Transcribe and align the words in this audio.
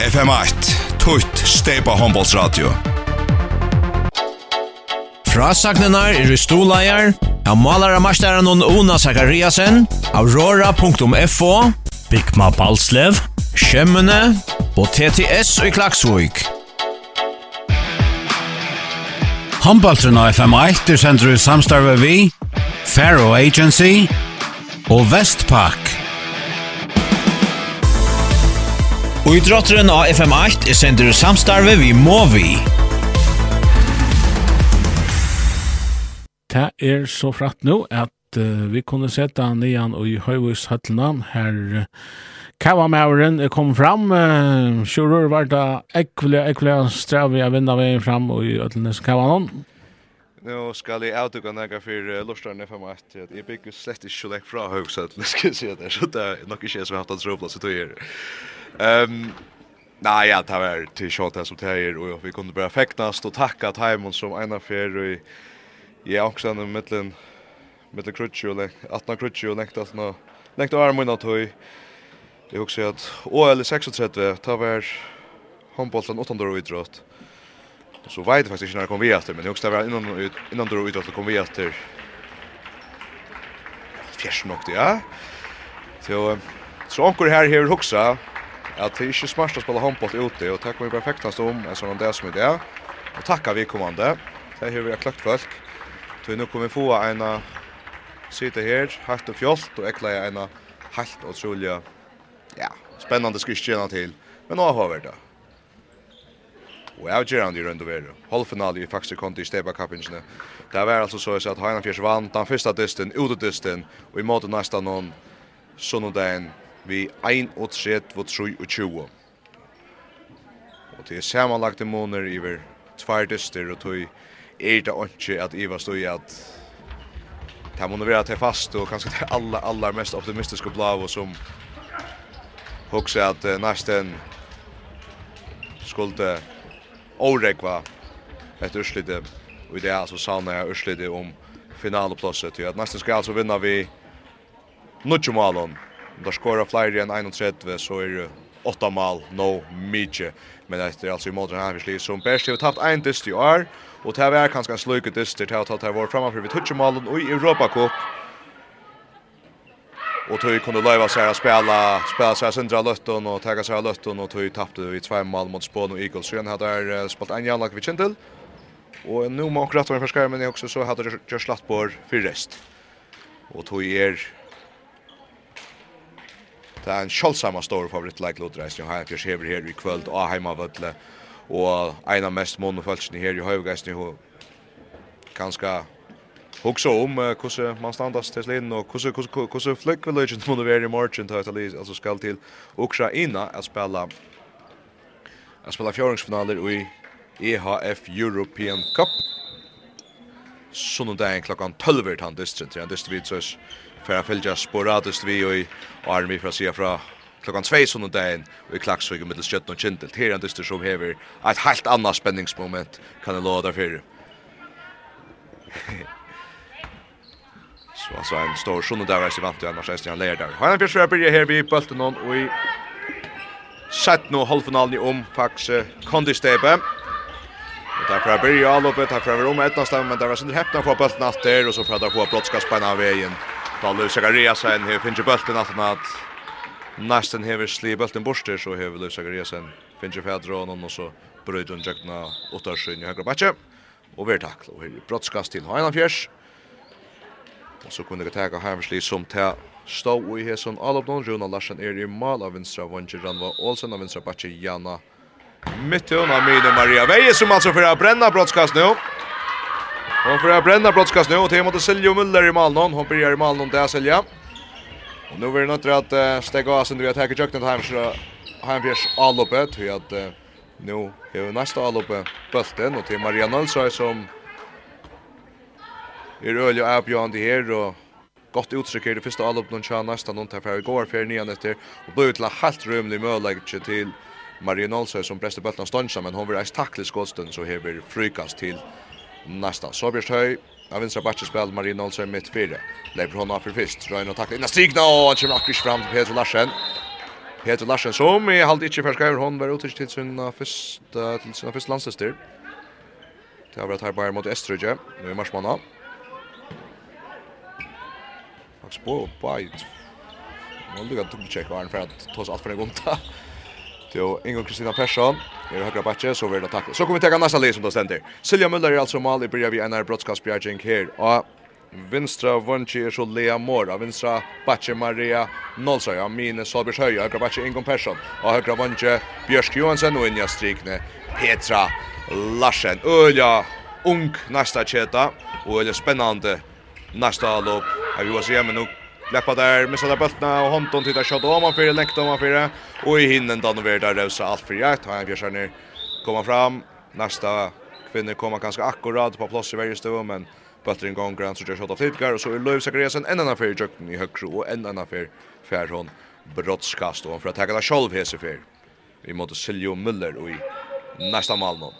FM8, 0.00 0.70
tutt 0.98 1.42
steipa 1.44 1.92
håndbollsradio. 1.92 2.70
Frasagnenar 5.28 6.16
er 6.16 6.32
i 6.32 6.38
stoleier, 6.40 7.12
av 7.44 7.58
malara 7.60 8.00
masteren 8.00 8.48
og 8.48 8.64
Ona 8.64 8.96
Zakariasen, 8.98 9.84
aurora.fo, 10.16 11.52
Bikma 12.08 12.48
Balslev, 12.56 13.20
Kjemmene 13.60 14.32
og 14.80 14.88
TTS 14.96 15.60
i 15.68 15.74
Klaksvøk. 15.74 16.42
Håndballtren 19.60 20.16
av 20.16 20.32
FM8 20.32 20.96
er 20.96 21.04
sendt 21.04 21.28
i 21.28 21.36
samstarve 21.36 21.98
vi, 22.00 22.16
Faro 22.88 23.34
Agency 23.36 24.06
og 24.88 25.04
Vestpak. 25.12 25.89
Og 29.30 29.36
i 29.38 29.42
drotteren 29.46 29.86
av 29.94 30.08
FM8 30.10 30.66
er 30.66 30.74
sender 30.74 31.12
samstarve 31.14 31.76
vi 31.78 31.92
må 31.94 32.16
vi. 32.32 32.48
Det 36.50 36.64
er 36.82 37.06
så 37.06 37.30
fratt 37.30 37.62
nå 37.62 37.76
at 37.94 38.40
uh, 38.42 38.66
vi 38.72 38.82
kunne 38.82 39.06
sette 39.06 39.46
han 39.46 39.62
igjen 39.62 39.94
i 39.94 40.16
Høyvus 40.18 40.64
Høtlenan 40.72 41.22
her 41.30 41.62
uh, 41.84 41.86
Kavamauren 42.58 43.38
kommet 43.54 43.78
fram. 43.78 44.10
Uh, 44.10 44.82
Sjurur 44.82 45.30
var 45.30 45.46
det 45.46 45.62
ekvelig, 46.02 46.42
ekvile 46.50 46.90
strav 46.90 47.38
jeg 47.38 47.54
vinda 47.54 47.78
veien 47.78 48.02
fram 48.02 48.26
og 48.34 48.42
i 48.42 48.58
Øtlenes 48.58 48.98
Kavanon. 48.98 49.46
Nu 50.42 50.72
skal 50.74 51.06
jeg 51.06 51.14
avduka 51.14 51.54
nega 51.54 51.78
for 51.78 52.16
uh, 52.18 52.34
for 52.34 52.66
FM1. 52.66 53.30
jeg 53.30 53.46
bygger 53.46 53.78
slett 53.78 54.02
ikke 54.02 54.18
så 54.18 54.34
lekk 54.34 54.50
fra 54.56 54.72
Høyvus 54.74 54.98
skal 54.98 55.52
jeg 55.52 55.54
si 55.54 55.70
det. 55.70 55.94
Så 55.94 56.10
det 56.10 56.32
er 56.32 56.48
nok 56.50 56.64
ikke 56.66 56.80
jeg 56.80 56.90
som 56.90 56.98
har 56.98 57.06
hatt 57.06 57.14
en 57.14 57.28
råplass 57.30 57.62
i 57.62 57.62
tog 57.62 57.78
her. 57.78 57.94
Ehm 58.80 59.32
Nej, 60.02 60.28
ja, 60.28 60.42
det 60.42 60.52
var 60.52 60.86
till 60.94 61.10
shot 61.10 61.46
som 61.46 61.56
det 61.56 61.66
här 61.66 61.96
och 61.96 62.24
vi 62.24 62.32
kunde 62.32 62.52
bara 62.52 62.70
fäktas 62.70 63.24
och 63.24 63.34
tacka 63.34 63.72
Timon 63.72 64.12
som 64.12 64.42
ena 64.42 64.60
för 64.60 65.04
i 65.04 65.20
ja, 66.04 66.22
också 66.22 66.54
den 66.54 66.72
mitten 66.72 67.14
mitten 67.90 68.12
crutch 68.12 68.44
och 68.44 68.62
att 68.90 69.02
han 69.06 69.16
crutch 69.16 69.44
och 69.44 69.56
näkt 69.56 69.78
att 69.78 69.94
nå 69.94 70.14
näkt 70.54 70.74
arm 70.74 70.98
och 70.98 71.06
nåt 71.06 71.22
höj. 71.22 71.52
Det 72.50 72.56
är 72.56 72.60
också 72.60 72.88
att 72.88 73.12
OL 73.24 73.64
36 73.64 74.14
tar 74.42 74.56
var 74.56 74.84
handbollen 75.76 76.18
800 76.18 76.50
år 76.50 76.58
idrott. 76.58 77.02
Så 78.08 78.22
vet 78.22 78.36
jag 78.36 78.46
faktiskt 78.46 78.62
inte 78.62 78.78
när 78.78 78.86
kommer 78.86 79.04
vi 79.04 79.12
efter, 79.12 79.34
men 79.34 79.44
det 79.44 79.50
också 79.50 79.70
där 79.70 79.84
innan 79.84 80.30
innan 80.52 80.66
då 80.66 80.88
idrott 80.88 81.14
kommer 81.14 81.28
vi 81.28 81.36
efter. 81.36 81.76
Fjärs 84.18 84.44
nog 84.44 84.58
det, 84.66 84.72
ja. 84.72 85.00
Så 86.00 86.38
så 86.88 87.04
onkel 87.04 87.28
här 87.28 87.48
här 87.48 87.62
huxa 87.62 88.18
att 88.76 88.94
det 88.98 89.04
är 89.04 89.06
inte 89.06 89.28
smart 89.28 89.56
att 89.56 89.62
spela 89.62 89.80
handboll 89.80 90.16
ute 90.16 90.50
och 90.50 90.60
tack 90.60 90.80
mig 90.80 90.90
perfektast 90.90 91.40
om 91.40 91.66
en 91.68 91.76
sån 91.76 91.98
där 91.98 92.12
som 92.12 92.28
är 92.28 92.32
det. 92.32 92.60
Och 93.18 93.24
tacka 93.24 93.52
vi 93.52 93.64
kommande. 93.64 94.16
Det 94.60 94.70
hur 94.70 94.82
vi 94.82 94.90
har 94.90 94.96
klart 94.96 95.20
folk. 95.20 95.48
Så 96.26 96.32
nu 96.32 96.46
kommer 96.46 96.64
vi 96.64 96.68
få 96.68 96.92
en 96.92 97.40
sitta 98.30 98.60
här, 98.60 98.98
hatt 99.02 99.28
och 99.28 99.36
fjolt 99.36 99.78
och 99.78 99.88
äckla 99.88 100.26
en 100.26 100.36
helt 100.90 101.24
otroliga 101.24 101.82
ja, 102.56 102.72
spännande 102.98 103.38
skristjärna 103.38 103.88
till. 103.88 104.12
Men 104.48 104.56
nu 104.56 104.62
har 104.62 104.88
vi 104.88 105.00
det. 105.00 105.14
Og 107.00 107.08
jeg 107.08 107.26
gjør 107.32 107.46
han 107.46 107.54
det 107.56 107.62
rundt 107.64 107.80
og 107.80 107.88
veru. 107.88 108.12
Holdfinale 108.28 108.82
i 108.82 108.86
faktisk 108.86 109.16
kom 109.16 109.34
til 109.34 109.46
Steba 109.48 109.72
Cup-ingene. 109.72 110.20
Det 110.72 110.82
var 110.86 111.00
altså 111.00 111.18
så 111.18 111.38
at 111.50 111.58
Heinafjers 111.58 112.02
vant 112.02 112.34
den 112.34 112.46
første 112.46 112.72
dysten, 112.76 113.12
ute 113.16 113.38
dysten, 113.40 113.86
og 114.12 114.20
i 114.20 114.22
måte 114.26 114.50
nesten 114.52 114.84
noen 114.84 115.08
sånn 115.80 116.10
og 116.10 116.14
vi 116.84 117.08
31-23. 117.26 119.08
Og 120.98 121.06
til 121.06 121.16
er 121.16 121.24
samanlagte 121.24 121.84
måneder 121.84 122.28
i 122.28 122.38
ver 122.42 122.60
tvær 123.00 123.28
dyster, 123.30 123.70
og 123.72 123.78
tog 123.80 123.96
er 124.60 124.82
det 124.84 124.94
ikke 125.08 125.42
at 125.42 125.54
Iva 125.54 125.78
stod 125.78 125.96
i 125.96 126.04
at 126.04 126.36
det 127.78 127.88
må 127.90 127.96
være 128.04 128.24
til 128.28 128.36
fast, 128.36 128.74
og 128.76 128.88
kanskje 128.88 129.10
det 129.14 129.28
aller, 129.32 129.60
aller 129.64 129.92
mest 129.96 130.14
optimistiske 130.14 130.70
blav, 130.70 131.00
og 131.00 131.10
som 131.10 131.32
hukse 132.90 133.22
at 133.22 133.44
uh, 133.44 133.56
nesten 133.62 134.12
skulle 135.80 136.42
overrekva 137.18 137.80
et 138.60 138.76
urslite, 138.76 139.22
og 139.70 139.78
i 139.78 139.80
det 139.80 139.90
er 139.90 140.02
altså 140.02 140.18
savner 140.20 140.58
jeg 140.58 140.74
urslite 140.74 141.08
om 141.08 141.32
finaleplasset, 141.80 142.54
til 142.54 142.68
at 142.68 142.76
nesten 142.76 143.00
skal 143.00 143.22
altså 143.22 143.32
vinna 143.32 143.56
vi 143.58 143.88
Nutsjumalon, 145.04 145.78
där 146.24 146.32
skårer 146.32 146.64
flere 146.64 147.02
enn 147.02 147.30
31 147.30 147.80
så 147.80 148.00
är 148.00 148.08
det 148.08 148.28
åtta 148.62 148.90
mål 148.90 149.22
no 149.32 149.62
mykje. 149.72 150.32
men 150.66 150.78
det 150.78 151.04
är 151.04 151.10
altså 151.10 151.28
i 151.28 151.32
måten 151.32 151.58
her, 151.58 151.82
vi 151.86 151.98
som 151.98 152.20
bäst 152.20 152.46
har 152.46 152.56
tappat 152.56 152.84
en 152.84 153.00
dyst 153.00 153.28
i 153.28 153.32
år 153.32 153.66
och 154.04 154.12
det 154.12 154.22
här 154.22 154.32
är 154.32 154.48
kanske 154.48 154.72
en 154.72 154.78
sluket 154.78 155.14
dyst 155.14 155.38
det 155.38 155.50
har 155.50 155.64
tagit 155.64 155.96
vår 155.96 156.06
framför 156.06 156.40
Vi 156.40 156.48
touch 156.48 156.72
målen 156.72 157.08
och 157.08 157.20
i 157.20 157.32
Europa 157.32 157.68
Cup 157.68 157.90
och 160.30 160.40
tog 160.40 160.62
kunde 160.62 160.80
løyva 160.80 161.08
seg 161.08 161.30
å 161.30 161.34
spela 161.34 162.00
spela 162.14 162.34
seg 162.34 162.54
sindra 162.54 162.82
lötten 162.82 163.26
och 163.26 163.42
ta 163.42 163.64
seg 163.64 163.84
lötten 163.84 164.20
och 164.20 164.30
tog 164.30 164.52
tappade 164.52 164.90
vi 164.90 165.00
två 165.00 165.24
mål 165.24 165.48
mot 165.48 165.64
Spån 165.64 165.92
och 165.92 166.00
Eagles 166.00 166.26
så 166.26 166.36
han 166.36 166.46
hade 166.46 167.08
spalt 167.08 167.30
en 167.30 167.44
jävla 167.44 167.68
kvitt 167.68 167.88
och 169.04 169.32
nå 169.32 169.48
må 169.48 169.64
akkurat 169.64 169.88
men 170.14 170.38
ni 170.40 170.46
också 170.46 170.68
så 170.68 170.84
hade 170.84 171.18
jag 171.26 171.40
slatt 171.40 171.66
på 171.66 171.88
för 172.08 172.16
rest. 172.16 172.62
Och 173.48 173.66
tog 173.66 173.84
er 173.84 174.20
Det 176.84 176.92
er 176.92 177.04
en 177.04 177.12
kjølsamma 177.12 177.60
stor 177.62 177.88
favorittleik 177.92 178.38
Lodreisen 178.40 178.86
og 178.86 178.92
Heinkers 178.94 179.24
hever 179.28 179.44
her 179.44 179.66
i 179.68 179.76
kvöld 179.76 180.08
og 180.08 180.30
heimavøtle 180.30 180.94
og 181.50 181.96
en 182.08 182.24
av 182.24 182.32
mest 182.32 182.58
månefølsene 182.62 183.20
her 183.20 183.36
i 183.36 183.44
Høyvgeisen 183.44 183.98
og 184.00 184.16
ganske 185.36 185.74
Hugsa 186.62 186.88
om 186.88 187.14
hvordan 187.16 187.78
man 187.80 187.92
standas 187.96 188.30
til 188.30 188.44
slinn 188.44 188.72
og 188.72 188.88
hvordan 188.88 189.12
hvordan 189.12 189.66
vil 189.66 189.76
flikkveløgjen 189.82 190.42
må 190.46 190.56
være 190.62 190.88
i 190.88 190.92
morgen 190.92 191.28
til 191.28 191.40
Italy 191.40 191.68
altså 191.68 191.94
skal 191.94 192.18
til 192.18 192.38
Ukraina 192.76 193.48
at 193.52 193.64
spela 193.64 194.06
at 195.66 195.74
spela 195.74 195.92
fjøringsfinaler 195.92 196.60
i 196.68 196.86
EHF 197.40 198.08
European 198.08 198.84
Cup. 198.94 199.08
Sundag 200.72 201.42
klokkan 201.42 201.74
12 201.78 202.06
er 202.06 202.24
han 202.24 202.34
distrikt 202.34 202.74
han 202.74 202.88
distrikt 202.88 203.26
så 203.26 203.40
för 204.04 204.16
att 204.16 204.26
följa 204.26 204.56
sporadiskt 204.56 205.24
vi 205.24 205.44
och 205.44 205.54
i 205.54 205.66
army 206.06 206.38
för 206.38 206.48
att 206.48 206.54
se 206.54 206.72
fra 206.72 207.00
klockan 207.42 207.62
2 207.62 207.76
sån 207.86 208.10
dagen 208.10 208.44
och 208.68 208.76
i 208.76 208.78
klaxvik 208.78 209.26
mitt 209.26 209.44
kött 209.44 209.70
och 209.70 209.80
kintel 209.80 210.10
här 210.16 210.30
en 210.30 210.40
dyster 210.40 210.62
som 210.62 210.82
häver 210.82 211.16
ett 211.44 211.58
helt 211.58 211.86
annat 211.86 212.16
spänningsmoment 212.16 213.00
kan 213.24 213.34
det 213.34 213.40
låta 213.40 213.72
för 213.72 214.02
Så 217.94 218.16
alltså 218.16 218.34
en 218.34 218.56
stor 218.56 218.82
sjunde 218.82 219.04
där 219.04 219.22
är 219.22 219.38
i 219.38 219.40
vant 219.42 219.64
annars 219.64 219.88
är 219.88 219.96
det 220.04 220.10
en 220.10 220.18
där. 220.18 220.48
Han 220.58 220.78
blir 220.78 220.88
svär 220.88 221.06
börja 221.06 221.30
här 221.30 221.44
vid 221.44 221.68
bulten 221.68 222.00
och 222.00 222.36
i 222.36 222.48
sett 224.04 224.30
nu 224.30 224.38
halvfinalen 224.38 224.94
i 224.94 224.98
om 224.98 225.24
fax 225.34 225.70
kondistepe. 226.04 226.78
Og 228.00 228.08
der 228.08 228.20
fra 228.24 228.36
byrja 228.40 228.68
allopet, 228.76 229.10
der 229.10 229.20
fra 229.20 229.36
vi 229.36 229.44
om 229.44 229.60
etna 229.60 229.84
stemmen, 229.84 230.18
der 230.18 230.26
var 230.26 230.36
sin 230.36 230.54
heppna 230.54 230.80
fra 230.80 230.94
bøltna 230.94 231.28
etter, 231.28 231.66
og 231.68 231.74
så 231.74 231.84
fra 231.84 231.98
der 231.98 232.10
få 232.10 232.26
brottskast 232.30 232.68
på 232.68 232.78
en 232.78 232.86
av 232.88 232.98
veien. 232.98 233.34
Då 233.82 233.92
Louis 233.92 234.12
Zachariasen 234.12 234.82
har 234.82 234.98
finnet 234.98 235.24
bulten 235.24 235.56
att 235.56 235.66
han 235.68 235.80
att 235.80 235.98
nästan 236.96 237.44
har 237.44 237.66
sli 237.66 237.96
bulten 237.96 238.24
borster, 238.24 238.56
så 238.56 238.70
har 238.70 238.98
Louis 238.98 239.14
Zachariasen 239.14 239.72
finnet 240.00 240.46
honom 240.46 240.84
og 240.84 240.90
så 240.90 241.12
brøyde 241.46 241.72
hun 241.72 241.82
jøkna 241.82 242.26
Ottarsson 242.52 243.02
i 243.02 243.06
högra 243.06 243.24
batche. 243.24 243.54
Och 244.16 244.28
vi 244.28 244.32
är 244.34 244.38
takla, 244.38 244.74
og 244.74 244.82
her 244.82 244.88
er 244.96 245.00
brottskast 245.08 245.52
til 245.52 245.64
Heinan 245.64 245.92
Fjärs. 245.92 246.28
Og 247.84 247.92
så 247.92 248.02
kunde 248.04 248.24
jeg 248.24 248.32
teka 248.32 248.58
Heimersli 248.58 249.00
som 249.00 249.24
til 249.24 249.54
stå 249.86 250.36
i 250.36 250.44
hesson 250.44 250.74
någon 250.74 251.24
Runa 251.24 251.46
Larsen 251.46 251.80
er 251.80 251.96
i 251.96 252.06
mal 252.06 252.42
av 252.42 252.52
vinstra 252.52 252.84
vanske 252.84 253.18
Ranva 253.24 253.52
Olsen 253.58 253.92
av 253.92 254.00
vinstra 254.00 254.20
batche 254.20 254.48
Jana 254.48 254.98
Mittun 255.74 256.30
av 256.30 256.42
Mine 256.44 256.72
Maria 256.76 257.06
Veje 257.06 257.34
som 257.34 257.52
alltså 257.52 257.72
för 257.72 257.82
att 257.82 257.98
bränna 257.98 258.30
brottskast 258.30 258.74
nå. 258.74 258.96
Hon 260.24 260.38
får 260.38 260.62
bränna 260.62 260.92
brottskast 260.92 261.30
nu 261.30 261.36
och 261.36 261.50
till 261.50 261.62
mot 261.62 261.82
Siljo 261.82 262.14
Müller 262.14 262.48
i 262.48 262.52
Malnon. 262.52 262.92
Hon 262.92 263.06
börjar 263.08 263.32
i 263.32 263.36
Malnon 263.36 263.68
där 263.68 263.86
Silja. 263.86 264.18
Och 265.32 265.38
nu 265.38 265.50
vill 265.50 265.66
något 265.66 265.86
att 265.86 266.12
uh, 266.12 266.40
stäga 266.40 266.72
av 266.72 266.84
sen 266.84 266.98
du 266.98 267.08
attacker 267.08 267.38
Jöknet 267.38 267.62
här 267.62 267.78
så 267.78 268.12
han 268.60 268.82
fjärs 268.82 269.08
alloppe 269.16 269.66
till 269.66 269.90
att 269.90 270.12
uh, 270.12 270.28
nu 270.76 271.12
är 271.32 271.52
nästa 271.52 271.84
alloppe 271.86 272.24
bulten 272.52 272.94
och 272.94 273.06
till 273.06 273.18
Maria 273.18 273.46
Nilsson 273.46 273.90
som 273.90 274.26
är 276.42 276.54
öl 276.54 276.80
och 276.80 276.88
avgörande 276.88 277.38
här 277.38 277.70
och 277.70 277.94
gott 278.52 278.72
uttryck 278.72 279.06
i 279.06 279.14
det 279.14 279.20
första 279.20 279.46
alloppet 279.46 279.70
någon 279.70 279.82
kör 279.82 280.02
nästan 280.02 280.34
någon 280.36 280.46
tar 280.46 280.60
för 280.60 280.78
igår 280.78 281.04
för 281.04 281.24
nian 281.24 281.48
efter 281.48 281.76
och 282.06 282.12
blir 282.14 282.32
till 282.32 282.44
helt 282.44 282.86
rymlig 282.86 283.20
möjlighet 283.20 283.84
till 283.84 284.10
Maria 284.60 284.88
Nilsson 284.88 285.24
som 285.24 285.38
bräster 285.38 285.62
bulten 285.62 285.86
stånd 285.86 286.10
men 286.22 286.34
hon 286.34 286.46
vill 286.48 286.56
ens 286.56 286.70
tackla 286.70 287.04
skottstunden 287.04 287.52
så 287.52 287.64
här 287.64 287.78
blir 287.78 288.02
frykast 288.08 288.58
till 288.58 288.78
nästa. 289.46 289.92
Så 289.92 290.10
blir 290.10 290.30
höj. 290.30 290.56
av 290.90 291.00
vinstra 291.00 291.22
backen 291.22 291.46
spel 291.46 291.72
Marin 291.72 292.00
Olsen 292.00 292.30
mitt 292.30 292.48
fyra. 292.48 292.76
Lever 293.14 293.34
hon 293.34 293.50
av 293.50 293.60
för 293.60 293.70
först. 293.70 294.10
Röjn 294.10 294.28
och 294.28 294.36
tacklar 294.36 294.56
innan 294.56 294.68
Stigna 294.68 295.00
och 295.00 295.26
han 295.26 295.36
kommer 295.36 295.54
akkurat 295.54 295.76
fram 295.76 296.00
till 296.00 296.10
Peter 296.10 296.34
Larsen. 296.34 296.68
Peter 297.64 297.86
Larsen 297.86 298.12
som 298.12 298.50
i 298.50 298.62
halvt 298.62 298.82
inte 298.82 299.02
färska 299.02 299.26
över 299.26 299.38
hon 299.38 299.58
var 299.58 299.70
otäckt 299.70 299.96
till 299.96 300.08
sina 300.08 300.52
första 300.52 301.38
till 301.38 301.54
sina 301.54 301.72
första 301.72 301.92
landsister. 301.92 302.34
Det 303.74 303.80
har 303.80 303.88
varit 303.88 304.02
här 304.02 304.12
bara 304.12 304.32
mot 304.32 304.46
Österrike. 304.46 304.96
Nu 305.22 305.30
är 305.30 305.34
marsmanna. 305.34 305.78
Max 308.82 308.98
på 309.04 309.28
på. 309.40 309.48
Man 310.96 311.08
lukkar 311.08 311.30
dubbelchecka 311.30 311.74
han 311.74 311.88
för 311.88 311.98
att 311.98 312.28
ta 312.34 312.44
sig 312.44 312.52
allt 312.52 312.62
för 312.62 312.70
en 312.70 312.76
gång. 312.76 312.90
Til 314.12 314.36
Ingo 314.44 314.62
Kristina 314.64 314.92
Persson. 314.92 315.36
i 315.72 315.76
är 315.76 315.82
högra 315.82 316.02
backe 316.02 316.34
så 316.34 316.48
vill 316.48 316.62
det 316.62 316.68
tackla. 316.68 316.94
Så 316.94 317.06
kommer 317.06 317.20
vi 317.20 317.30
ta 317.30 317.38
nästa 317.38 317.58
läs 317.58 317.74
som 317.74 317.82
då 317.82 317.90
ständer. 317.90 318.22
Silja 318.42 318.68
Müller 318.68 318.92
är 318.92 318.98
alltså 318.98 319.20
mål 319.20 319.44
i 319.44 319.48
början 319.48 319.70
vi 319.70 319.88
NR 319.88 320.04
broadcast 320.04 320.44
Bjerging 320.44 320.80
här. 320.84 321.08
Och 321.20 321.46
Vinstra 322.10 322.58
Vanchi 322.58 323.06
är 323.06 323.10
så 323.10 323.24
Lea 323.24 323.58
Mora, 323.58 323.98
vinstra 323.98 324.42
Batche 324.66 324.94
Maria 324.94 325.48
Nolsa, 325.78 326.14
ja, 326.14 326.28
Mine 326.28 326.64
Salbers 326.64 326.98
Høya, 326.98 327.22
høyre 327.22 327.38
Batche 327.38 327.66
Ingon 327.66 327.84
Persson, 327.84 328.16
og 328.44 328.52
høyre 328.52 328.76
Vanchi 328.78 329.18
Bjørsk 329.48 329.76
Johansen, 329.76 330.16
og 330.16 330.28
innja 330.28 330.46
strikne 330.46 331.00
Petra 331.34 331.88
Larsen. 332.60 333.02
Ølja, 333.04 333.64
ung 334.04 334.30
næsta 334.48 334.84
tjeta 334.84 335.32
og 335.66 335.80
ølja 335.80 335.92
spennande 335.92 336.60
næsta 337.14 337.58
lopp. 337.60 337.84
Her 338.16 338.24
vi 338.24 338.34
var 338.38 338.42
så 338.42 338.52
hjemme 338.52 338.72
nok 338.72 338.99
Läppa 339.32 339.54
där, 339.54 339.86
missa 339.86 340.08
där 340.08 340.16
bultna 340.16 340.62
och 340.62 340.70
Honton 340.70 341.04
tittar 341.04 341.24
shot 341.24 341.44
om 341.44 341.62
han 341.62 341.74
fyrir, 341.74 341.92
längt 341.92 342.18
om 342.18 342.28
han 342.28 342.38
fyrir. 342.38 342.68
Och 343.02 343.20
i 343.20 343.26
hinnen 343.26 343.60
då 343.60 343.72
nu 343.72 343.98
där 343.98 344.14
Rösa 344.14 344.44
allt 344.44 344.60
för 344.60 344.74
jakt. 344.74 345.06
Han 345.06 345.26
björs 345.26 345.42
ner, 345.42 345.70
kommer 346.24 346.42
fram. 346.42 346.82
Nästa 347.12 347.70
kvinna 348.12 348.34
kommer 348.34 348.58
ganska 348.58 348.84
akkurat 348.84 349.38
på 349.38 349.48
plats 349.48 349.74
i 349.74 349.76
varje 349.76 349.96
stå, 349.96 350.22
men 350.22 350.46
bultren 350.84 351.14
gång 351.14 351.36
grann 351.36 351.54
så 351.54 351.64
gör 351.64 351.76
shot 351.76 351.90
av 351.90 351.96
Tidgar 351.96 352.32
och 352.32 352.40
så 352.40 352.52
är 352.52 352.58
Löv 352.58 352.80
Sakariasen 352.80 353.24
en 353.26 353.40
annan 353.40 353.56
för 353.56 353.64
Jökten 353.64 354.08
i 354.08 354.16
högkro 354.16 354.56
och 354.56 354.68
en 354.68 354.86
annan 354.86 355.06
för 355.06 355.88
hon 355.88 356.10
brottskast 356.56 357.26
och 357.26 357.42
för 357.42 357.48
att 357.48 357.56
ta 357.56 357.66
där 357.66 357.80
själv 357.80 358.12
hese 358.12 358.38
för. 358.38 358.60
Vi 359.22 359.32
måste 359.32 359.54
Siljo 359.54 359.94
Müller 359.94 360.34
och 360.34 360.50
i 360.50 360.56
nästa 361.32 361.56
mål 361.56 361.78
nu. 361.78 361.90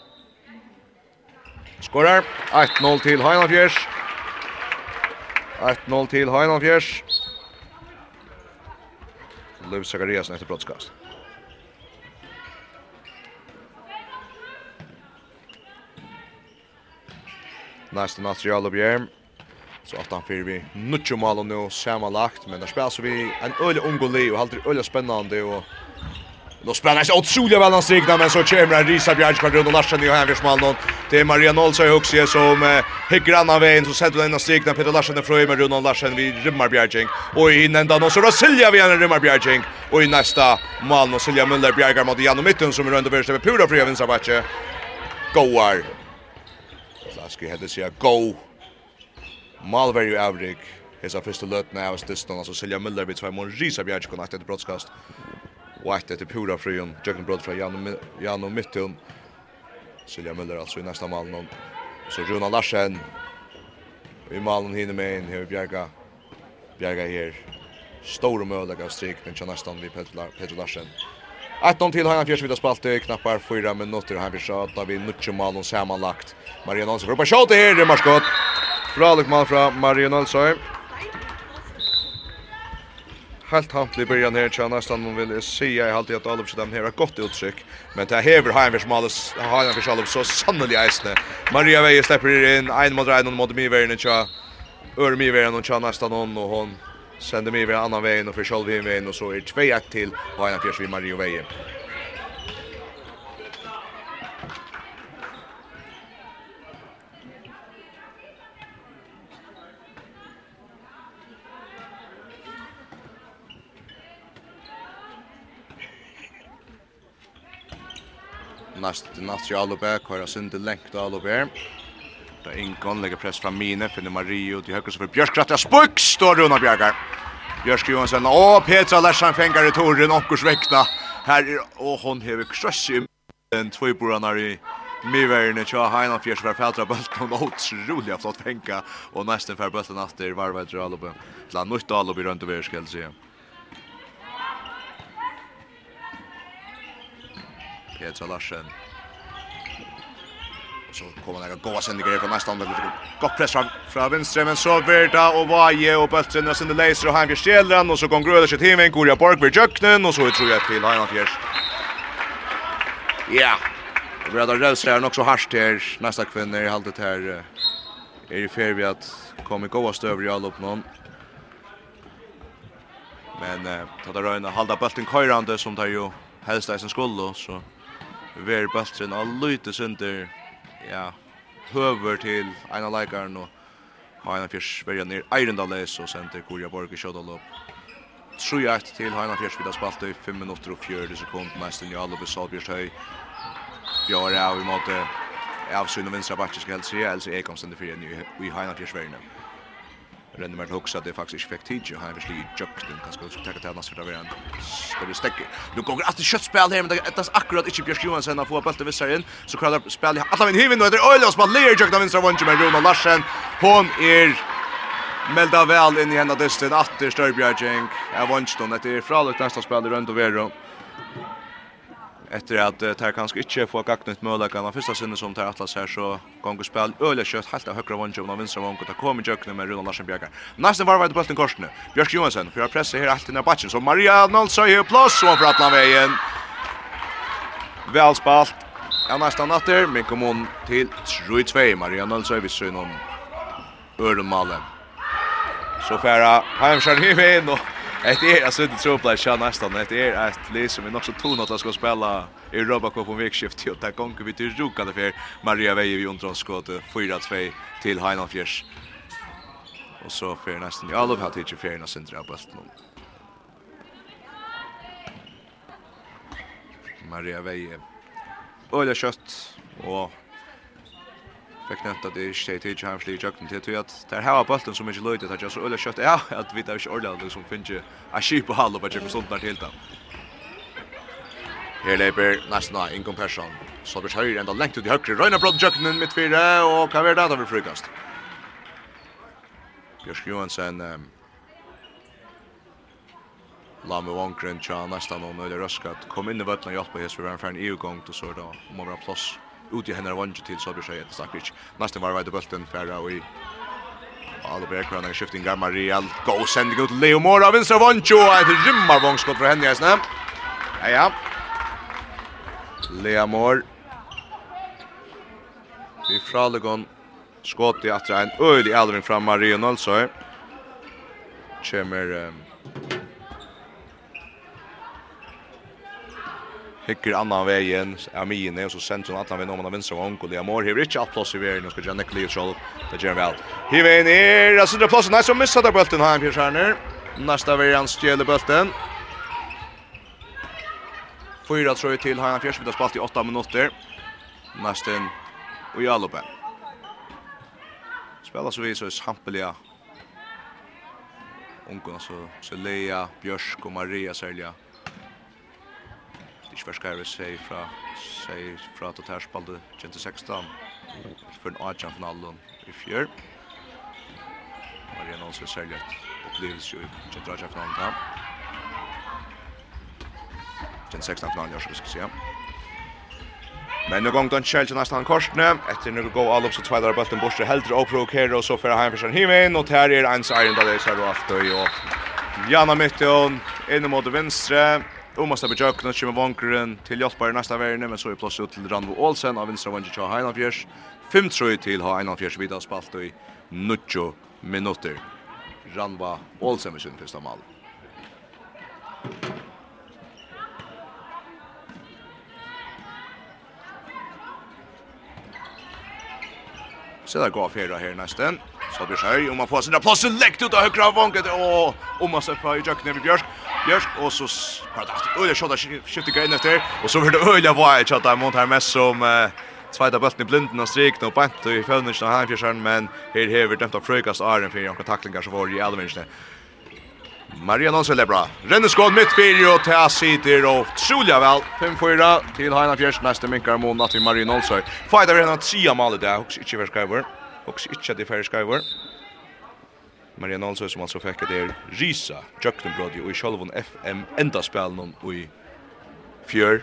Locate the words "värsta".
43.13-43.31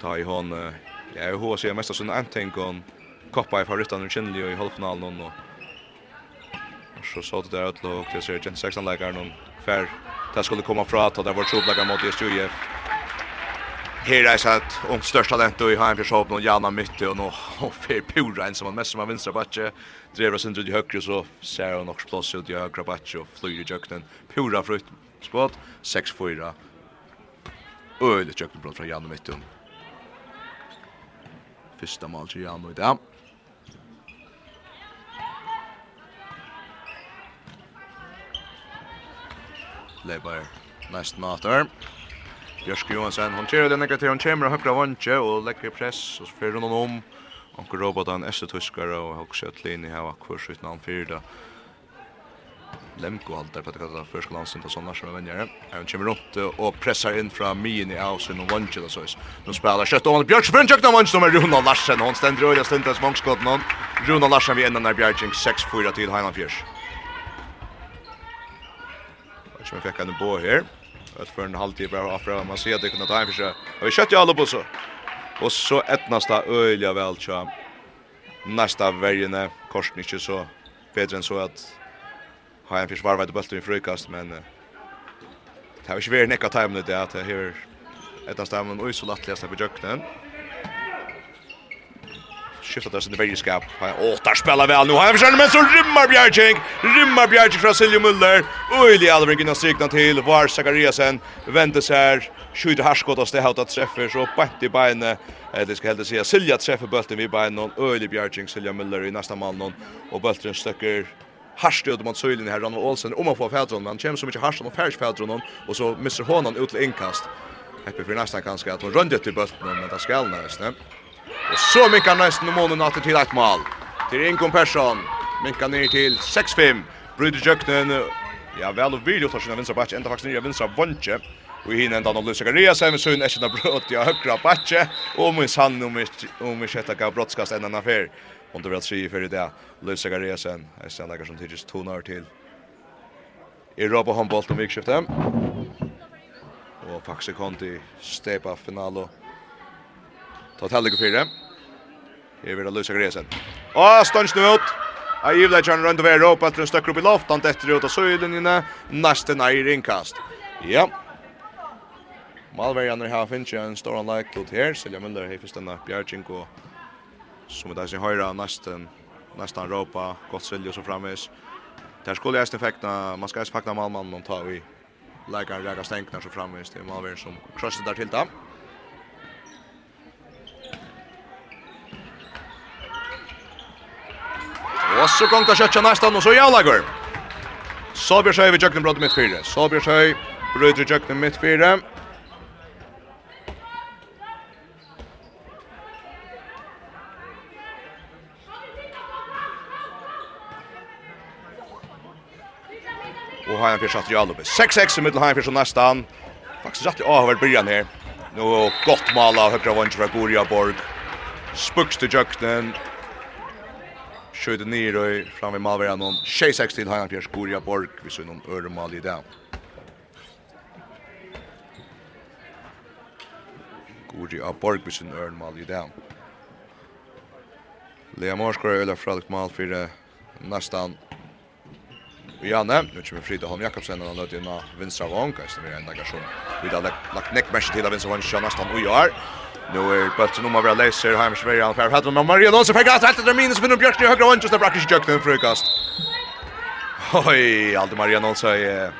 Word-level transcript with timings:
Ta 0.00 0.16
i 0.20 0.24
hånd, 0.24 0.54
ja, 1.14 1.30
jeg 1.30 1.40
håper 1.40 1.60
seg 1.60 1.76
mest 1.76 1.92
av 1.92 1.98
sånne 1.98 2.16
antenk 2.20 2.56
og 2.60 2.82
koppa 3.34 3.62
i 3.62 3.68
favorittene 3.68 4.08
og 4.08 4.12
kjennelig 4.14 4.46
og 4.46 4.52
i 4.52 4.58
halvfinalen 4.60 5.24
og 5.28 5.46
Og 7.00 7.06
så 7.06 7.22
så 7.22 7.40
det 7.42 7.52
der 7.52 7.70
utlåg, 7.70 8.10
det 8.12 8.20
ser 8.22 8.38
16 8.44 8.84
leikaren 8.84 9.16
og 9.16 9.30
fær. 9.64 9.88
Det 10.34 10.44
skulle 10.44 10.62
komma 10.62 10.84
fra 10.84 11.06
at 11.06 11.16
det 11.24 11.32
var 11.36 11.48
tjobleggar 11.48 11.86
mot 11.88 12.02
SJF. 12.04 12.52
Här 14.02 14.24
är 14.24 14.36
så 14.36 14.48
att 14.48 14.80
om 14.88 15.02
största 15.02 15.36
dento 15.36 15.70
i 15.70 15.76
HM 15.76 15.82
en 15.82 15.96
försöp 15.96 16.28
Jana 16.40 16.70
Mytte 16.70 17.06
og 17.06 17.10
och 17.10 17.16
nå 17.16 17.34
och 17.60 17.74
pura 18.14 18.46
en 18.46 18.54
som 18.54 18.64
man 18.64 18.74
mest 18.74 18.90
som 18.90 19.00
har 19.00 19.06
vinstra 19.06 19.32
batje. 19.32 19.72
drev 20.16 20.34
oss 20.34 20.46
inte 20.46 20.60
i 20.60 20.72
höger 20.72 21.00
så 21.00 21.26
ser 21.42 21.74
hon 21.74 21.88
också 21.88 22.08
plats 22.08 22.34
ut 22.34 22.50
i 22.50 22.54
högra 22.54 22.84
backe 22.84 23.18
och 23.18 23.28
flyr 23.28 23.60
i 23.60 23.64
jökten 23.72 24.04
pura 24.34 24.62
frukt 24.62 24.86
skott 25.22 25.58
6-4 25.82 26.54
Öle 28.00 28.32
jökten 28.36 28.60
blott 28.60 28.76
från 28.76 28.88
Janne 28.88 29.08
mitten 29.08 29.44
Första 31.80 32.08
mål 32.08 32.28
till 32.28 32.42
Janne 32.42 32.70
i 32.70 32.74
dag 32.74 32.98
Lebar 40.02 40.46
nästan 40.88 41.24
åter. 41.24 41.66
Bjørsk 42.64 42.90
Johansson 42.90 43.32
hon 43.32 43.46
kör 43.46 43.68
den 43.68 43.82
ekkertir, 43.82 44.08
hon 44.08 44.18
kjemmer 44.20 44.46
av 44.46 44.52
høkra 44.58 44.74
vantje 44.76 45.16
og 45.16 45.46
legger 45.46 45.72
press, 45.72 46.20
og 46.20 46.28
så 46.28 46.34
fyrir 46.40 46.58
hun 46.60 46.72
om. 46.72 46.98
Onker 47.58 47.80
robotan, 47.80 48.24
Estetuskar 48.24 48.92
og 48.96 49.16
linje 49.16 49.64
Lini 49.64 49.88
var 49.90 50.14
kurs 50.20 50.48
navn 50.60 50.76
han 50.76 50.84
fyrda 50.84 51.22
Lemko 53.00 53.34
halter 53.34 53.62
på 53.62 53.70
det 53.70 53.78
kallar 53.78 54.04
första 54.04 54.34
landsen 54.34 54.60
till 54.60 54.70
sådana 54.70 54.94
som 54.94 55.08
är 55.08 55.12
vänjare. 55.12 55.48
Han 55.70 55.86
kommer 55.86 56.04
runt 56.04 56.56
och 56.56 56.80
pressar 56.80 57.18
in 57.18 57.30
från 57.30 57.62
Mini 57.62 57.98
Ausen 57.98 58.40
och 58.40 58.50
Vanchel 58.50 58.84
och 58.84 58.90
sås. 58.90 59.18
Nu 59.46 59.52
spelar 59.52 59.84
kött 59.84 60.06
om 60.06 60.24
Björk 60.24 60.44
för 60.44 60.58
en 60.58 60.66
jökna 60.66 60.90
Vanchel 60.90 61.06
som 61.06 61.22
är 61.22 61.30
Runa 61.30 61.60
Larsen. 61.60 62.00
Hon 62.00 62.14
ständer 62.14 62.42
öliga 62.42 62.64
stundas 62.64 63.00
mångskott 63.00 63.42
någon. 63.44 63.60
Runa 64.06 64.28
Larsen 64.28 64.56
vid 64.56 64.66
ändan 64.66 64.82
där 64.82 64.94
Björking 64.94 65.30
6-4 65.30 65.92
till 65.92 66.10
Heinan 66.10 66.34
Fjärs. 66.34 66.64
Jag 69.58 69.66
tror 69.66 69.80
jag 69.84 69.94
fick 69.94 70.06
en 70.06 70.14
bå 70.18 70.38
här. 70.38 70.64
Ett 71.22 71.28
för 71.28 71.44
en 71.44 71.54
halvtid 71.54 71.90
bara 71.90 72.14
afra 72.16 72.44
man 72.44 72.58
ser 72.58 72.74
att 72.74 72.82
det 72.82 72.88
kunna 72.88 73.06
ta 73.06 73.20
en 73.20 73.26
för 73.26 73.34
sig. 73.34 73.52
Och 73.80 73.86
vi 73.86 73.90
kött 73.90 74.12
ju 74.12 74.16
alla 74.16 74.34
på 74.34 74.46
så. 74.46 74.62
Och 75.40 75.52
så 75.52 75.82
ett 75.82 76.10
nästa 76.10 76.42
öliga 76.42 76.92
väl 76.92 77.16
tja. 77.16 77.46
Nästa 78.46 78.90
värjene 78.90 79.50
korsen 79.68 79.98
inte 79.98 80.18
så 80.18 80.46
bättre 80.94 81.16
än 81.16 81.22
så 81.22 81.38
att 81.38 81.80
ha 82.68 82.78
en 82.78 82.88
försvar 82.88 83.16
vid 83.16 83.32
bulten 83.32 83.58
i 83.58 83.60
frukast 83.60 84.08
men 84.08 84.28
det 84.28 85.92
har 85.92 86.00
ju 86.00 86.10
varit 86.10 86.28
nekka 86.28 86.48
time 86.48 86.82
det 86.86 87.02
att 87.02 87.10
det 87.10 87.22
här 87.22 87.54
ett 88.28 88.38
nästa 88.38 88.64
men 88.64 88.80
oj 88.80 88.92
så 88.92 89.06
lättligast 89.06 89.48
på 89.48 89.54
jöknen 89.54 90.00
skiftar 92.70 92.90
där 92.90 93.00
sin 93.00 93.16
bergskap. 93.16 93.64
Åh, 93.80 94.16
där 94.24 94.34
spelar 94.34 94.66
väl 94.66 94.86
nu. 94.86 94.92
Han 94.92 95.12
försöker 95.12 95.36
men 95.36 95.50
så 95.50 95.58
rimmar 95.58 96.08
Bjerging. 96.08 96.56
Rimmar 96.96 97.26
Bjerging 97.26 97.60
från 97.60 97.74
Silje 97.74 97.98
Müller. 97.98 98.44
Ojli 98.80 99.10
Alvringen 99.10 99.48
har 99.48 99.54
striknat 99.54 99.90
till. 99.90 100.22
Var 100.22 100.46
Zakariasen 100.46 101.20
sig 101.80 101.96
här. 101.96 102.30
Skjuter 102.54 102.82
härskottast 102.82 103.32
det 103.32 103.40
hautat 103.40 103.68
träffar 103.68 104.08
så 104.08 104.28
bänt 104.36 104.62
i 104.62 104.68
benen. 104.68 105.16
Det 105.66 105.76
ska 105.76 105.88
helt 105.88 106.06
säga 106.06 106.24
Silja 106.24 106.56
träffar 106.56 106.86
bulten 106.86 107.16
vid 107.18 107.30
benen. 107.30 107.70
Ojli 107.76 108.08
Bjerging, 108.08 108.48
Silja 108.48 108.72
Müller 108.72 109.06
i 109.06 109.10
nästa 109.10 109.36
man 109.36 109.72
Och 110.10 110.20
bulten 110.20 110.54
stöcker 110.54 111.06
harst 111.56 111.88
ut 111.88 112.04
mot 112.04 112.16
söylen 112.16 112.48
här 112.48 112.60
Ronald 112.60 112.84
Olsen 112.84 113.14
om 113.14 113.26
man 113.26 113.36
får 113.36 113.48
fältron 113.48 113.82
men 113.82 113.98
kommer 113.98 114.16
så 114.16 114.26
mycket 114.26 114.40
harst 114.40 114.60
och 114.60 114.74
färs 114.74 114.96
fältron 114.96 115.40
och 115.68 115.76
så 115.76 115.96
missar 116.00 116.24
honom 116.24 116.56
ut 116.56 116.68
till 116.68 116.82
inkast. 116.82 117.24
Happy 117.84 118.04
för 118.04 118.14
nästan 118.14 118.42
kanske 118.42 118.72
att 118.72 118.82
hon 118.82 118.92
rundar 118.92 119.18
till 119.18 119.34
bulten 119.34 119.56
men 119.62 119.88
det 119.88 119.98
ska 119.98 120.22
nästan. 120.22 120.74
Og 121.50 121.58
så 121.58 121.88
minkar 121.90 122.14
nesten 122.14 122.48
om 122.48 122.54
månen 122.54 122.82
alltid 122.82 123.02
til 123.02 123.16
ett 123.18 123.32
mål. 123.34 123.64
Til 124.10 124.22
Ingun 124.22 124.52
Persson. 124.54 125.00
Minkar 125.42 125.68
ner 125.68 125.88
til 125.90 126.14
6-5. 126.22 126.82
Bryter 127.18 127.42
Jöknen. 127.42 127.90
Ja, 128.60 128.70
vel 128.70 128.94
og 128.94 129.06
videre 129.06 129.30
tar 129.32 129.42
sinne 129.42 129.56
vinstra 129.58 129.74
batch. 129.74 129.96
Enda 129.98 130.12
faktisk 130.12 130.28
nye 130.30 130.42
vinstra 130.44 130.68
vantje. 130.76 131.18
Og 131.64 131.74
i 131.74 131.82
hinne 131.82 131.98
enda 131.98 132.12
noen 132.14 132.30
Lucia 132.30 132.46
Garia. 132.46 132.74
Sæmi 132.74 132.98
sunn 133.02 133.22
er 133.22 133.32
sinne 133.32 133.50
brøt 133.50 133.90
i 133.90 133.98
högra 133.98 134.36
batje. 134.42 134.86
Og 135.18 135.34
minst 135.34 135.58
han 135.58 135.82
om 135.82 136.62
vi 136.62 136.68
sjetta 136.70 136.94
gav 136.94 137.14
brottskast 137.18 137.56
enn 137.56 137.66
enn 137.66 137.78
affær. 137.80 138.06
Om 138.54 138.62
det 138.62 138.70
vil 138.70 138.82
si 138.82 139.08
för 139.08 139.28
det. 139.28 139.50
Lucia 139.82 140.10
Garia 140.10 140.36
sen. 140.36 140.68
Jeg 140.82 140.92
sen 140.92 141.10
lekkar 141.10 141.26
som 141.26 141.38
tidsis 141.38 141.64
tonar 141.64 142.02
til. 142.02 142.26
I 143.76 143.88
Robbo 143.88 144.12
Håndbolt 144.12 144.50
om 144.50 144.56
vikskiftet. 144.56 145.10
Og 146.90 147.02
faktisk 147.02 147.36
kom 147.36 147.56
til 147.56 147.80
stepa 148.00 148.54
finalo. 148.54 149.08
Ta 150.60 150.68
tällig 150.68 150.92
och 150.92 150.98
fyra. 150.98 151.26
Här 152.42 152.54
vill 152.54 152.74
Lucia 152.74 152.96
Gresen. 152.96 153.26
Åh, 153.74 154.02
stångs 154.02 154.34
nu 154.34 154.42
ut. 154.54 154.60
Jag 155.22 155.36
gillar 155.36 155.62
John 155.62 155.82
runt 155.82 156.00
över 156.00 156.10
Europa 156.10 156.46
att 156.46 156.54
den 156.54 156.66
stöcker 156.66 156.90
upp 156.90 156.96
i 156.96 157.00
loftan 157.00 157.40
efter 157.44 157.70
ut 157.70 157.84
av 157.84 157.88
så 157.88 158.00
linjen 158.00 158.62
nästa 158.90 159.34
när 159.34 159.68
inkast. 159.72 160.16
Ja. 160.62 160.90
Malverjan 162.56 163.00
har 163.00 163.26
finns 163.26 163.52
ju 163.52 163.58
en 163.58 163.76
stor 163.76 163.98
anlag 163.98 164.24
ut 164.36 164.50
här. 164.50 164.74
Selja 164.74 165.00
Müller 165.00 165.26
har 165.26 165.54
denna 165.54 165.72
att 165.72 165.86
Bjarchenko 165.86 166.46
som 167.48 167.74
där 167.74 167.86
sin 167.86 168.00
högra 168.00 168.32
nästan 168.32 168.88
nästan 169.38 169.66
Europa. 169.66 170.16
gott 170.30 170.42
Siljo 170.42 170.72
så 170.72 170.82
framis. 170.82 171.30
Där 172.04 172.14
skulle 172.14 172.38
jag 172.38 172.54
effekta, 172.54 173.16
man 173.16 173.28
ska 173.28 173.44
fakta 173.44 173.74
Malman 173.74 174.10
de 174.10 174.22
ta 174.22 174.42
vi 174.42 174.62
lägger 175.32 175.54
en 175.54 175.62
räga 175.62 175.84
stänknar 175.84 176.20
så 176.20 176.28
framvis. 176.28 176.70
Det 176.70 176.78
till 176.78 176.88
Malverjan 176.88 177.16
som 177.16 177.36
krossar 177.56 177.84
där 177.84 177.94
till 177.94 178.08
där. 178.08 178.26
Og 185.00 185.08
så 185.08 185.24
gong 185.26 185.46
gonga 185.46 185.54
kjøtja 185.56 185.80
næstan, 185.80 186.16
og 186.16 186.22
så 186.22 186.32
jallagur. 186.36 186.82
Så 187.94 188.22
blir 188.22 188.32
Sobjørsøy 188.32 188.50
vi 188.52 188.58
jøkken 188.60 188.82
brødde 188.82 189.00
mitt 189.00 189.14
fire. 189.14 189.38
Så 189.44 189.68
blir 189.68 189.80
Sobjørsøy 189.80 190.14
brødde 190.54 190.84
jøkken 190.90 191.16
mitt 191.20 191.36
fire. 191.40 191.78
Og 203.48 203.58
Hajan 203.58 203.78
Fjers 203.78 203.92
satt 203.92 204.10
i 204.10 204.14
Alubi. 204.14 204.42
6-6 204.42 204.98
i 204.98 205.00
middel 205.00 205.20
har 205.20 205.34
Fjers 205.34 205.48
og 205.48 205.54
næstan. 205.54 206.04
Faktisk 206.62 206.84
satt 206.84 207.00
i 207.00 207.08
Ahavert 207.08 207.40
byrjan 207.40 207.68
her. 207.68 207.88
Nå 208.36 208.68
gott 208.84 209.14
mala 209.16 209.48
av 209.48 209.56
høyre 209.56 209.74
vondre 209.74 209.96
fra 209.96 210.12
Goria 210.12 210.44
Borg. 210.44 210.76
Spukste 211.56 212.06
jøknen 212.12 212.74
skjuter 214.40 214.64
ner 214.64 214.96
och 214.96 215.26
fram 215.26 215.52
vid 215.52 215.62
Malvera 215.62 215.96
någon 215.96 216.14
26 216.24 216.74
till 216.74 216.88
Hajan 216.88 217.08
Pierre 217.08 217.22
Skoria 217.22 217.60
Borg 217.60 217.88
vi 218.04 218.10
såg 218.10 218.26
någon 218.26 218.42
Örmal 218.48 218.94
i 218.94 219.00
där. 219.00 219.22
Goria 224.08 224.52
Borg 224.60 224.80
vi 224.84 224.90
såg 224.90 225.08
Örmal 225.08 225.58
i 225.58 225.64
där. 225.64 225.90
Lea 228.10 228.36
Marskar 228.36 228.68
eller 228.68 228.94
Fredrik 228.94 229.28
Mal 229.28 229.50
för 229.50 229.88
nästan 230.38 230.96
Janne, 232.42 232.82
nu 232.82 233.02
kommer 233.02 233.22
Frida 233.22 233.46
Holm 233.46 233.62
Jakobsen 233.62 234.00
han 234.00 234.16
löter 234.16 234.38
in 234.38 234.48
av 234.48 234.62
Vinstra 234.78 235.06
Vankas, 235.06 235.58
det 235.62 235.68
är 235.68 235.76
en 235.76 235.84
negation. 235.84 236.20
Vi 236.62 236.68
har 236.68 236.82
lagt 237.14 237.34
neckmatch 237.34 237.70
till 237.70 237.84
av 237.84 237.90
Vinstra 237.90 238.10
Vankas, 238.10 238.42
nästan 238.42 238.70
och 238.70 238.80
gör. 238.80 239.12
Nu 239.72 239.78
är 239.94 240.10
bulten 240.10 240.46
om 240.46 240.56
å 240.56 240.60
läser. 240.60 240.74
leiser, 240.74 241.16
Heimer 241.16 241.36
Sverige, 241.36 241.62
han 241.62 241.74
færre 241.74 241.94
hattelen, 241.94 242.18
og 242.18 242.26
Maria 242.26 242.50
Lonsen 242.50 242.74
færre 242.74 242.88
gatt, 242.88 243.04
etter 243.06 243.34
minus, 243.34 243.60
vinner 243.62 243.78
i 244.02 244.08
högra 244.10 244.26
ånd, 244.26 244.42
just 244.42 244.52
det 244.52 244.58
brakkes 244.58 244.82
i 244.82 244.90
jøkken, 244.90 245.20
frukast. 245.22 245.70
Oj, 247.14 247.76
Alde 247.78 247.96
Maria 247.96 248.18
Lonsson 248.18 248.56
Lonsen, 248.58 248.90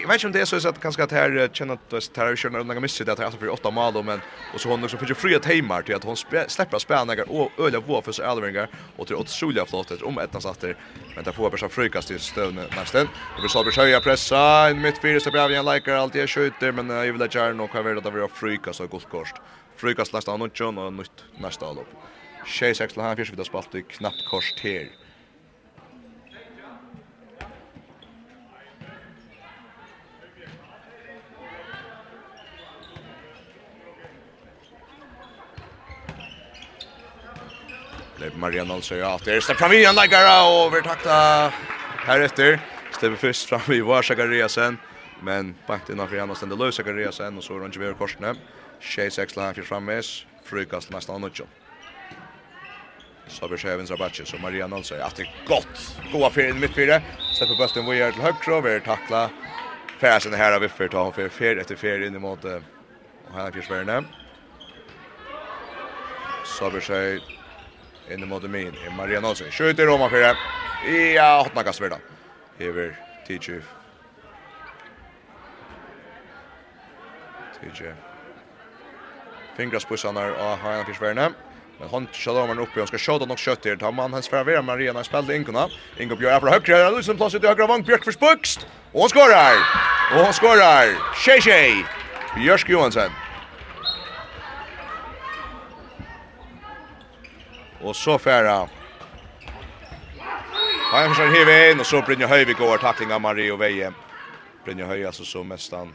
jag 0.00 0.08
vet 0.08 0.14
inte 0.14 0.26
om 0.26 0.32
det 0.32 0.40
är 0.40 0.44
så 0.44 0.68
att 0.68 0.80
kanske 0.80 1.02
att 1.02 1.10
här 1.10 1.50
känner 1.52 1.74
att 1.74 1.90
det 1.90 2.16
här 2.16 2.36
kör 2.36 2.50
några 2.50 2.80
missar 2.80 3.04
det 3.04 3.18
alltså 3.18 3.38
för 3.38 3.48
åtta 3.48 3.70
mål 3.70 4.04
men 4.04 4.22
och 4.50 4.60
så 4.60 4.68
hon 4.70 4.84
också 4.84 4.98
fick 4.98 5.08
ju 5.08 5.14
fria 5.14 5.40
timmar 5.40 5.82
till 5.82 5.94
att 5.94 6.04
hon 6.04 6.16
släpper 6.48 6.78
spelningar 6.78 7.30
och 7.30 7.60
öliga 7.60 7.80
vår 7.80 8.02
för 8.02 8.12
så 8.12 8.22
Alvingar 8.24 8.68
och 8.96 9.06
till 9.06 9.16
otroliga 9.16 9.66
flottet 9.66 10.02
om 10.02 10.18
ett 10.18 10.42
satter 10.42 10.76
men 11.14 11.24
där 11.24 11.32
får 11.32 11.50
bara 11.50 11.68
frukast 11.68 12.10
i 12.10 12.18
stöden 12.18 12.68
nästan 12.70 13.08
det 13.34 13.42
vill 13.42 13.50
så 13.50 13.64
börjar 13.64 13.86
jag 13.86 14.02
pressa 14.02 14.70
in 14.70 14.80
mitt 14.80 15.00
fyra 15.00 15.20
så 15.20 15.30
blir 15.30 15.50
en 15.50 15.64
likar 15.64 15.94
allt 15.94 16.14
jag 16.14 16.30
skjuter 16.30 16.72
men 16.72 16.90
jag 16.90 17.12
vill 17.12 17.22
att 17.22 17.56
nog 17.56 17.72
kan 17.72 17.84
vara 17.84 17.98
att 17.98 18.04
vara 18.04 18.28
frukast 18.28 18.80
och 18.80 18.90
gott 18.90 19.08
kost 19.08 19.36
frukast 19.76 20.12
nästa 20.12 20.32
annorlunda 20.32 20.82
och 20.82 20.92
nytt 20.92 21.24
nästa 21.34 21.72
lopp 21.72 21.94
6-6 22.44 23.02
han 23.02 23.16
fyrs 23.16 23.32
vi 23.32 23.36
har 23.36 23.44
spalt 23.44 23.74
i 23.74 23.82
knappt 23.82 24.22
kors 24.24 24.52
till 24.52 24.88
Leif 38.22 38.34
Marian 38.38 38.68
Nolsøy 38.70 39.00
ja, 39.00 39.16
det 39.24 39.32
er 39.34 39.40
stedet 39.42 39.58
fram 39.58 39.72
i 39.74 39.80
en 39.82 39.96
leggere, 39.98 40.34
og 40.46 40.68
vi 40.70 40.82
takta 40.86 41.14
her 42.04 42.22
etter. 42.22 42.60
Stedet 42.94 43.18
først 43.18 43.48
fram 43.50 43.72
i 43.74 43.80
var 43.82 44.06
Sakariasen, 44.06 44.76
men 45.26 45.56
bakt 45.66 45.90
innanfor 45.90 46.20
Janne 46.20 46.36
stendte 46.38 46.58
løs 46.60 46.78
Sakariasen, 46.78 47.40
og 47.40 47.42
så 47.42 47.58
rundt 47.58 47.78
vi 47.80 47.88
over 47.88 47.98
korsene. 47.98 48.36
Tjej 48.78 49.10
seks 49.16 49.34
lang 49.34 49.56
fyrt 49.56 49.66
frammes, 49.66 50.12
frukast 50.46 50.94
mest 50.94 51.10
av 51.10 51.18
nødgjøn. 51.24 51.50
Så 53.26 53.50
blir 53.50 53.58
Sjevins 53.58 53.90
Rabatje, 53.90 54.28
så 54.28 54.38
Marian 54.38 54.70
Nolsøy, 54.70 55.00
ja, 55.00 55.10
det 55.16 55.26
er 55.26 55.34
godt. 55.50 55.82
Goa 56.14 56.30
fyrin 56.30 56.62
midtfyre, 56.62 57.02
stedet 57.32 57.58
bøsten 57.58 57.90
vi 57.90 57.98
er 57.98 58.14
til 58.14 58.22
høyre, 58.22 58.54
og 58.54 58.64
vi 58.68 58.76
er 58.76 58.86
takla 58.86 59.26
Færsen 59.98 60.34
her 60.34 60.50
har 60.54 60.62
vi 60.62 60.70
fyrt, 60.70 60.94
og 60.94 61.14
han 61.18 61.30
fyrt 61.30 61.58
etter 61.62 61.78
fyrt 61.78 62.06
inn 62.06 62.14
i 62.18 62.22
måte, 62.22 62.60
og 63.26 63.34
her 63.34 63.50
er 63.50 63.54
fyrt 63.58 63.70
Så 66.46 66.70
blir 66.70 66.82
Sjevins 66.82 67.31
inn 68.10 68.28
mot 68.28 68.42
min. 68.42 68.74
Maria 68.96 69.34
så 69.34 69.44
skjuter 69.44 69.86
Roma 69.86 70.08
för 70.10 70.20
det. 70.20 70.36
Ja, 71.14 71.46
åtta 71.46 71.62
kast 71.62 71.80
då. 71.80 71.98
Hever 72.58 72.96
TJ. 73.26 73.60
TJ. 77.60 77.92
Fingraspussarna 79.56 80.20
och 80.20 80.58
har 80.58 80.72
han 80.72 80.84
försvärna. 80.84 81.32
Men 81.78 81.88
han 81.88 82.06
skjuter 82.12 82.46
man 82.46 82.58
upp 82.58 82.76
och 82.76 82.88
ska 82.88 82.98
skjuta 82.98 83.24
något 83.26 83.38
kött 83.38 83.62
där. 83.62 83.76
Tar 83.76 83.92
man 83.92 84.12
hans 84.12 84.28
för 84.28 84.44
Vera 84.44 84.62
Maria 84.62 84.92
när 84.92 85.02
spelade 85.02 85.36
Ingona. 85.36 85.68
Ingo 85.98 86.16
Björn 86.16 86.40
från 86.40 86.52
högra. 86.52 86.90
Lusen 86.90 87.16
plats 87.16 87.34
ut 87.34 87.44
i 87.44 87.46
högra 87.46 87.66
vång 87.66 87.82
Björk 87.82 88.04
för 88.04 88.12
spukst. 88.12 88.66
Och 88.92 89.00
hon 89.00 89.08
skorar. 89.08 89.54
Och 90.14 90.24
hon 90.24 90.32
skorar. 90.32 90.86
Shay 91.14 91.40
Shay. 91.40 91.84
Björk 92.36 92.68
Johansson. 92.68 93.10
Og 97.82 97.96
så 97.96 98.18
færa. 98.18 98.68
Han 100.92 101.06
Hansson 101.06 101.32
hiver 101.32 101.70
inn, 101.70 101.80
og 101.80 101.86
så 101.88 102.02
Brynja 102.04 102.28
Höjvik 102.28 102.58
går 102.60 102.82
takling 102.82 103.12
av 103.12 103.20
Marie 103.24 103.52
og 103.52 103.62
Veie. 103.62 103.88
Brynja 104.64 104.86
Höj 104.86 105.06
altså 105.08 105.24
så 105.24 105.40
mästan. 105.42 105.94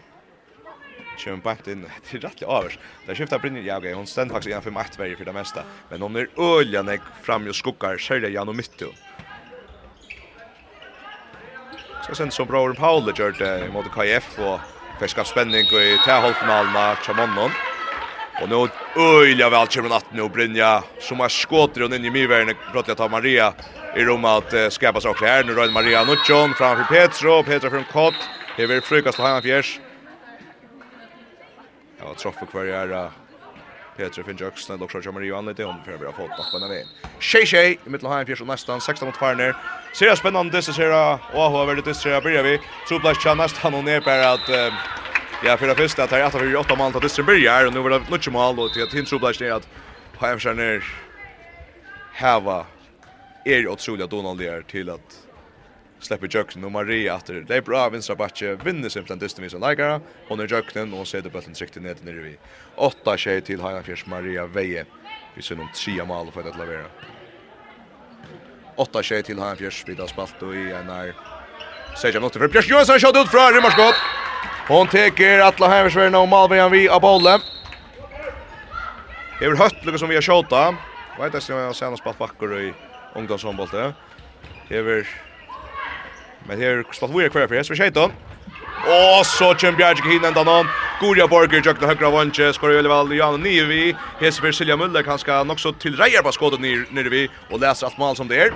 Kjøm 1.18 1.42
bakt 1.42 1.68
inn, 1.70 1.84
det 2.10 2.18
er 2.18 2.24
rettelig 2.26 2.50
avers. 2.50 2.80
Det 3.06 3.14
er 3.14 3.20
skiftet 3.20 3.44
Brynja, 3.44 3.62
ja, 3.62 3.78
okay. 3.78 3.94
hun 3.94 4.10
stender 4.10 4.36
faktisk 4.36 4.52
igjen 4.52 4.66
5-1 4.66 4.98
verger 4.98 5.20
for 5.20 5.30
det 5.30 5.36
meste. 5.38 5.66
Men 5.92 6.02
hun 6.02 6.18
er 6.18 6.34
øljene 6.42 6.98
fram 7.22 7.48
i 7.48 7.54
skukkar, 7.54 8.02
særlig 8.02 8.34
gjennom 8.34 8.58
midtjø. 8.58 8.90
Så 12.08 12.16
sen 12.16 12.32
som 12.32 12.48
bror 12.48 12.74
Paul 12.74 13.14
gjør 13.14 13.38
det 13.38 13.54
mot 13.74 13.86
KF, 13.94 14.34
og 14.40 14.60
fikk 15.00 15.14
skapt 15.14 15.30
spenning 15.30 15.70
i 15.70 15.98
T-halvfinalen 16.06 16.74
av 16.74 17.02
Chamonnon. 17.06 17.54
Och 18.42 18.50
nu 18.50 18.68
öjliga 19.02 19.50
väl 19.50 19.68
kommer 19.68 19.90
natten 19.90 20.20
nu 20.20 20.30
Brynja 20.30 20.84
som 21.00 21.20
har 21.20 21.30
skåter 21.30 21.82
hon 21.82 21.94
in 21.94 22.06
i 22.06 22.10
myrvärden 22.10 22.56
brottet 22.72 23.00
av 23.00 23.12
Maria 23.12 23.54
i 23.96 24.04
rum 24.04 24.26
att 24.26 24.54
eh, 24.54 24.70
skapa 24.70 25.02
saker 25.02 25.26
här. 25.26 25.44
Nu 25.44 25.54
rör 25.54 25.70
Maria 25.70 26.04
Nutsson 26.04 26.54
framför 26.54 26.84
Petro, 26.84 27.44
Petro 27.44 27.70
från 27.70 27.84
Kott. 27.84 28.30
Det 28.58 28.64
är 28.64 28.68
väl 28.68 28.82
frukast 28.82 29.20
han 29.20 29.42
fjärs. 29.42 29.80
Ja, 32.00 32.14
träffa 32.14 32.46
kvar 32.46 32.66
är 32.66 33.12
Petro 33.98 34.24
Finn 34.24 34.38
Jackson 34.40 34.82
och 34.82 34.92
Charles 34.92 35.14
Maria 35.14 35.38
Anlite 35.38 35.64
hon 35.64 35.84
för 35.86 35.98
bra 35.98 36.12
fått 36.12 36.38
bakom 36.38 36.62
den 36.62 36.70
vägen. 36.70 36.88
Tjej 37.20 37.46
tjej 37.46 37.80
i 37.86 37.90
mitten 37.90 38.12
av 38.12 38.26
fjärs 38.26 38.42
och 38.42 38.48
nästan 38.48 38.82
16 38.82 39.06
mot 39.06 39.18
Farner. 39.18 39.56
Ser 39.94 40.16
spännande 40.16 40.62
så 40.62 40.74
ser 40.74 40.90
jag 40.90 41.20
och 41.34 41.68
hur 41.68 41.82
det 41.82 41.94
ser 41.94 42.10
jag 42.10 42.24
börjar 42.24 42.44
vi. 42.44 42.60
Så 42.90 43.00
plats 43.00 43.26
nästan 43.26 43.74
hon 43.74 43.88
är 43.88 44.02
på 44.02 44.10
att 44.10 44.50
Ja, 45.44 45.58
för 45.58 45.68
det 45.68 45.76
första 45.76 46.04
att 46.04 46.10
det 46.10 46.18
är 46.18 46.24
att 46.24 46.42
vi 46.42 46.56
åtta 46.56 46.76
mål 46.76 46.96
att 46.96 47.16
det 47.16 47.24
börjar 47.24 47.66
och 47.66 47.74
nu 47.74 47.80
var 47.80 47.90
det 47.90 48.10
något 48.10 48.28
mål 48.28 48.60
och 48.60 48.74
till 48.74 48.84
att 48.84 48.94
hinna 48.94 49.06
så 49.06 49.20
ner 49.20 49.52
att 49.52 49.68
Hemskär 50.20 50.54
ner 50.54 50.84
hava 52.12 52.66
är 53.44 53.68
otroliga 53.68 54.08
Donald 54.08 54.40
där 54.40 54.62
till 54.62 54.90
att 54.90 55.28
släppa 56.00 56.26
Jöksen 56.30 56.64
och 56.64 56.72
Maria 56.72 57.16
efter. 57.16 57.34
Det 57.34 57.56
är 57.56 57.62
bra 57.62 57.90
vinstra 57.90 58.16
backe, 58.16 58.56
vinner 58.56 58.90
simpelthen 58.90 59.20
dysten 59.20 59.44
vis 59.44 59.54
av 59.54 59.60
leikare. 59.60 60.02
Hon 60.28 60.40
är 60.40 60.48
Jöksen 60.48 60.94
og 60.94 61.08
sätter 61.08 61.30
bullen 61.30 61.54
tryckte 61.54 61.80
ner 61.80 61.96
nere 62.02 62.22
vi 62.22 62.38
Åtta 62.76 63.18
tjej 63.18 63.42
till 63.42 63.62
Hajan 63.62 63.84
Fjärs 63.84 64.06
Maria 64.06 64.48
Veje. 64.48 64.86
Vi 65.36 65.42
ser 65.42 65.60
om 65.60 65.70
trea 65.70 66.06
mål 66.06 66.32
för 66.32 66.50
att 66.50 66.56
lavera. 66.56 66.90
Åtta 68.76 69.04
tjej 69.04 69.24
till 69.24 69.40
Hajan 69.40 69.58
Fjärs 69.58 69.84
vid 69.88 70.10
spalt 70.10 70.42
och 70.42 70.56
i 70.56 70.72
en 70.72 70.90
är... 70.90 71.16
Sejan 71.94 72.24
åter 72.24 72.40
för 72.40 72.48
Björk 72.48 72.70
Johansson 72.70 73.00
skjøtt 73.00 73.16
ut 73.16 73.30
från 73.30 73.54
Rimmarskott 73.54 73.96
Hon 74.68 74.88
teker 74.88 75.40
alla 75.40 75.68
Heimersverna 75.68 76.20
och 76.20 76.28
Malvian 76.28 76.72
vi 76.72 76.90
av 76.90 77.02
bollen. 77.02 77.40
Det 79.40 79.46
är 79.46 79.56
hött 79.56 79.86
lukka 79.86 79.98
som 79.98 80.10
vi 80.10 80.16
har 80.16 80.22
skjuta. 80.22 80.76
Vet 81.20 81.34
inte 81.34 81.54
om 81.54 81.60
jag 81.60 81.66
har 81.66 81.74
senast 81.74 82.02
spalt 82.02 82.18
backor 82.18 82.62
i 82.62 82.74
ungdomshåndbollet. 83.16 83.96
Det 84.70 84.78
är 84.78 85.08
Men 86.48 86.62
här 86.62 86.86
spalt 86.94 87.12
vi 87.16 87.30
kvar 87.30 87.48
för 87.48 87.60
oss. 87.60 87.72
Vi 87.72 87.76
skjuter. 87.76 88.10
Och 88.86 89.26
så 89.26 89.56
kör 89.56 89.72
Bjerg 89.72 90.12
hin 90.12 90.26
ända 90.26 90.44
någon. 90.44 90.68
Gorja 91.02 91.28
Borger 91.28 91.62
jökna 91.66 91.88
högra 91.88 92.10
vanje. 92.10 92.54
Skor 92.54 92.72
ju 92.72 92.82
väl 92.82 93.18
Jan 93.18 93.42
Nivi. 93.42 93.96
Hesver 94.20 94.52
Silja 94.52 94.78
Muller 94.78 95.04
kanske 95.04 95.40
också 95.40 95.74
till 95.74 95.96
rejer 95.96 96.22
på 96.22 96.32
skottet 96.32 96.60
ner 96.60 96.86
nere 96.92 97.10
vi 97.10 97.30
och 97.50 97.60
läser 97.60 97.88
allt 97.88 97.98
mål 97.98 98.16
som 98.16 98.28
det 98.28 98.42
är. 98.42 98.52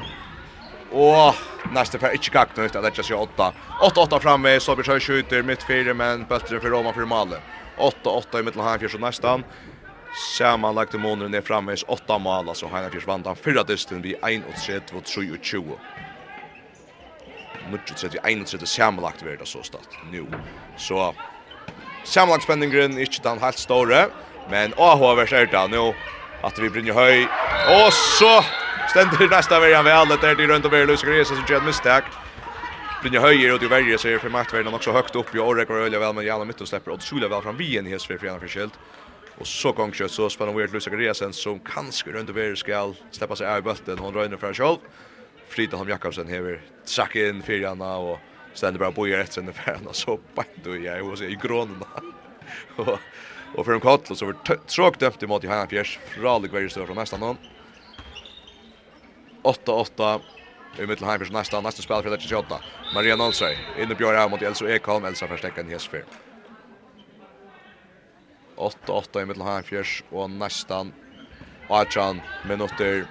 Och 0.91 1.35
nästa 1.71 1.97
per 1.97 2.13
inte 2.13 2.29
kakt 2.29 2.57
nu 2.57 2.65
att 2.65 2.73
lägga 2.73 3.03
sig 3.03 3.15
åtta. 3.15 3.53
8-8 3.79 4.19
framme 4.19 4.59
så 4.59 4.75
blir 4.75 4.93
det 4.93 4.99
skjuter 4.99 5.43
mitt 5.43 5.63
fyra 5.63 5.93
men 5.93 6.25
bättre 6.25 6.59
för 6.59 6.69
Roma 6.69 6.93
för 6.93 7.05
Malle. 7.05 7.35
8-8 7.77 8.39
i 8.39 8.43
mitten 8.43 8.61
här 8.61 8.77
för 8.77 8.87
så 8.87 8.97
nästan. 8.97 9.43
Sammanlagt 10.11 10.93
i 10.93 10.97
månaden 10.97 11.33
är 11.33 11.41
framme 11.41 11.75
8 11.87 12.17
mål 12.17 12.49
alltså 12.49 12.67
Heina 12.67 12.89
Fjärs 12.89 13.07
vann 13.07 13.23
den 13.23 13.35
förra 13.35 13.63
dysten 13.63 14.01
vi 14.01 14.15
1-3 14.15 14.93
mot 14.93 15.07
och 15.33 15.43
20. 15.43 15.79
Nu 17.63 17.77
31 17.77 18.69
sammanlagt 18.69 19.21
värda 19.21 19.45
så 19.45 19.63
stad 19.63 19.87
nu. 20.11 20.27
Så 20.77 21.15
sammanlagt 22.03 22.43
spänningen 22.43 22.97
är 22.97 22.99
inte 22.99 23.29
den 23.29 23.39
helt 23.39 23.57
stora 23.57 24.07
men 24.49 24.73
AH 24.77 24.99
vad 24.99 25.33
är 25.33 25.45
det 25.45 25.67
nu 25.67 25.93
att 26.43 26.59
vi 26.59 26.69
brinner 26.69 26.93
höj 26.93 27.23
och 27.87 27.93
så 27.93 28.43
Ständer 28.91 29.29
nästa 29.29 29.59
värjan 29.59 29.85
väl 29.85 30.07
där 30.07 30.35
det 30.35 30.47
runt 30.47 30.65
och 30.65 30.73
väl 30.73 30.87
Luis 30.87 31.03
Gresa 31.03 31.35
som 31.35 31.45
gör 31.49 31.57
ett 31.57 31.65
misstag. 31.65 32.03
Brinja 33.01 33.21
höjer 33.21 33.55
ut 33.55 33.63
i 33.63 33.67
värje 33.67 33.97
så 33.97 34.07
är 34.07 34.17
för 34.17 34.29
matchvärden 34.29 34.73
också 34.73 34.91
högt 34.91 35.15
upp 35.15 35.35
i 35.35 35.39
Orrek 35.39 35.69
och 35.69 35.75
Ölja 35.75 35.99
väl 35.99 36.13
men 36.13 36.25
Jalla 36.25 36.45
mitten 36.45 36.67
släpper 36.67 36.91
och 36.91 37.01
Sula 37.01 37.27
väl 37.27 37.41
fram 37.41 37.57
vien 37.57 37.87
i 37.87 37.89
Hesfer 37.89 38.17
för 38.17 38.39
förskilt. 38.39 38.73
Och 39.37 39.47
så 39.47 39.71
gång 39.71 39.93
kött 39.93 40.11
så 40.11 40.29
spelar 40.29 40.53
Weird 40.53 40.71
Luis 40.71 40.85
Gresa 40.85 41.31
som 41.31 41.59
kanske 41.59 42.11
runt 42.11 42.29
och 42.29 42.37
väl 42.37 42.57
ska 42.57 42.93
släppa 43.11 43.35
sig 43.35 43.47
av 43.47 43.63
bulten 43.63 43.99
hon 43.99 44.13
rör 44.13 44.37
för 44.37 44.53
själv. 44.53 44.77
Frida 45.49 45.77
Holm 45.77 45.89
Jakobsen 45.89 46.27
hever 46.27 46.61
track 46.95 47.15
in 47.15 47.43
fyrjarna 47.43 47.97
och 47.97 48.19
ständer 48.53 48.79
bara 48.79 48.91
bojar 48.91 49.19
efter 49.19 49.41
den 49.41 49.53
färjan 49.53 49.87
och 49.87 49.95
så 49.95 50.19
bant 50.35 50.67
och 50.67 50.77
jag 50.77 51.03
hos 51.03 51.21
i 51.21 51.37
grånorna. 51.41 51.87
och 53.55 53.65
för 53.65 53.73
en 53.73 53.79
kottel 53.79 54.15
så 54.15 54.25
var 54.25 54.35
tråkdömt 54.67 55.23
emot 55.23 55.43
i 55.43 55.47
Hajan 55.47 55.67
Fjärs. 55.67 55.99
Fralik 56.07 56.51
var 56.51 56.59
ju 56.59 56.69
större 56.69 56.85
från 56.85 56.97
nästan 56.97 57.19
någon. 57.19 57.37
8-8 59.43 60.21
i 60.79 60.85
mitt 60.87 61.01
heim 61.01 61.25
så 61.25 61.33
nästa 61.33 61.61
nästa 61.61 61.81
spel 61.81 62.03
för 62.03 62.09
det 62.09 62.21
28. 62.21 62.59
Maria 62.93 63.15
Nolsøy 63.15 63.57
inne 63.75 63.95
bjør 63.95 64.15
av 64.23 64.29
mot 64.31 64.41
Elsa 64.41 64.65
Ekholm. 64.69 65.05
Elsa 65.05 65.27
förstärker 65.27 65.63
Hesfer. 65.63 66.03
8-8 68.57 69.21
i 69.21 69.25
mitt 69.25 69.41
heimfjers 69.41 70.03
och 70.09 70.29
nästan 70.29 70.93
Archan 71.69 72.21
minuter 72.41 73.07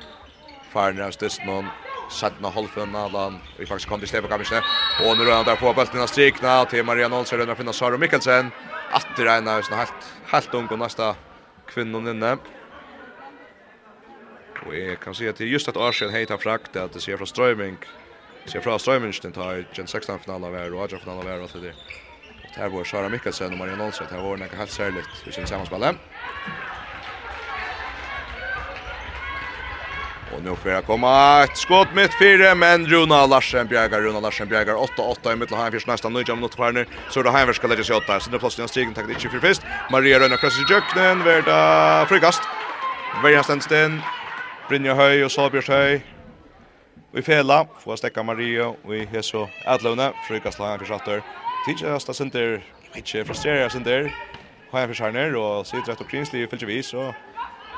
Farners 0.73 1.17
Distnon 1.17 1.71
Sætna 2.09 2.49
Holfen 2.49 2.95
Alan 2.95 3.41
vi 3.59 3.67
faktisk 3.67 3.89
kom 3.89 4.01
til 4.01 4.09
stedet 4.09 4.25
på 4.25 4.29
kammersen 4.29 4.63
og 4.99 5.17
nu 5.17 5.25
rønner 5.25 5.45
der 5.45 5.57
på 5.57 5.73
bøltene 5.73 6.07
strikna. 6.09 6.65
Til 6.65 6.85
Maria 6.85 7.09
Nolsøy 7.09 7.39
rønner 7.39 7.55
finna 7.57 7.73
Sara 7.73 7.97
Mikkelsen. 7.97 8.53
Atter 8.93 9.29
en 9.39 9.49
helt, 9.49 10.09
helt 10.33 10.55
ung 10.55 10.73
og 10.73 10.79
næsta 10.79 11.15
kvinnen 11.67 12.09
inne. 12.09 12.39
Og 14.67 14.75
jeg 14.77 15.01
kan 15.01 15.15
si 15.15 15.27
at 15.27 15.39
det 15.39 15.47
er 15.47 15.53
just 15.53 15.69
et 15.69 15.77
att 15.77 15.83
Arsen 15.83 16.11
hejta 16.11 16.37
frakt 16.37 16.77
at 16.77 16.93
det 16.95 17.03
ser 17.03 17.17
fra 17.17 17.27
strøyming 17.27 17.79
Ser 18.47 18.61
fra 18.61 18.79
strøyming 18.79 19.23
den 19.23 19.33
tar 19.33 19.65
gen 19.75 19.87
16 19.87 20.19
finalen 20.19 20.45
av 20.45 20.53
var 20.53 20.75
og 20.75 20.83
18 20.85 21.01
finalen 21.01 21.27
var 21.27 21.41
och 21.41 21.51
så 21.51 21.59
där. 21.59 21.75
Och 22.45 22.57
her 22.57 22.69
var 22.69 22.85
Sara 22.85 23.09
Mikkelsen 23.09 23.53
og 23.53 23.59
Maria 23.59 23.77
Nolsen. 23.77 24.07
her 24.11 24.23
var 24.23 24.37
något 24.37 24.55
helt 24.55 24.71
särligt 24.71 25.27
i 25.27 25.33
sin 25.33 25.47
samspel. 25.47 25.97
Og 30.33 30.43
nu 30.43 30.55
får 30.57 30.71
jeg 30.71 30.85
komme 30.87 31.09
et 31.43 31.59
skott 31.59 31.95
mitt 31.95 32.15
fire, 32.19 32.55
men 32.55 32.87
Runa 32.87 33.27
Larsen 33.27 33.69
Bjergar 33.69 34.03
Runa 34.03 34.21
Larsen 34.21 34.49
Bjergar 34.49 34.75
8-8 34.75 35.33
i 35.33 35.37
mitt 35.37 35.53
av 35.53 35.71
för 35.71 35.91
nesten 35.91 36.13
nöjda 36.13 36.35
minut 36.35 36.55
för 36.55 36.73
nu 36.73 36.87
så 37.11 37.21
er 37.21 37.25
det 37.25 37.31
här 37.31 37.53
skal 37.53 37.71
legge 37.71 37.85
seg 37.85 38.03
sig 38.07 38.21
så 38.21 38.31
det 38.31 38.37
er 38.37 38.39
plass 38.39 38.55
til 38.55 38.63
en 38.63 38.69
stigen 38.69 38.95
takk 38.95 39.07
det 39.07 39.17
ikke 39.17 39.31
for 39.31 39.41
fest 39.41 39.63
Maria 39.91 40.19
Røyna 40.19 40.37
Krasse 40.37 40.63
i 40.63 40.65
Krasnijöknen 40.65 41.25
verda 41.25 42.07
frikast 42.07 42.43
Värja 43.23 43.43
Stensten 43.43 44.03
Brynja 44.71 44.93
Høy 44.95 45.25
og 45.27 45.33
Solbjørs 45.35 45.67
Høy. 45.67 45.97
Vi 47.11 47.23
fela, 47.27 47.65
få 47.83 47.97
stekka 47.99 48.23
Maria 48.23 48.69
og 48.69 48.85
vi 48.87 49.01
har 49.11 49.25
så 49.27 49.49
ætløvne, 49.67 50.13
frukast 50.23 50.61
lagen 50.63 50.85
for 50.85 50.93
sattur. 50.93 51.25
Tidsi 51.67 51.89
høsta 51.91 52.15
synder, 52.15 52.61
ikke 52.95 53.25
frustrerer 53.27 53.73
synder, 53.75 54.07
har 54.71 54.85
jeg 54.85 54.93
for 54.93 55.01
skjerner, 55.01 55.35
og 55.35 55.67
sitter 55.67 55.91
rett 55.91 56.05
og 56.07 56.11
krinslig 56.13 56.47
fylgje 56.53 56.71
vis, 56.71 56.93
og 56.95 57.19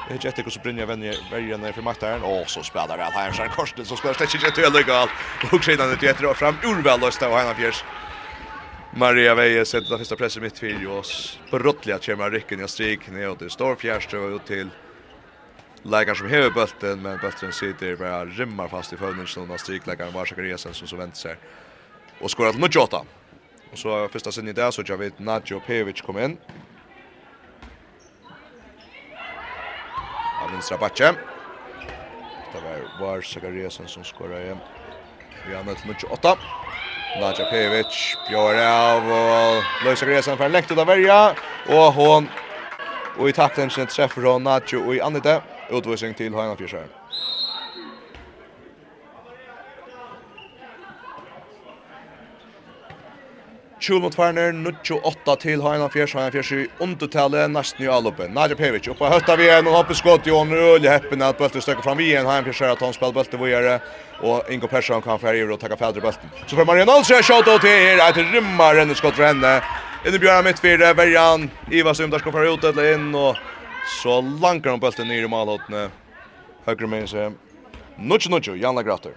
Jeg 0.05 0.21
vet 0.21 0.39
ikke 0.43 0.51
så 0.51 0.61
Brynja 0.61 0.85
venner 0.85 1.17
vergerne 1.31 1.73
för 1.73 1.83
maktaren, 1.83 2.23
och 2.23 2.51
så 2.51 2.63
spelar 2.63 2.99
det 2.99 3.05
här 3.05 3.33
så 3.33 3.49
Korsen, 3.49 3.87
så 3.87 3.97
spelar 3.97 4.19
det 4.19 4.35
inte 4.35 4.51
til 4.51 4.69
å 4.69 4.77
lykke 4.77 4.93
alt. 4.93 5.13
Og 5.53 5.63
Krinan 5.63 5.97
er 5.97 6.09
etter 6.11 6.27
og 6.29 6.37
frem, 6.37 6.59
urvel 6.61 7.01
løsne 7.01 7.29
og 7.29 7.39
Heinan 7.39 7.73
Maria 8.93 9.35
Veje 9.35 9.65
sätter 9.65 9.91
det 9.91 9.99
første 9.99 10.17
presset 10.17 10.43
mitt 10.43 10.59
för 10.59 10.87
oss. 10.87 11.41
På 11.51 11.59
Rottlia 11.59 11.99
kommer 11.99 12.31
rykken 12.31 12.65
i 12.65 12.69
strik 12.69 13.09
ned 13.09 13.39
til 13.39 13.51
Storfjærstrø 13.51 14.35
og 14.35 14.45
til 14.45 14.69
läkaren 15.85 16.17
som 16.17 16.29
hever 16.29 16.51
bulten 16.51 17.03
men 17.03 17.19
bulten 17.19 17.53
sitter 17.53 17.97
bara 17.97 18.25
rimmar 18.25 18.69
fast 18.69 18.93
i 18.93 18.97
fönnen 18.97 19.27
så 19.27 19.47
när 19.47 19.57
strikläggaren 19.57 20.13
var 20.13 20.25
Zachariasen 20.27 20.75
som 20.75 20.89
så 20.89 20.97
vänt 20.97 21.17
sig 21.17 21.37
och 22.19 22.31
skorar 22.31 22.53
till 22.53 22.73
28. 22.73 23.05
Och 23.71 23.79
så 23.79 24.09
första 24.09 24.33
sen 24.33 24.49
i 24.49 24.53
det 24.53 24.73
så 24.73 24.83
jag 24.87 24.99
vet 24.99 25.19
Nadjo 25.19 25.61
Pevic 25.61 26.01
kom 26.01 26.19
in. 26.19 26.39
Av 30.43 30.51
vinstra 30.51 30.79
backe. 30.79 31.15
Det 32.53 32.61
var 32.61 32.89
var 32.99 33.23
Zachariasen 33.23 33.89
som 33.89 34.05
skorar 34.05 34.41
igen. 34.41 34.61
Vi 35.43 35.55
har 35.55 35.65
mött 35.65 35.85
Nujota. 35.85 36.37
Nadja 37.15 37.45
Pevic 37.45 38.17
bjør 38.25 38.57
av 38.65 39.09
og 39.13 39.65
løser 39.85 40.09
gresen 40.09 40.37
for 40.39 40.47
en 40.47 40.55
lengt 40.55 40.71
ut 40.73 40.79
av 40.79 40.89
verja 40.89 41.35
og 41.69 41.93
hon 41.93 42.29
og 43.19 43.29
i 43.29 43.35
takten 43.37 43.69
sin 43.71 43.91
treffer 43.91 44.25
hon 44.25 44.47
Nadja 44.47 44.81
og 44.81 44.95
i 44.97 45.03
andet 45.05 45.27
utvisning 45.73 46.15
till 46.15 46.33
Fjørsjær. 46.33 46.91
Tjul 53.83 53.99
mot 53.99 54.15
Farner, 54.15 54.53
98 54.55 55.35
til 55.43 55.63
Heinan 55.65 55.91
Fjers, 55.91 56.13
Heinan 56.15 56.31
Fjers 56.31 56.53
i 56.55 56.67
undertale, 56.85 57.49
nesten 57.51 57.83
i 57.83 57.89
alloppen. 57.91 58.31
Nadja 58.31 58.55
Pevic, 58.55 58.87
oppa 58.93 59.09
høtta 59.11 59.35
vi 59.35 59.49
igjen, 59.49 59.67
og 59.67 59.75
hoppe 59.75 59.97
skott 59.99 60.29
i 60.31 60.31
nu 60.31 60.55
øl 60.55 60.87
i 60.87 60.91
heppen, 60.91 61.25
at 61.27 61.35
bøltet 61.41 61.65
støkker 61.65 61.83
fram 61.83 61.99
igjen, 61.99 62.23
Heinan 62.23 62.47
Fjers 62.47 62.77
at 62.77 62.85
han 62.87 62.95
spiller 62.95 63.17
bøltet 63.17 63.41
vågjere, 63.41 63.81
og 64.23 64.53
Ingo 64.55 64.71
Persson 64.71 65.03
kan 65.03 65.19
færre 65.19 65.43
og 65.51 65.59
takka 65.59 65.81
fædre 65.81 66.05
bølten. 66.05 66.31
Så 66.47 66.55
får 66.55 66.69
Marian 66.69 66.95
Olsen, 66.95 67.27
shot 67.27 67.51
out 67.51 67.67
til 67.67 67.75
her, 67.75 68.05
et 68.07 68.23
rymmer 68.31 68.79
renneskott 68.79 69.19
for 69.19 69.27
henne. 69.27 69.57
Inne 70.07 70.23
bjørna 70.23 70.47
mitt 70.47 70.63
fire, 70.63 70.95
Verjan, 70.95 71.51
Iva 71.75 71.95
Sundar 71.95 72.23
skal 72.23 72.39
fære 72.39 72.55
ut 72.55 72.71
eller 72.71 72.93
inn, 72.95 73.11
og 73.19 73.35
Så 73.83 74.21
lankar 74.21 74.71
han 74.71 74.81
bulten 74.81 75.09
ner 75.09 75.23
i 75.23 75.29
målhåttene. 75.29 75.91
Högre 76.65 76.87
med 76.87 77.09
sig. 77.09 77.33
Nutsch 77.97 78.29
Nutsch, 78.31 78.49
Jan 78.49 78.75
Lagrater. 78.75 79.13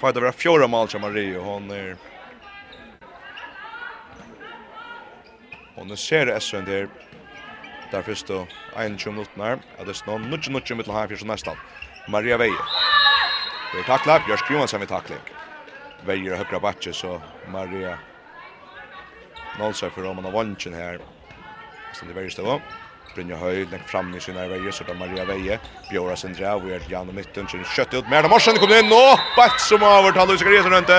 Fajta 0.00 0.20
vara 0.20 0.32
fjorda 0.32 0.66
mål 0.66 0.88
som 0.88 1.00
Mario. 1.00 1.40
Hon 1.40 1.70
är... 1.70 1.96
Hon 5.74 5.90
är 5.90 5.96
ser 5.96 6.40
SN 6.40 6.64
där. 6.64 6.88
Där 7.90 8.02
först 8.02 8.26
då 8.26 8.46
21 8.72 9.06
minuter 9.06 9.38
när. 9.38 9.58
Ja, 9.78 9.84
det 9.84 9.90
är 9.90 9.94
snart 9.94 10.20
Nutsch 10.20 10.50
Nutsch 10.50 10.72
mittel 10.76 10.92
här 10.92 11.16
för 11.16 11.26
nästan. 11.26 11.56
Maria 12.08 12.36
Veje. 12.36 12.52
Det 13.72 13.78
är 13.78 13.84
tacklar, 13.84 14.22
Björk 14.26 14.50
Johansson 14.50 14.80
vid 14.80 14.88
tackling. 14.88 15.18
Veje 16.06 16.36
högra 16.36 16.60
backe 16.60 16.92
så 16.92 17.20
Maria 17.52 17.98
Nålsøy 19.58 19.90
för 19.90 20.02
Roman 20.02 20.26
av 20.26 20.32
Vanchen 20.32 20.74
här. 20.74 20.98
Som 21.92 22.08
det 22.08 22.14
värsta 22.14 22.42
var. 22.42 22.60
Brynja 23.14 23.36
Høy, 23.36 23.66
lengt 23.68 23.90
fram 23.90 24.14
i 24.14 24.20
sin 24.20 24.34
veie, 24.34 24.72
så 24.72 24.84
da 24.88 24.94
Maria 24.96 25.24
Veie, 25.28 25.58
Bjøra 25.90 26.16
Sindra, 26.16 26.54
og 26.56 26.70
er 26.72 26.84
Jan 26.88 27.10
og 27.10 27.16
Mytten, 27.16 27.48
så 27.48 27.58
kjøtt 27.60 27.96
ut, 27.98 28.08
Merna 28.08 28.30
Morsen 28.32 28.56
kommer 28.56 28.80
inn, 28.80 28.88
nå, 28.88 29.00
bakt 29.36 29.60
som 29.60 29.84
overtaler 29.84 30.38
Iskariesen 30.38 30.72
rundt, 30.72 30.92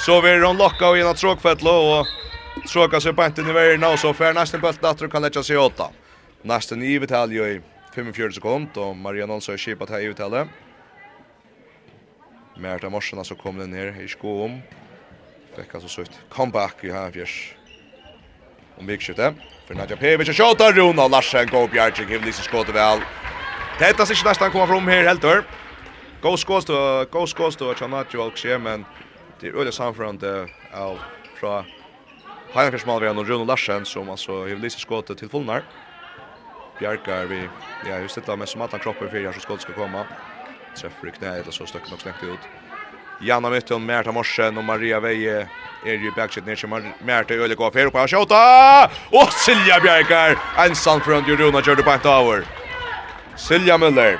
så 0.00 0.16
vil 0.24 0.46
han 0.46 0.56
lokka 0.56 0.88
og 0.88 0.96
gjennom 0.96 1.18
tråkfettlo, 1.18 1.74
og 1.92 2.64
tråka 2.64 3.02
seg 3.04 3.16
bant 3.18 3.38
inn 3.38 3.50
i 3.52 3.56
veien, 3.56 3.84
nå, 3.84 3.92
så 4.00 4.14
fer 4.16 4.32
nesten 4.36 4.64
bøtten 4.64 4.88
atter 4.88 5.12
kan 5.12 5.24
letja 5.24 5.44
seg 5.44 5.60
åtta. 5.60 5.90
Nesten 6.48 6.82
i 6.86 6.94
vitalje 7.02 7.52
i 7.58 7.60
45 7.92 8.38
sekund, 8.38 8.80
og 8.80 8.96
Maria 8.96 9.26
Nolsa 9.26 9.52
är 9.52 9.56
skipat 9.56 9.88
til 9.88 10.06
i 10.06 10.08
vitalje. 10.08 10.48
Merta 12.56 12.88
Morsen 12.88 13.18
altså 13.18 13.34
kom 13.34 13.58
den 13.58 13.74
her, 13.74 13.92
i 14.00 14.08
skoom, 14.08 14.62
fikk 15.56 15.74
altså 15.74 15.88
sutt 15.88 16.20
comeback 16.30 16.84
i 16.84 16.90
her 16.90 17.12
fjers 17.12 17.57
om 18.78 18.86
vikskiftet. 18.86 19.34
For 19.66 19.74
Nadja 19.74 19.96
Pevic 19.96 20.28
och 20.28 20.34
Tjota 20.34 20.72
Rona 20.72 21.08
Larsen 21.08 21.48
går 21.48 21.64
upp 21.64 21.74
give 21.98 22.24
this 22.24 22.44
skåter 22.44 22.72
väl. 22.72 23.02
Tätta 23.76 24.06
sig 24.06 24.16
nästan 24.24 24.50
komma 24.50 24.66
fram 24.66 24.88
här 24.88 25.04
helt 25.04 25.22
dörr. 25.22 25.44
Go 26.20 26.36
scores 26.36 26.64
to 26.64 27.04
go 27.10 27.26
scores 27.26 27.56
to 27.56 27.74
Chanatjo 27.74 28.20
och 28.20 28.60
men 28.60 28.86
det 29.40 29.46
är 29.46 29.52
öliga 29.52 29.72
samförande 29.72 30.48
av 30.70 31.00
från 31.34 31.64
Heinrich 32.54 32.86
Malvian 32.86 33.18
och 33.18 33.26
Rune 33.26 33.44
Larsen 33.44 33.84
som 33.84 34.10
alltså 34.10 34.46
Hivlis 34.46 34.76
skåter 34.76 35.14
till 35.14 35.28
Fullnar. 35.28 35.62
Bjarkar 36.78 37.26
vi 37.26 37.50
ja 37.80 38.00
just 38.00 38.14
det 38.14 38.26
där 38.26 38.36
med 38.36 38.48
som 38.48 38.60
att 38.60 38.72
han 38.72 38.80
kroppen 38.80 39.10
för 39.10 39.16
jag 39.16 39.34
så 39.34 39.40
skott 39.40 39.60
ska 39.60 39.72
komma. 39.74 40.06
Träffar 40.80 41.10
knäet 41.10 41.46
och 41.46 41.54
så 41.54 41.66
stöcker 41.66 41.90
nog 41.90 42.00
snäckt 42.00 42.22
ut. 42.22 42.48
Janna 43.20 43.50
Mytton, 43.50 43.86
Märta 43.86 44.12
Morsen 44.12 44.58
och 44.58 44.64
Maria 44.64 45.00
Veje 45.00 45.48
är 45.84 45.92
ju 45.92 46.10
backshot 46.10 46.46
ner 46.46 46.56
som 46.56 46.92
Märta 47.04 47.34
Öle 47.34 47.54
går 47.54 47.70
för 47.70 47.90
på 47.90 48.08
skjuta. 48.08 48.90
Och 49.10 49.32
Silja 49.32 49.80
Bjärkar 49.80 50.38
ensam 50.56 51.00
från 51.00 51.24
Juruna 51.24 51.62
Jordan 51.66 51.84
på 51.84 51.98
Tower. 52.02 52.44
Silja 53.36 53.78
Müller. 53.78 54.18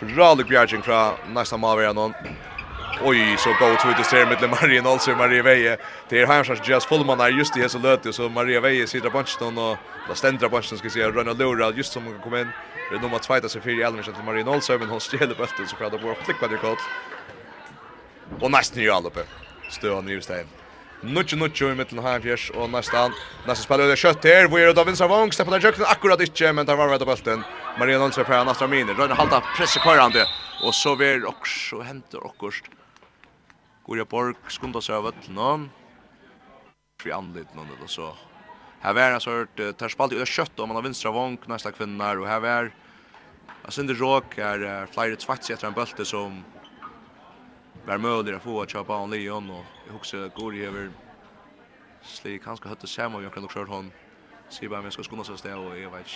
Ralig 0.00 0.46
Bjerkar 0.46 0.80
från 0.80 1.34
nästa 1.34 1.56
mavera 1.56 1.92
någon. 1.92 2.14
Oj, 3.02 3.36
så 3.38 3.48
går 3.48 3.68
det 3.68 4.00
ut 4.00 4.06
ser 4.06 4.26
med 4.26 4.50
Maria 4.50 4.82
Nolse 4.82 5.14
Maria 5.14 5.42
Veje. 5.42 5.76
Det 6.08 6.20
är 6.20 6.26
Hamsons 6.26 6.68
just 6.68 6.86
Fullman 6.86 7.20
är 7.20 7.28
just 7.28 7.54
det 7.54 7.68
så 7.68 7.78
löte 7.78 8.12
så 8.12 8.28
Maria 8.28 8.60
Veje 8.60 8.86
sitter 8.86 9.10
på 9.10 9.18
bunchen 9.18 9.58
och 9.58 9.76
där 10.08 10.14
ständra 10.14 10.48
bunchen 10.48 10.78
ska 10.78 10.90
se 10.90 11.02
Ronald 11.02 11.38
Lura 11.38 11.70
just 11.70 11.92
som 11.92 12.02
kan 12.04 12.20
komma 12.20 12.40
in. 12.40 12.48
Det 12.90 12.96
är 12.96 13.00
nummer 13.00 13.18
2 13.18 13.34
där 13.40 13.48
så 13.48 13.60
för 13.60 13.70
i 13.70 13.82
Elmer 13.82 14.02
till 14.02 14.24
Maria 14.24 14.44
Nolse 14.44 14.78
men 14.78 14.88
hon 14.88 15.00
stjäl 15.00 15.28
bulten 15.28 15.66
så 15.66 15.76
för 15.76 15.84
att 15.84 15.92
det 15.92 15.98
bara 15.98 16.14
flicka 16.14 16.48
det 16.48 16.56
kort 16.56 16.78
og 18.40 18.50
nesten 18.50 18.82
i 18.82 18.88
alle 18.88 19.10
oppe. 19.10 19.24
alloppe. 19.24 19.70
Støan 19.70 20.08
Rivstein. 20.08 20.48
Nutje 21.04 21.36
nutje 21.36 21.68
i 21.68 21.76
mittelen 21.76 22.04
her 22.04 22.20
fjers, 22.24 22.46
og 22.56 22.70
nesten, 22.72 23.12
nesten 23.44 23.66
spiller 23.66 23.90
det 23.90 23.98
kjøtt 24.00 24.24
her, 24.24 24.46
hvor 24.48 24.62
er 24.62 24.70
det 24.70 24.76
da 24.78 24.84
Vincent 24.88 25.10
Vong, 25.10 25.32
stepper 25.36 25.52
den 25.52 25.64
kjøkken 25.64 25.84
akkurat 25.92 26.22
ikke, 26.24 26.52
men 26.56 26.64
der 26.64 26.78
var 26.80 26.88
vett 26.88 27.04
av 27.04 27.10
bølten. 27.10 27.42
Maria 27.76 27.98
Nolse 28.00 28.24
fra 28.24 28.38
Nastra 28.46 28.68
Mini, 28.70 28.94
Røyne 28.96 29.16
Halta 29.18 29.42
presser 29.52 29.84
kvarande, 29.84 30.24
og 30.64 30.72
så 30.72 30.94
vil 30.96 31.26
også 31.28 31.82
hente 31.84 32.16
okkurst. 32.16 32.70
Gorja 33.84 34.06
Borg 34.08 34.48
skunda 34.48 34.80
seg 34.80 34.96
av 34.96 35.10
vøtlen, 35.10 35.42
og 35.44 37.04
vi 37.04 37.12
anlitt 37.12 37.52
noen, 37.52 37.68
eller 37.76 37.90
så. 37.90 38.14
Her 38.80 38.96
var 38.96 39.18
en 39.18 39.20
sort, 39.20 39.60
tar 39.76 39.92
spalt 39.92 40.16
i 40.16 40.22
det 40.22 40.30
kjøtt, 40.30 40.56
og 40.56 40.70
man 40.70 40.80
har 40.80 40.88
Vincent 40.88 41.12
Vong, 41.12 41.36
nesten 41.52 41.76
kvinner, 41.76 42.22
og 42.22 42.30
her 42.30 42.40
var, 42.40 42.72
jeg 43.66 43.76
synes 43.76 43.92
det 43.92 44.00
råk, 44.00 44.40
her 44.40 44.68
er 44.70 44.92
flere 44.94 45.20
tvats 45.20 45.52
etter 45.52 45.68
en 45.68 45.76
bølte 45.76 46.08
som 46.08 46.40
var 47.86 47.98
möjligt 47.98 48.34
att 48.34 48.42
få 48.42 48.62
att 48.62 48.70
köpa 48.70 48.96
en 48.96 49.10
Leon 49.10 49.50
och 49.50 49.64
jag 49.86 49.96
också 49.96 50.28
går 50.28 50.54
över 50.56 50.92
sli 52.02 52.38
kanske 52.38 52.68
hade 52.68 52.86
samma 52.86 53.22
jag 53.22 53.34
kan 53.34 53.44
också 53.44 53.58
hört 53.58 53.68
hon. 53.68 53.92
Se 54.48 54.68
bara 54.68 54.82
men 54.82 54.92
ska 54.92 55.02
skona 55.02 55.24
så 55.24 55.36
stäv 55.36 55.58
och 55.58 55.78
jag 55.78 55.90
vet 55.90 56.06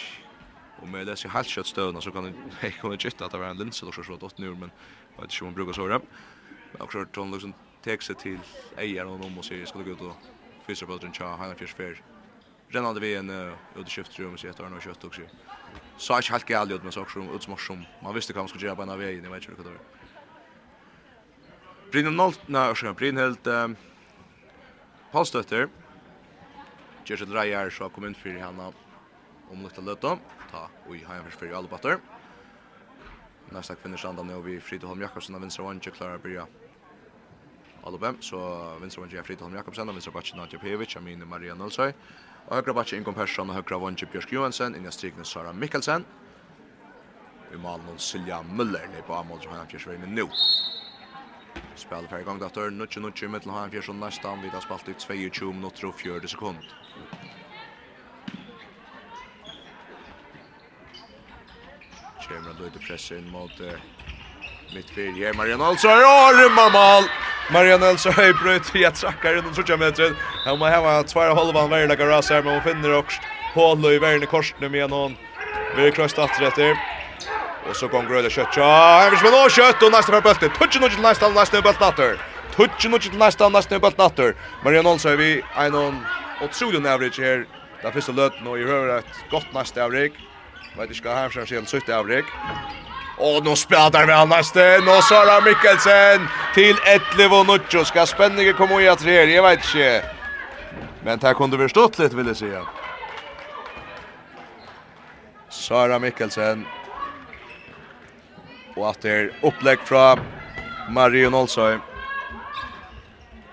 och 0.83 0.88
med 0.88 1.07
det 1.07 1.16
så 1.16 1.28
helt 1.28 1.46
kött 1.46 1.66
stöna 1.66 2.00
så 2.00 2.11
kan 2.11 2.24
jag 2.62 2.72
kunna 2.72 2.96
kötta 2.96 3.24
att 3.24 3.31
det 3.31 3.38
var 3.38 3.46
en 3.46 3.59
lins 3.59 3.83
eller 3.83 3.92
så 3.92 4.02
så 4.02 4.12
åt 4.14 4.38
nu 4.38 4.54
men 4.54 4.70
jag 5.16 5.22
vet 5.22 5.33
inte 5.33 5.44
om 5.44 5.46
man 5.46 5.54
brukar 5.54 5.72
så 5.72 5.87
det. 5.87 6.00
men 6.72 6.81
också 6.83 6.98
hört 6.98 7.16
hon 7.16 7.31
liksom 7.33 7.54
tek 7.85 8.02
sig 8.02 8.16
till 8.16 8.40
ägaren 8.76 9.09
och 9.09 9.38
och 9.38 9.44
säger 9.44 9.66
ska 9.66 9.78
gå 9.78 9.90
ut 9.90 10.00
och 10.00 10.16
fiska 10.66 10.87
på 10.87 10.98
den 10.98 11.12
tja, 11.12 11.37
han 11.37 11.57
fiskar 11.57 11.85
fair 11.85 12.02
rennande 12.72 13.00
vi 13.00 13.14
en 13.14 13.31
ut 13.76 13.87
i 13.87 13.90
skiftrum 13.90 14.38
så 14.38 14.46
heter 14.46 14.64
han 14.64 14.72
och 14.72 14.83
kött 14.83 15.04
också. 15.04 15.22
Så 15.96 16.14
är 16.14 16.31
helt 16.31 16.44
galet 16.44 16.83
men 16.83 16.92
så 16.92 17.02
också 17.02 17.20
utsmarsum 17.20 17.87
man 18.02 18.14
visste 18.14 18.33
kan 18.33 18.40
man 18.40 18.48
skulle 18.48 18.66
göra 18.66 18.76
på 18.76 18.83
en 18.83 18.90
av 18.90 18.98
väg 18.98 19.22
ni 19.22 19.28
vet 19.28 19.48
inte 19.48 19.62
vad 19.62 19.66
det 19.66 19.70
var 19.70 19.98
Brynhild 21.88 22.16
Nolt, 22.16 22.48
nei, 22.53 22.66
orskan, 22.68 22.92
Brynhild 22.94 23.46
um, 23.48 23.77
Pallstøtter, 25.09 25.70
Gersen 27.09 27.33
Reier, 27.33 27.70
så 27.72 27.88
kom 27.88 28.05
inn 28.05 28.16
for 28.18 28.37
henne 28.37 28.66
om 29.48 29.62
lukta 29.64 29.81
løtta, 29.81 30.18
ta 30.51 30.66
ui 30.85 31.01
heimfers 31.01 31.38
fyrir 31.40 31.57
Alubatter. 31.57 31.96
Næsta 33.57 33.79
kvinner 33.81 33.96
standa 33.96 34.20
nå 34.20 34.37
vi 34.44 34.59
Frida 34.61 34.90
Holm 34.90 35.01
Jakobsen 35.01 35.38
av 35.38 35.40
Vinstra 35.40 35.64
Vange, 35.64 35.92
Klara 35.96 36.20
Byrja 36.20 36.44
Alubem, 37.88 38.20
så 38.20 38.37
Vinstra 38.83 39.07
Vange 39.07 39.16
er 39.16 39.24
Frida 39.24 39.46
Holm 39.46 39.57
Jakobsen, 39.57 39.88
av 39.88 39.96
Vinstra 39.96 40.12
Batje 40.12 40.37
Nadja 40.37 40.61
Pejevic, 40.61 40.98
Amine 41.01 41.24
Maria 41.24 41.57
Nølsøy, 41.57 41.94
og 42.51 42.53
Høgra 42.53 42.74
Batje 42.83 43.01
Ingon 43.01 43.16
Persson 43.16 43.48
og 43.48 43.57
Høgra 43.57 43.81
Vange 43.81 44.11
Bjørsk 44.12 44.37
Johansen, 44.37 44.77
inni 44.77 44.92
Strikne 44.92 45.24
Sara 45.24 45.57
Mikkelsen, 45.57 46.05
i 47.48 47.62
malen 47.64 47.96
Silja 47.96 48.42
Müller, 48.44 48.85
nei 48.92 49.01
på 49.09 49.16
Amal 49.16 49.40
Johanna 49.40 49.64
Fjersvein, 49.72 50.05
nu. 50.12 50.29
Spel 51.77 52.09
för 52.09 52.21
igång 52.21 52.38
dator 52.38 52.71
nutch 52.71 52.97
nutch 52.97 53.23
med 53.23 53.42
till 53.42 53.51
han 53.51 53.71
fjärde 53.71 53.92
nästa 53.92 54.29
om 54.31 54.40
vi 54.40 54.51
har 54.51 54.61
spalt 54.61 54.88
ut 54.88 55.01
22 55.01 55.53
minuter 55.53 55.87
och 55.87 55.94
40 55.94 56.29
sekund. 56.29 56.73
Kemra 62.18 62.53
då 62.53 62.66
inte 62.66 63.14
in 63.18 63.29
mot 63.31 63.61
mitt 64.71 64.90
fyr 64.90 65.23
Ja, 65.23 65.35
Marian 65.35 65.61
Olsson 65.62 65.90
och 65.90 66.38
rymma 66.42 66.68
mål. 66.68 67.05
Marian 67.53 67.83
Olsson 67.83 68.12
höjbröt 68.12 68.77
i 68.77 68.85
ett 68.85 68.97
sackar 68.97 69.35
runt 69.35 69.57
20 69.57 69.77
meter. 69.77 70.16
Han 70.44 70.59
må 70.59 70.66
ha 70.66 71.03
två 71.03 71.21
halvan 71.21 71.71
värda 71.71 71.97
garage 71.97 72.31
här 72.31 72.42
men 72.42 72.53
hon 72.53 72.62
finner 72.62 72.92
också 72.92 73.23
hål 73.55 73.92
i 73.92 73.99
värne 73.99 74.27
korsen 74.27 74.73
med 74.73 74.90
någon. 74.90 75.16
Vi 75.77 75.87
är 75.87 75.90
kröst 75.90 76.18
efter. 76.18 76.98
Och 77.68 77.76
så 77.76 77.88
går 77.88 78.02
Gröda 78.02 78.31
kött. 78.31 78.57
Ja, 78.57 79.00
han 79.00 79.11
vill 79.11 79.18
spela 79.18 79.50
kött 79.50 79.83
och 79.83 79.92
nästa 79.92 80.12
för 80.12 80.20
bulten. 80.20 80.50
nu 80.81 80.87
och 80.87 81.02
nästa 81.02 81.28
nästa 81.28 81.62
bult 81.62 81.81
natter. 81.81 82.18
nu 82.57 82.94
och 82.94 83.14
nästa 83.14 83.48
nästa 83.48 83.78
bult 83.78 83.98
natter. 83.98 84.35
Marian 84.64 84.87
Olsson 84.87 85.16
vi 85.16 85.42
en 85.57 85.74
on 85.74 86.04
otrolig 86.44 86.87
average 86.87 87.18
här. 87.18 87.46
Där 87.83 87.90
första 87.90 88.12
löten 88.12 88.46
och 88.46 88.59
i 88.59 88.64
hör 88.66 88.98
ett 88.98 89.14
gott 89.31 89.52
nästa 89.52 89.85
average. 89.85 90.12
det 90.76 90.83
inte 90.83 90.94
ska 90.94 91.14
han 91.14 91.31
sen 91.31 91.59
en 91.59 91.66
sitta 91.66 91.98
average. 91.98 92.31
Och 93.18 93.44
nu 93.44 93.57
spelar 93.57 94.07
vi 94.07 94.35
nästa. 94.37 94.61
Nu 94.61 95.02
Sara 95.02 95.40
Mikkelsen 95.40 96.28
till 96.54 96.76
11 97.18 97.37
och 97.37 97.46
Nuccio 97.46 97.85
ska 97.85 98.07
spännande 98.07 98.52
komma 98.52 98.83
i 98.83 98.88
att 98.88 99.04
det 99.04 99.24
Jag 99.24 99.42
vet 99.42 99.64
inte. 99.64 100.02
Men 101.04 101.18
det 101.18 101.35
kunde 101.35 101.57
vi 101.57 101.68
stått 101.68 101.98
lite 101.98 102.16
vill 102.16 102.26
jag 102.26 102.37
säga. 102.37 102.62
Sara 105.50 105.98
Mikkelsen 105.98 106.66
Og 108.79 108.87
at 108.93 109.03
det 109.03 109.14
er 109.14 109.31
opplegg 109.43 109.83
fra 109.87 110.12
Marion 110.95 111.35
Olsøy. 111.35 111.81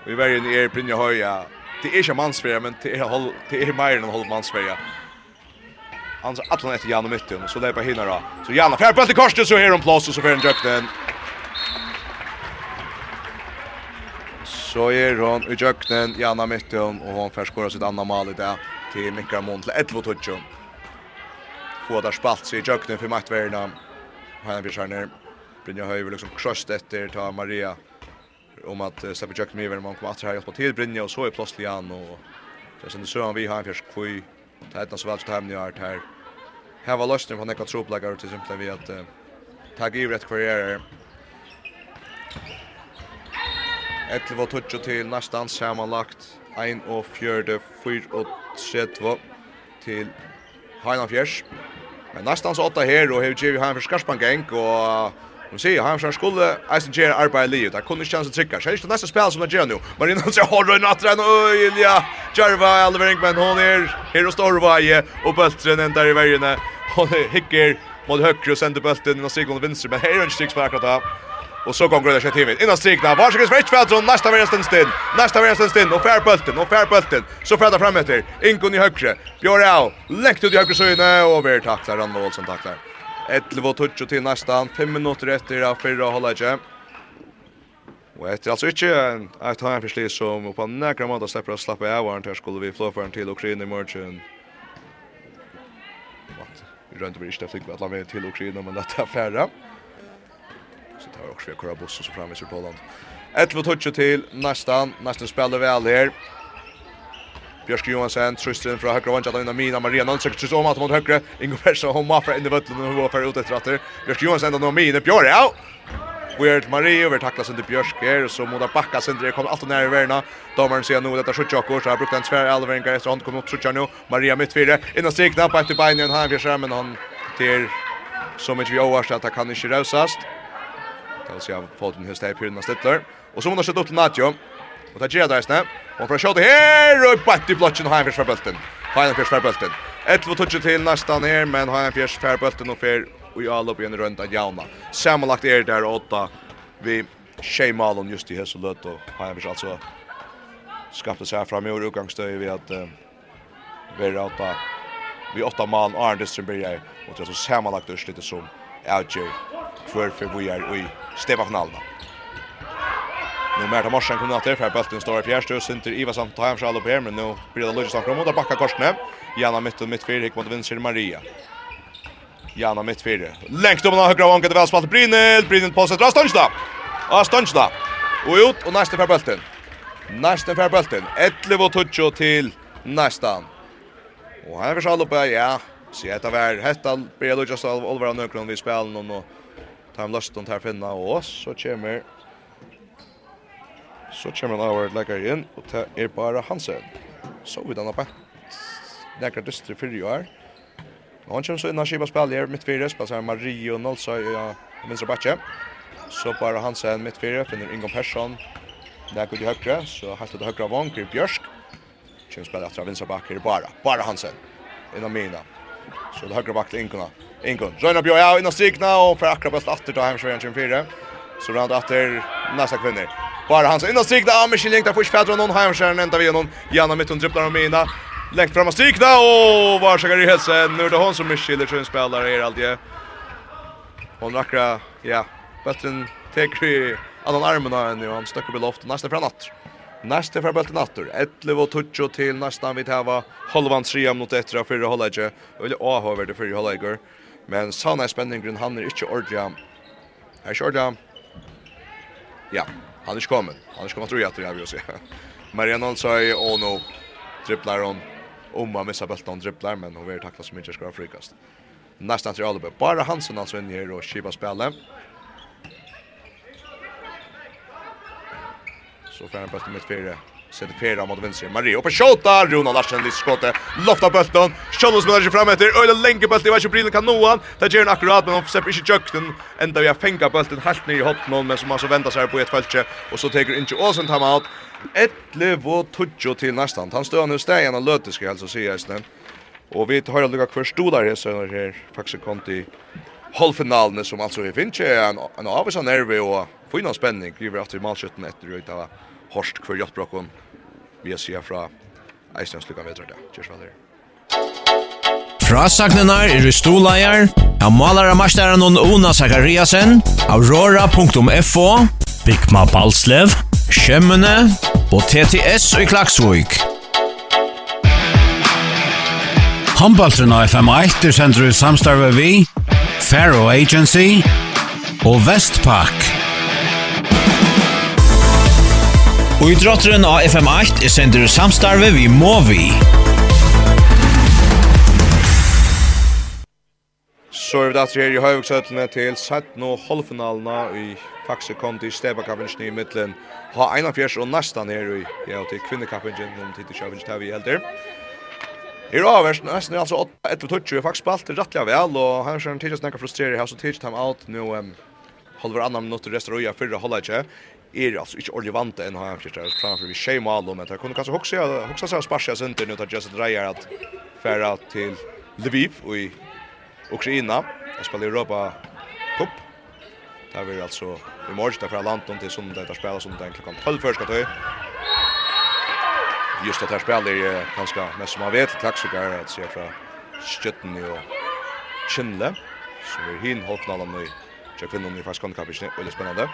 Og 0.06 0.12
i 0.14 0.18
verden 0.18 0.46
er 0.54 0.70
Brynja 0.70 1.00
Høya. 1.00 1.34
Det 1.82 1.90
er 1.90 2.04
ikke 2.04 2.16
mannsferie, 2.18 2.60
men 2.62 2.78
det 2.84 2.94
er, 2.94 3.08
hold, 3.10 3.32
det 3.50 3.64
er 3.66 3.74
mer 3.74 3.98
enn 3.98 4.06
hold 4.06 4.28
mannsferie. 4.30 4.78
Han 6.22 6.38
ser 6.38 6.54
atlan 6.54 6.74
etter 6.74 6.90
Jan 6.90 7.06
og 7.06 7.12
Mytten, 7.14 7.44
og 7.46 7.50
så 7.50 7.62
på 7.62 7.86
hinna 7.86 8.06
da. 8.06 8.20
Så 8.46 8.54
Jan 8.54 8.74
har 8.74 8.82
fjerde 8.82 8.98
bøtt 8.98 9.14
i 9.14 9.18
korset, 9.18 9.46
så 9.46 9.58
er 9.58 9.74
hun 9.74 9.82
plås, 9.82 10.08
og 10.10 10.16
så 10.16 10.24
fer 10.26 10.38
hun 10.38 10.46
djøkten. 10.46 10.88
Så 14.50 14.90
er 14.94 15.22
hun 15.22 15.46
i 15.50 15.58
djøkten, 15.58 16.16
Jan 16.22 16.42
og 16.42 16.50
Mytten, 16.50 17.02
og 17.02 17.20
hun 17.20 17.34
fer 17.34 17.50
skåret 17.50 17.74
sitt 17.74 17.86
andre 17.86 18.06
mal 18.06 18.30
i 18.30 18.38
det 18.38 18.54
til 18.94 19.14
Mikra 19.14 19.42
Mån 19.46 19.62
til 19.66 19.74
11-12. 19.74 20.38
Få 21.86 22.02
der 22.02 22.18
spalt 22.18 22.50
seg 22.50 22.64
i 22.64 22.66
djøkten 22.66 22.98
for 23.02 23.14
maktverden. 23.14 23.74
Hanna 24.46 24.62
Björner 24.62 25.10
Brynja 25.66 25.86
Höj 25.86 26.04
liksom 26.12 26.30
crushed 26.30 26.76
efter 26.76 27.10
ta 27.10 27.32
Maria 27.32 27.78
om 28.64 28.82
att 28.82 29.04
uh, 29.04 29.14
släppa 29.14 29.34
Jack 29.38 29.54
Meaver 29.54 29.80
man 29.80 29.96
kommer 29.96 30.12
att 30.12 30.22
här 30.22 30.34
hjälpa 30.34 30.52
till 30.52 30.74
Brynja 30.74 31.04
och 31.04 31.12
så 31.12 31.26
är 31.26 31.32
plötsligt 31.32 31.68
han 31.68 31.92
och 31.92 32.20
så 32.82 32.90
sen 32.90 33.08
så 33.08 33.24
han 33.24 33.36
vi 33.36 33.48
har 33.48 33.64
fisk 33.64 33.94
kvui 33.94 34.24
ta 34.74 34.84
ett 34.84 35.00
så 35.00 35.08
väl 35.08 35.20
så 35.20 35.32
hem 35.32 35.48
ni 35.48 35.54
har 35.54 35.74
här. 35.78 36.02
Här 36.86 36.98
var 36.98 37.08
lösningen 37.08 37.40
från 37.40 37.48
några 37.48 37.66
tropläggare 37.66 38.16
till 38.16 38.28
exempel 38.28 38.58
vi 38.58 38.70
att 38.70 38.90
uh, 38.90 39.02
ta 39.78 39.90
giv 39.90 40.10
rätt 40.10 40.26
karriär 40.26 40.82
Ett 44.16 44.32
var 44.32 44.46
touch 44.46 44.84
till 44.84 45.08
nästan 45.08 45.50
sammanlagt. 45.50 46.40
1 46.58 46.78
och 46.88 47.06
4 47.06 47.60
4 47.84 48.02
och 48.12 48.28
3 48.72 48.88
till 49.84 50.08
Heinafjärs. 50.84 51.44
Men 52.16 52.24
nästan 52.24 52.56
så 52.56 52.64
åtta 52.64 52.82
här 52.82 53.12
och 53.12 53.24
hur 53.24 53.52
vi 53.52 53.58
har 53.58 53.68
en 53.68 53.76
förskarpan 53.76 54.20
gäng 54.20 54.44
och 54.50 55.12
Nu 55.52 55.60
ser 55.60 55.76
jag 55.76 55.84
han 55.84 56.00
som 56.00 56.14
skulle 56.14 56.58
Eisen 56.74 56.94
Jer 56.94 57.12
arbeta 57.12 57.46
livet. 57.46 57.74
Där 57.74 57.82
kunde 57.82 58.06
chans 58.06 58.28
att 58.28 58.34
trycka. 58.34 58.62
Sen 58.62 58.78
det 58.82 58.88
nästa 58.88 59.08
spel 59.08 59.32
som 59.32 59.40
man 59.40 59.50
gör 59.50 59.66
nu. 59.66 59.78
Men 60.00 60.10
innan 60.10 60.32
så 60.32 60.42
har 60.42 60.64
Rönn 60.64 60.86
att 60.86 61.00
träna 61.00 61.24
oj 61.24 61.68
Ilja. 61.68 62.04
Jarva 62.38 62.68
Alvering 62.68 63.20
men 63.22 63.36
hon 63.36 63.58
är 63.58 63.80
här 64.14 64.28
och 64.28 64.34
står 64.34 64.60
varje 64.60 65.04
och 65.26 65.36
bultren 65.36 65.80
ända 65.80 66.08
i 66.08 66.14
vägen. 66.14 66.44
Hon 66.96 67.08
hickar 67.32 67.78
mot 68.08 68.22
höger 68.22 68.52
och 68.52 68.58
sänder 68.58 68.82
bulten 68.82 69.26
och 69.26 69.32
seglar 69.32 69.60
vänster 69.60 69.90
men 69.90 70.00
här 70.00 70.20
är 70.20 70.24
en 70.24 70.30
stickspark 70.30 70.74
akkurat 70.74 71.04
Och 71.66 71.76
så 71.76 71.88
går 71.88 72.14
det 72.14 72.22
sig 72.22 72.32
till. 72.32 72.58
Innan 72.62 72.78
strikna. 72.78 73.16
Varsågod 73.16 73.48
Svets 73.48 73.70
Fältron. 73.70 74.06
Nästa 74.06 74.32
vänster 74.32 74.64
stund. 74.64 74.88
Nästa 75.18 75.42
vänster 75.42 75.68
stund. 75.68 75.94
Och 75.94 76.02
Färbulten. 76.02 76.58
Och 76.58 76.70
Färbulten. 76.70 77.24
Så 77.44 77.58
fräta 77.58 77.80
fram 77.80 77.96
efter. 77.98 78.24
Inkon 78.44 78.74
i 78.74 78.78
högre. 78.78 79.16
Björau. 79.42 79.92
Läckt 80.08 80.44
ut 80.44 80.54
i 80.54 80.58
högre 80.58 80.76
syne. 80.76 81.24
Och 81.24 81.46
vi 81.46 81.62
tacklar. 81.62 81.98
Randall 81.98 82.24
Olsson 82.24 82.46
tacklar. 82.46 82.78
11 83.30 83.70
och 83.70 83.78
till 84.10 84.24
nästan. 84.24 84.70
5 84.78 84.94
minuter 84.94 85.28
efter 85.28 85.62
att 85.62 85.82
förra 85.82 86.06
hålla 86.06 86.32
inte. 86.32 86.58
Och 88.20 88.30
efter 88.30 88.52
alltså 88.52 88.68
inte 88.68 89.28
att 89.40 89.62
ha 89.62 89.76
en 89.76 89.82
förslis 89.82 90.18
som 90.18 90.54
på 90.54 90.68
några 90.68 91.08
månader 91.08 91.28
släpper 91.28 91.54
att 91.54 91.60
slappa 91.60 91.98
av. 91.98 92.08
Och 92.08 92.26
här 92.26 92.34
skulle 92.34 92.60
vi 92.60 92.72
flå 92.72 92.92
för 92.92 93.04
en 93.04 93.12
till 93.12 93.30
Ukraina 93.30 93.64
i 93.64 93.68
morgon. 93.68 94.22
Rönt 97.00 97.18
vi 97.18 97.26
inte 97.26 97.48
fick 97.48 97.64
väl 97.68 98.06
till 98.06 98.26
Ukraina 98.26 98.62
men 98.62 98.74
detta 98.74 99.02
är 99.02 99.06
färre 99.06 99.48
tar 101.16 101.24
var 101.24 101.32
också 101.32 101.52
vi 101.62 101.68
har 101.68 101.76
bussen 101.76 102.04
som 102.04 102.14
framvis 102.16 102.42
i 102.42 102.46
Poland. 102.46 102.76
11 103.34 103.64
touch 103.64 103.94
till 103.94 104.26
nästan. 104.32 104.94
Nästan 105.00 105.28
spelar 105.28 105.58
väl 105.58 105.84
här. 105.86 106.12
Björk 107.66 107.88
Johansson, 107.88 108.36
Tristan 108.36 108.80
från 108.80 108.94
högra 108.94 109.12
vänster 109.12 109.42
in 109.42 109.56
Mina 109.56 109.80
Maria 109.80 110.04
Nansen 110.04 110.34
söker 110.34 110.56
om 110.56 110.66
att 110.66 110.78
mot 110.78 110.92
högra. 110.92 111.22
Ingo 111.40 111.58
Persson 111.58 111.94
hon 111.96 112.08
maffar 112.08 112.38
in 112.38 112.46
i 112.46 112.50
vötlen 112.50 112.80
och 112.80 112.96
går 112.96 113.10
för 113.10 113.30
ut 113.30 113.38
efter 113.38 113.56
åter. 113.56 113.80
Björk 114.06 114.22
Johansen 114.22 114.62
då 114.62 114.72
Mina 114.72 115.00
Björk. 115.00 115.26
Ja. 115.26 115.54
Weird 116.40 116.70
Maria 116.70 117.06
över 117.06 117.20
tacklas 117.20 117.50
inte 117.50 117.64
Björk 117.64 117.96
här 118.02 118.28
så 118.28 118.46
mot 118.46 118.74
backa 118.74 119.02
sen 119.02 119.18
det 119.18 119.32
kommer 119.32 119.50
alltid 119.50 119.70
nära 119.70 119.90
värna. 119.90 120.24
Domaren 120.56 120.84
ser 120.84 121.02
nu 121.02 121.16
detta 121.16 121.34
skjut 121.34 121.52
Jakob 121.52 121.84
så 121.84 121.90
har 121.90 121.98
brukt 121.98 122.14
en 122.14 122.24
svär 122.24 122.46
Alveringa 122.46 122.96
efter 122.96 123.10
han 123.10 123.20
kommer 123.20 123.40
upp 123.40 123.50
skjuter 123.50 123.74
nu. 123.74 123.88
Maria 124.08 124.36
mitt 124.36 124.54
fyra 124.54 124.78
innan 124.96 125.12
stegna 125.12 125.50
på 125.50 125.58
efter 125.58 125.76
benen 125.76 126.10
han 126.10 126.30
fjärsen 126.30 126.62
men 126.62 126.72
han 126.72 126.98
till 127.38 127.68
som 128.38 128.60
inte 128.60 128.72
vi 128.72 128.80
oavsett 128.80 129.16
att 129.16 129.24
han 129.24 129.32
kan 129.32 129.50
inte 129.50 129.68
rösast. 129.68 130.20
Det 131.26 131.34
vil 131.34 131.42
si 131.42 131.54
at 131.56 131.72
Foden 131.80 132.06
høster 132.06 132.34
i 132.34 132.38
pyrrene 132.38 132.62
stittler. 132.64 133.04
Og 133.34 133.44
så 133.44 133.50
må 133.50 133.58
han 133.58 133.66
sette 133.66 133.82
opp 133.82 133.90
til 133.90 133.98
Nadjo. 133.98 134.32
Og 134.94 135.02
det 135.02 135.12
gjør 135.14 135.30
det 135.32 135.42
eisne. 135.42 135.64
Og 135.98 136.10
fra 136.12 136.20
kjøttet 136.20 136.44
her, 136.44 137.02
og 137.10 137.24
bant 137.26 137.50
i 137.50 137.56
blotjen, 137.56 137.88
har 137.88 138.02
han 138.02 138.08
fyrst 138.08 138.20
fra 138.20 138.28
bølten. 138.28 138.60
Har 138.96 139.10
han 139.10 139.18
fyrst 139.18 139.32
fra 139.32 139.42
bølten. 139.44 139.78
11 140.04 140.36
touch 140.36 140.58
til 140.62 140.84
nästan 140.84 141.24
her, 141.24 141.46
men 141.48 141.72
har 141.72 141.88
han 141.88 141.96
fyrst 141.96 142.22
fra 142.22 142.36
bølten 142.38 142.72
og 142.74 142.80
fyr 142.82 143.08
i 143.42 143.48
all 143.52 143.72
opp 143.72 143.82
igjen 143.82 143.96
rundt 144.00 144.22
av 144.24 144.32
Jauna. 144.32 144.68
Sammanlagt 144.92 145.48
er 145.48 145.66
der 145.68 145.88
åtta 145.88 146.28
vi 146.84 147.02
tjej 147.42 147.74
Malon 147.76 148.12
just 148.12 148.32
i 148.32 148.38
hess 148.38 148.56
og 148.56 148.68
løt, 148.68 148.86
og 148.86 149.16
har 149.18 149.32
han 149.32 149.40
fyrst 149.40 149.54
altså 149.56 149.80
skapte 150.96 151.28
seg 151.28 151.48
fram 151.50 151.66
i 151.68 151.74
år 151.74 151.90
utgangsstøy 151.90 152.38
ved 152.40 152.52
at 152.54 152.72
uh, 152.72 152.86
vi 153.98 154.08
er 154.08 154.20
åtta 154.22 154.54
vi 155.36 155.44
åtta 155.44 155.66
mal 155.68 155.96
Arne 156.00 156.22
Distrøm 156.22 156.48
byrjar, 156.48 156.80
og 157.08 157.16
det 157.16 157.26
er 157.26 157.32
så 157.32 157.36
sammanlagt 157.36 157.90
urslitet 157.92 158.24
som 158.24 158.48
avgjør 158.88 159.32
hver 159.94 160.10
för 160.10 160.26
vi 160.38 160.50
är 160.50 160.76
i 160.76 160.86
stevafinalen. 161.18 161.82
Nu 163.60 163.68
mer 163.68 163.84
ta 163.84 163.90
morsen 163.90 164.18
kommer 164.18 164.36
att 164.36 164.44
för 164.44 164.70
bulten 164.70 165.02
står 165.02 165.20
i 165.20 165.24
fjärde 165.24 165.56
och 165.56 165.64
center 165.64 165.92
Ivarsson 165.92 166.32
tar 166.32 166.48
hem 166.48 166.58
själv 166.58 166.78
upp 166.78 166.86
här 166.86 167.00
men 167.00 167.16
nu 167.16 167.36
blir 167.54 167.66
det 167.66 167.74
Lucas 167.74 168.06
framåt 168.06 168.28
och 168.28 168.34
backar 168.36 168.56
korsne. 168.56 168.96
Janna 169.38 169.60
mitt 169.60 169.82
och 169.82 169.90
mitt 169.90 170.04
fyra 170.04 170.24
gick 170.24 170.36
mot 170.36 170.48
vänster 170.48 170.80
Maria. 170.80 171.20
Janna 172.56 172.84
mitt 172.84 173.02
fyra. 173.02 173.28
Längst 173.50 173.86
upp 173.86 173.92
på 173.92 173.98
högra 173.98 174.28
vanket 174.28 174.56
väl 174.56 174.68
spalt 174.68 174.90
Brynel, 174.90 175.46
Brynel 175.46 175.74
på 175.74 175.88
sig 175.88 175.98
drar 175.98 176.10
Stanchda. 176.10 176.52
Ja 177.10 177.24
Stanchda. 177.24 177.72
Och 178.28 178.36
ut 178.36 178.64
och 178.66 178.74
nästa 178.74 178.98
för 178.98 179.08
bulten. 179.08 179.40
Nästa 180.10 180.56
för 180.56 180.70
bulten. 180.70 181.04
11 181.18 181.66
och 181.66 181.72
touch 181.72 182.16
till 182.16 182.52
nästan. 182.84 183.46
Och 184.50 184.64
här 184.64 184.76
är 184.76 184.82
själv 184.82 185.02
upp 185.02 185.12
ja. 185.12 185.60
Så 185.96 186.08
jag 186.08 186.32
var 186.32 186.56
hetta 186.56 186.68
hettan 186.68 187.10
blir 187.20 187.36
Lucas 187.36 187.66
av 187.66 187.86
Oliver 187.86 188.14
Nökron 188.14 188.48
vi 188.48 188.58
spelar 188.58 188.84
någon 188.86 189.12
och 189.12 189.26
tar 189.96 190.08
Luston 190.08 190.46
tar 190.46 190.60
finna 190.60 190.92
och 190.92 191.26
så 191.26 191.54
kommer 191.54 192.04
så 194.10 194.32
kommer 194.32 194.58
han 194.58 194.70
over 194.70 194.90
lägger 194.90 195.32
in 195.34 195.48
och 195.56 195.64
det 195.72 195.88
är 195.96 196.08
bara 196.08 196.42
Hansen. 196.42 196.84
Så 197.44 197.64
vi 197.68 197.74
den 197.74 197.88
uppe. 197.88 198.06
Näkra 199.22 199.42
dystri 199.42 199.76
för 199.76 199.88
ju 199.88 200.08
är. 200.08 200.28
Han 201.28 201.44
kommer 201.44 201.58
så 201.58 201.70
innan 201.70 201.86
Shiba 201.86 202.08
spelar 202.08 202.28
här 202.28 202.48
mitt 202.48 202.64
fyra 202.64 202.90
spelar 202.90 203.22
Mario 203.22 203.78
Nolsa 203.78 204.20
i 204.20 204.56
vänstra 204.88 205.08
backe. 205.08 205.38
Så 206.10 206.34
bara 206.34 206.60
Hansen 206.60 207.04
mitt 207.04 207.18
fyra 207.18 207.46
finner 207.46 207.74
Ingo 207.74 207.90
Persson. 207.90 208.38
Där 209.10 209.26
går 209.26 209.38
det 209.38 209.46
högra 209.46 209.86
så 209.86 210.16
hastar 210.16 210.40
det 210.40 210.46
högra 210.46 210.68
vanker 210.68 211.06
Björsk. 211.06 211.42
Kjønns 212.30 212.52
bare 212.52 212.66
etter 212.68 212.82
av 212.82 212.88
vinstra 212.88 213.08
bakker, 213.08 213.40
bare, 213.40 213.70
bare 213.84 214.02
Hansen, 214.02 214.36
innan 214.98 215.14
mina. 215.14 215.55
Så 216.12 216.26
det 216.26 216.36
högra 216.36 216.54
bak 216.54 216.70
till 216.70 216.80
Inkona. 216.80 217.10
Inkon. 217.44 217.76
Röna 217.80 218.02
Björn 218.02 218.18
ja 218.18 218.40
innan 218.40 218.52
strikna 218.52 218.98
och 218.98 219.20
för 219.20 219.26
akra 219.26 219.50
bäst 219.50 219.68
åter 219.68 219.94
då 219.94 220.02
hem 220.02 220.18
så 220.18 220.28
igen 220.28 220.54
4. 220.54 220.86
Så 221.38 221.54
rand 221.54 221.72
åter 221.72 222.24
nästa 222.50 222.78
kvinner. 222.78 223.10
Bara 223.48 223.68
hans 223.68 223.90
innan 223.90 224.04
strikna 224.04 224.34
av 224.34 224.50
Michel 224.50 224.72
Link 224.72 224.86
där 224.86 224.94
först 224.94 225.12
fädrar 225.12 225.38
någon 225.38 225.52
hemskärn 225.52 226.00
ända 226.00 226.18
vi 226.18 226.32
någon. 226.32 226.50
Janna 226.70 226.96
mitt 226.96 227.10
hon 227.10 227.20
dribblar 227.20 227.48
om 227.48 227.54
Mina. 227.54 227.86
Längt 228.36 228.54
fram 228.54 228.68
och 228.68 228.74
strikna 228.74 229.06
och 229.06 229.82
var 229.82 229.98
så 229.98 230.08
i 230.08 230.26
hälsen. 230.26 230.78
Nu 230.78 230.84
är 230.84 230.90
det 230.90 230.98
hon 230.98 231.16
som 231.16 231.28
Michel 231.28 231.68
som 231.68 231.86
spelar 231.86 232.26
är 232.26 232.42
alltid. 232.42 232.78
Hon 234.20 234.34
rackra, 234.34 234.82
ja, 235.02 235.26
bättre 235.64 235.90
än 235.90 236.08
i 236.36 236.98
Annan 237.26 237.44
armen 237.44 237.72
där 237.72 237.96
nu 237.96 238.10
han 238.10 238.26
stöcker 238.26 238.52
på 238.52 238.60
loftet, 238.60 238.88
nästa 238.88 239.10
från 239.10 239.22
natt. 239.22 239.52
Nästa 240.08 240.42
för 240.42 240.54
bulten 240.54 240.78
åter. 240.78 241.28
11 241.44 241.62
och 241.62 241.72
touch 241.72 242.12
till 242.14 242.36
nästa 242.36 242.74
vi 242.74 242.84
tar 242.84 243.24
halvan 243.54 243.84
3 243.84 244.14
mot 244.14 244.34
efter 244.34 244.60
och 244.60 244.80
det 244.80 244.86
håller 244.86 245.06
inte. 245.06 245.32
Vill 245.60 245.76
jag 245.80 246.02
ha 246.02 246.12
över 246.12 246.26
det 246.26 246.34
för 246.34 246.52
håller 246.52 246.80
jag. 246.84 246.98
Men 247.46 247.72
sanna 247.72 248.08
spänningen 248.08 248.56
han 248.56 248.78
är 248.78 248.84
inte 248.84 249.06
ordja. 249.06 249.52
Är 250.44 250.54
skörda. 250.54 250.96
Ja, 252.50 252.68
han 253.06 253.18
är 253.18 253.22
kommen. 253.22 253.56
Han 253.76 253.86
är 253.86 253.90
kommen 253.90 254.10
tror 254.10 254.22
jag 254.22 254.30
att 254.30 254.38
jag 254.38 254.54
vill 254.54 254.68
se. 254.68 254.82
Mariano 255.52 255.86
Alsay 255.86 256.34
och 256.34 256.60
no 256.60 256.82
om 257.48 257.82
hon. 257.82 258.02
Omma 258.52 258.84
missar 258.84 259.08
bulten 259.08 259.40
dribblar 259.40 259.76
men 259.76 259.96
hon 259.96 260.08
vill 260.08 260.20
tackla 260.20 260.44
så 260.44 260.56
mycket 260.56 260.76
ska 260.76 260.92
frikast. 260.92 261.36
Nästa 261.98 262.34
till 262.34 262.44
Albe. 262.44 262.72
Bara 262.78 263.04
Hansen 263.04 263.38
alltså 263.38 263.58
in 263.58 263.70
här 263.70 263.92
och 263.92 264.06
skiva 264.06 264.32
spelet. 264.32 264.74
Så 269.18 269.28
får 269.28 269.38
han 269.38 269.50
bulten 269.52 269.74
mitt 269.74 269.84
fyra. 269.84 270.16
Sätter 270.50 270.76
Pera 270.80 271.06
mot 271.06 271.20
vänster. 271.20 271.50
Marie 271.50 271.78
uppe 271.78 271.92
skjuta. 271.92 272.46
Rona 272.46 272.72
Larsen 272.72 273.08
i 273.08 273.12
skottet. 273.12 273.56
Loftar 273.88 274.10
bulten. 274.10 274.54
Kjollos 274.80 275.04
spelar 275.04 275.22
sig 275.22 275.32
fram 275.32 275.50
efter. 275.50 275.84
Öle 275.84 275.94
länge 275.94 276.28
bulten. 276.28 276.52
Vars 276.52 276.66
Brillen 276.66 276.92
kan 276.92 277.06
nå 277.06 277.28
han. 277.28 277.40
Där 277.60 277.70
ger 277.70 277.80
han 277.80 277.90
akkurat 277.90 278.26
men 278.28 278.46
släpper 278.46 278.78
inte 278.78 278.92
jökten. 278.92 279.34
Ända 279.60 279.82
vi 279.82 279.88
har 279.88 279.96
fänga 279.96 280.30
bulten 280.30 280.60
helt 280.60 280.88
ner 280.88 280.96
i 280.96 281.02
hoppen 281.02 281.48
men 281.48 281.58
som 281.58 281.72
alltså 281.72 281.88
väntar 281.88 282.12
sig 282.12 282.28
på 282.28 282.40
ett 282.40 282.50
fältje 282.50 282.84
och 283.12 283.20
så 283.20 283.30
tar 283.30 283.58
inte 283.58 283.76
Åsen 283.76 284.08
time 284.08 284.26
out. 284.34 284.44
11 285.34 285.72
och 285.72 285.88
12 285.92 286.36
till 286.36 286.54
nästan. 286.54 286.90
Han 286.94 287.06
står 287.06 287.28
nu 287.28 287.40
stägen 287.40 287.76
och 287.76 287.82
löter 287.82 288.12
ska 288.12 288.30
alltså 288.30 288.48
se 288.48 288.72
hästen. 288.72 289.04
Och 289.70 289.92
vi 289.92 290.02
tar 290.02 290.22
aldrig 290.22 290.50
kvar 290.50 290.64
stolar 290.64 291.04
där 291.04 291.16
så 291.16 291.30
här 291.30 291.76
faktiskt 291.96 292.24
konti 292.24 292.66
halvfinalen 293.36 294.06
som 294.06 294.22
alltså 294.22 294.42
är 294.42 294.52
finns 294.52 294.80
en 294.80 295.20
en 295.38 295.48
avisa 295.48 295.82
nerve 295.82 296.20
och 296.20 296.48
fina 296.72 296.94
spänning 296.94 297.34
över 297.40 297.60
att 297.60 297.74
i 297.74 297.80
matchen 297.80 298.26
efter 298.30 298.48
ut 298.48 298.70
av 298.70 298.88
Horst 299.30 299.58
för 299.66 299.76
Jotbrocken. 299.76 300.30
Vi 301.04 301.18
ser 301.18 301.42
fra 301.42 301.70
Eisnes 302.40 302.70
lukka 302.70 302.84
vetrar 302.84 303.06
det. 303.06 303.16
Kjørs 303.36 303.50
vel 303.50 303.70
Frasagnenar 305.46 306.32
er 306.34 306.48
i 306.48 306.52
stoleier, 306.52 307.28
av 307.62 307.72
malare 307.72 308.16
masteren 308.18 308.64
og 308.66 308.80
Ona 308.82 309.12
Zakariasen, 309.14 310.02
Aurora.fo, 310.30 311.68
Bikma 312.26 312.64
Balslev, 312.72 313.30
Kjemmene 313.70 314.50
og 314.90 315.04
TTS 315.12 315.76
i 315.78 315.86
Klaksvik. 315.86 316.58
Håndbaltren 319.76 320.34
av 320.34 320.48
FM1 320.50 321.06
er 321.06 321.14
sender 321.14 321.52
ut 321.52 321.56
samstarve 321.56 322.10
vi, 322.18 322.32
Faro 323.02 323.50
Agency 323.50 324.22
og 325.06 325.20
Vestpak. 325.28 325.96
Og 329.42 329.52
i 329.52 329.58
drotteren 329.60 330.06
av 330.08 330.24
FM8 330.26 330.86
er 330.86 330.94
sender 330.94 331.28
samstarve 331.30 331.92
vi 331.96 332.08
må 332.12 332.38
vi. 332.48 332.70
Så 337.32 337.62
er 337.62 337.74
vi 337.74 337.78
datter 337.78 338.02
her 338.02 338.16
i 338.16 338.24
Høyvågsøtlene 338.24 338.88
til 338.94 339.12
17 339.16 339.64
og 339.64 339.78
halvfinalene 339.86 340.58
i 340.80 340.88
Faxe 341.28 341.54
Kondi, 341.60 341.92
Stebakappingen 341.92 342.68
i 342.68 342.72
middelen. 342.74 343.14
Ha 343.56 343.70
41 343.78 344.24
og 344.24 344.32
nesten 344.32 344.72
her 344.72 344.98
i 344.98 345.04
ja, 345.28 345.44
til 345.52 345.62
kvinnekappingen, 345.70 346.34
om 346.42 346.56
tid 346.56 346.68
til 346.72 346.82
kjøpingen, 346.82 347.06
Tavi 347.06 347.28
vi 347.28 347.36
helder. 347.36 347.62
I 348.92 348.98
Ravers 348.98 349.44
nästan 349.44 349.78
alltså 349.78 350.10
1-2 350.24 350.82
faktiskt 350.82 351.02
spalt 351.02 351.30
rättliga 351.30 351.66
väl 351.66 351.98
och 351.98 352.24
han 352.26 352.40
kör 352.40 352.60
tidigt 352.60 352.80
snacka 352.80 352.98
frustrerad 352.98 353.40
här 353.40 353.46
så 353.46 353.56
tidigt 353.56 353.82
time 353.82 353.98
out 353.98 354.28
nu 354.28 354.40
um, 354.40 354.76
håller 355.36 355.60
andra 355.60 355.82
minuter 355.82 356.12
restaurerar 356.12 356.54
förra 356.54 356.78
hålla 356.78 356.98
inte 356.98 357.26
är 357.74 357.96
alltså 357.98 358.18
inte 358.18 358.32
relevant 358.32 358.80
än 358.80 358.96
har 358.96 359.06
han 359.08 359.20
förstås 359.20 359.56
framför 359.56 359.88
vi 359.88 359.94
schema 359.94 360.34
all 360.34 360.56
men 360.56 360.66
det 360.68 360.78
kunde 360.78 360.96
kanske 360.96 361.14
också 361.14 361.68
också 361.70 361.88
så 361.88 362.02
sparka 362.02 362.36
sig 362.36 362.48
inte 362.48 362.66
nu 362.66 362.74
att 362.74 362.94
just 362.94 363.12
drejer 363.12 363.46
att 363.46 363.68
färra 364.24 364.58
till 364.58 364.98
Lviv 365.36 365.72
och 365.84 365.98
i 365.98 366.12
Ukraina 366.90 367.46
och 367.78 367.86
spela 367.86 368.06
Europa 368.06 368.54
Cup. 369.18 369.42
Där 370.34 370.44
vi 370.44 370.62
alltså 370.62 371.00
i 371.28 371.32
morgon 371.32 371.58
där 371.60 371.68
för 371.68 371.84
landet 371.84 372.20
till 372.20 372.32
söndag 372.32 372.66
där 372.66 372.74
spelas 372.74 373.06
om 373.06 373.18
den 373.18 373.34
klockan 373.34 373.56
12 373.56 373.80
första 373.80 374.06
tøy 374.06 374.26
just 376.46 376.64
att 376.64 376.72
här 376.72 376.80
spelar 376.80 377.12
är 377.12 377.46
ganska 377.58 377.90
mest 377.98 378.14
som 378.14 378.22
man 378.24 378.32
vet 378.32 378.60
tack 378.60 378.78
så 378.78 378.88
gärna 378.88 379.22
att 379.22 379.30
se 379.30 379.48
från 379.48 379.70
Skötten 380.20 380.92
och 380.92 381.00
Chinle 381.96 382.36
så 382.84 383.02
vi 383.08 383.28
hin 383.28 383.44
hållt 383.44 383.68
någon 383.68 383.92
nu 383.92 384.08
jag 384.62 384.72
finner 384.72 384.90
nu 384.90 385.04
fast 385.04 385.22
kontra 385.22 385.46
kapitän 385.46 385.70
eller 385.80 385.92
spännande 385.92 386.30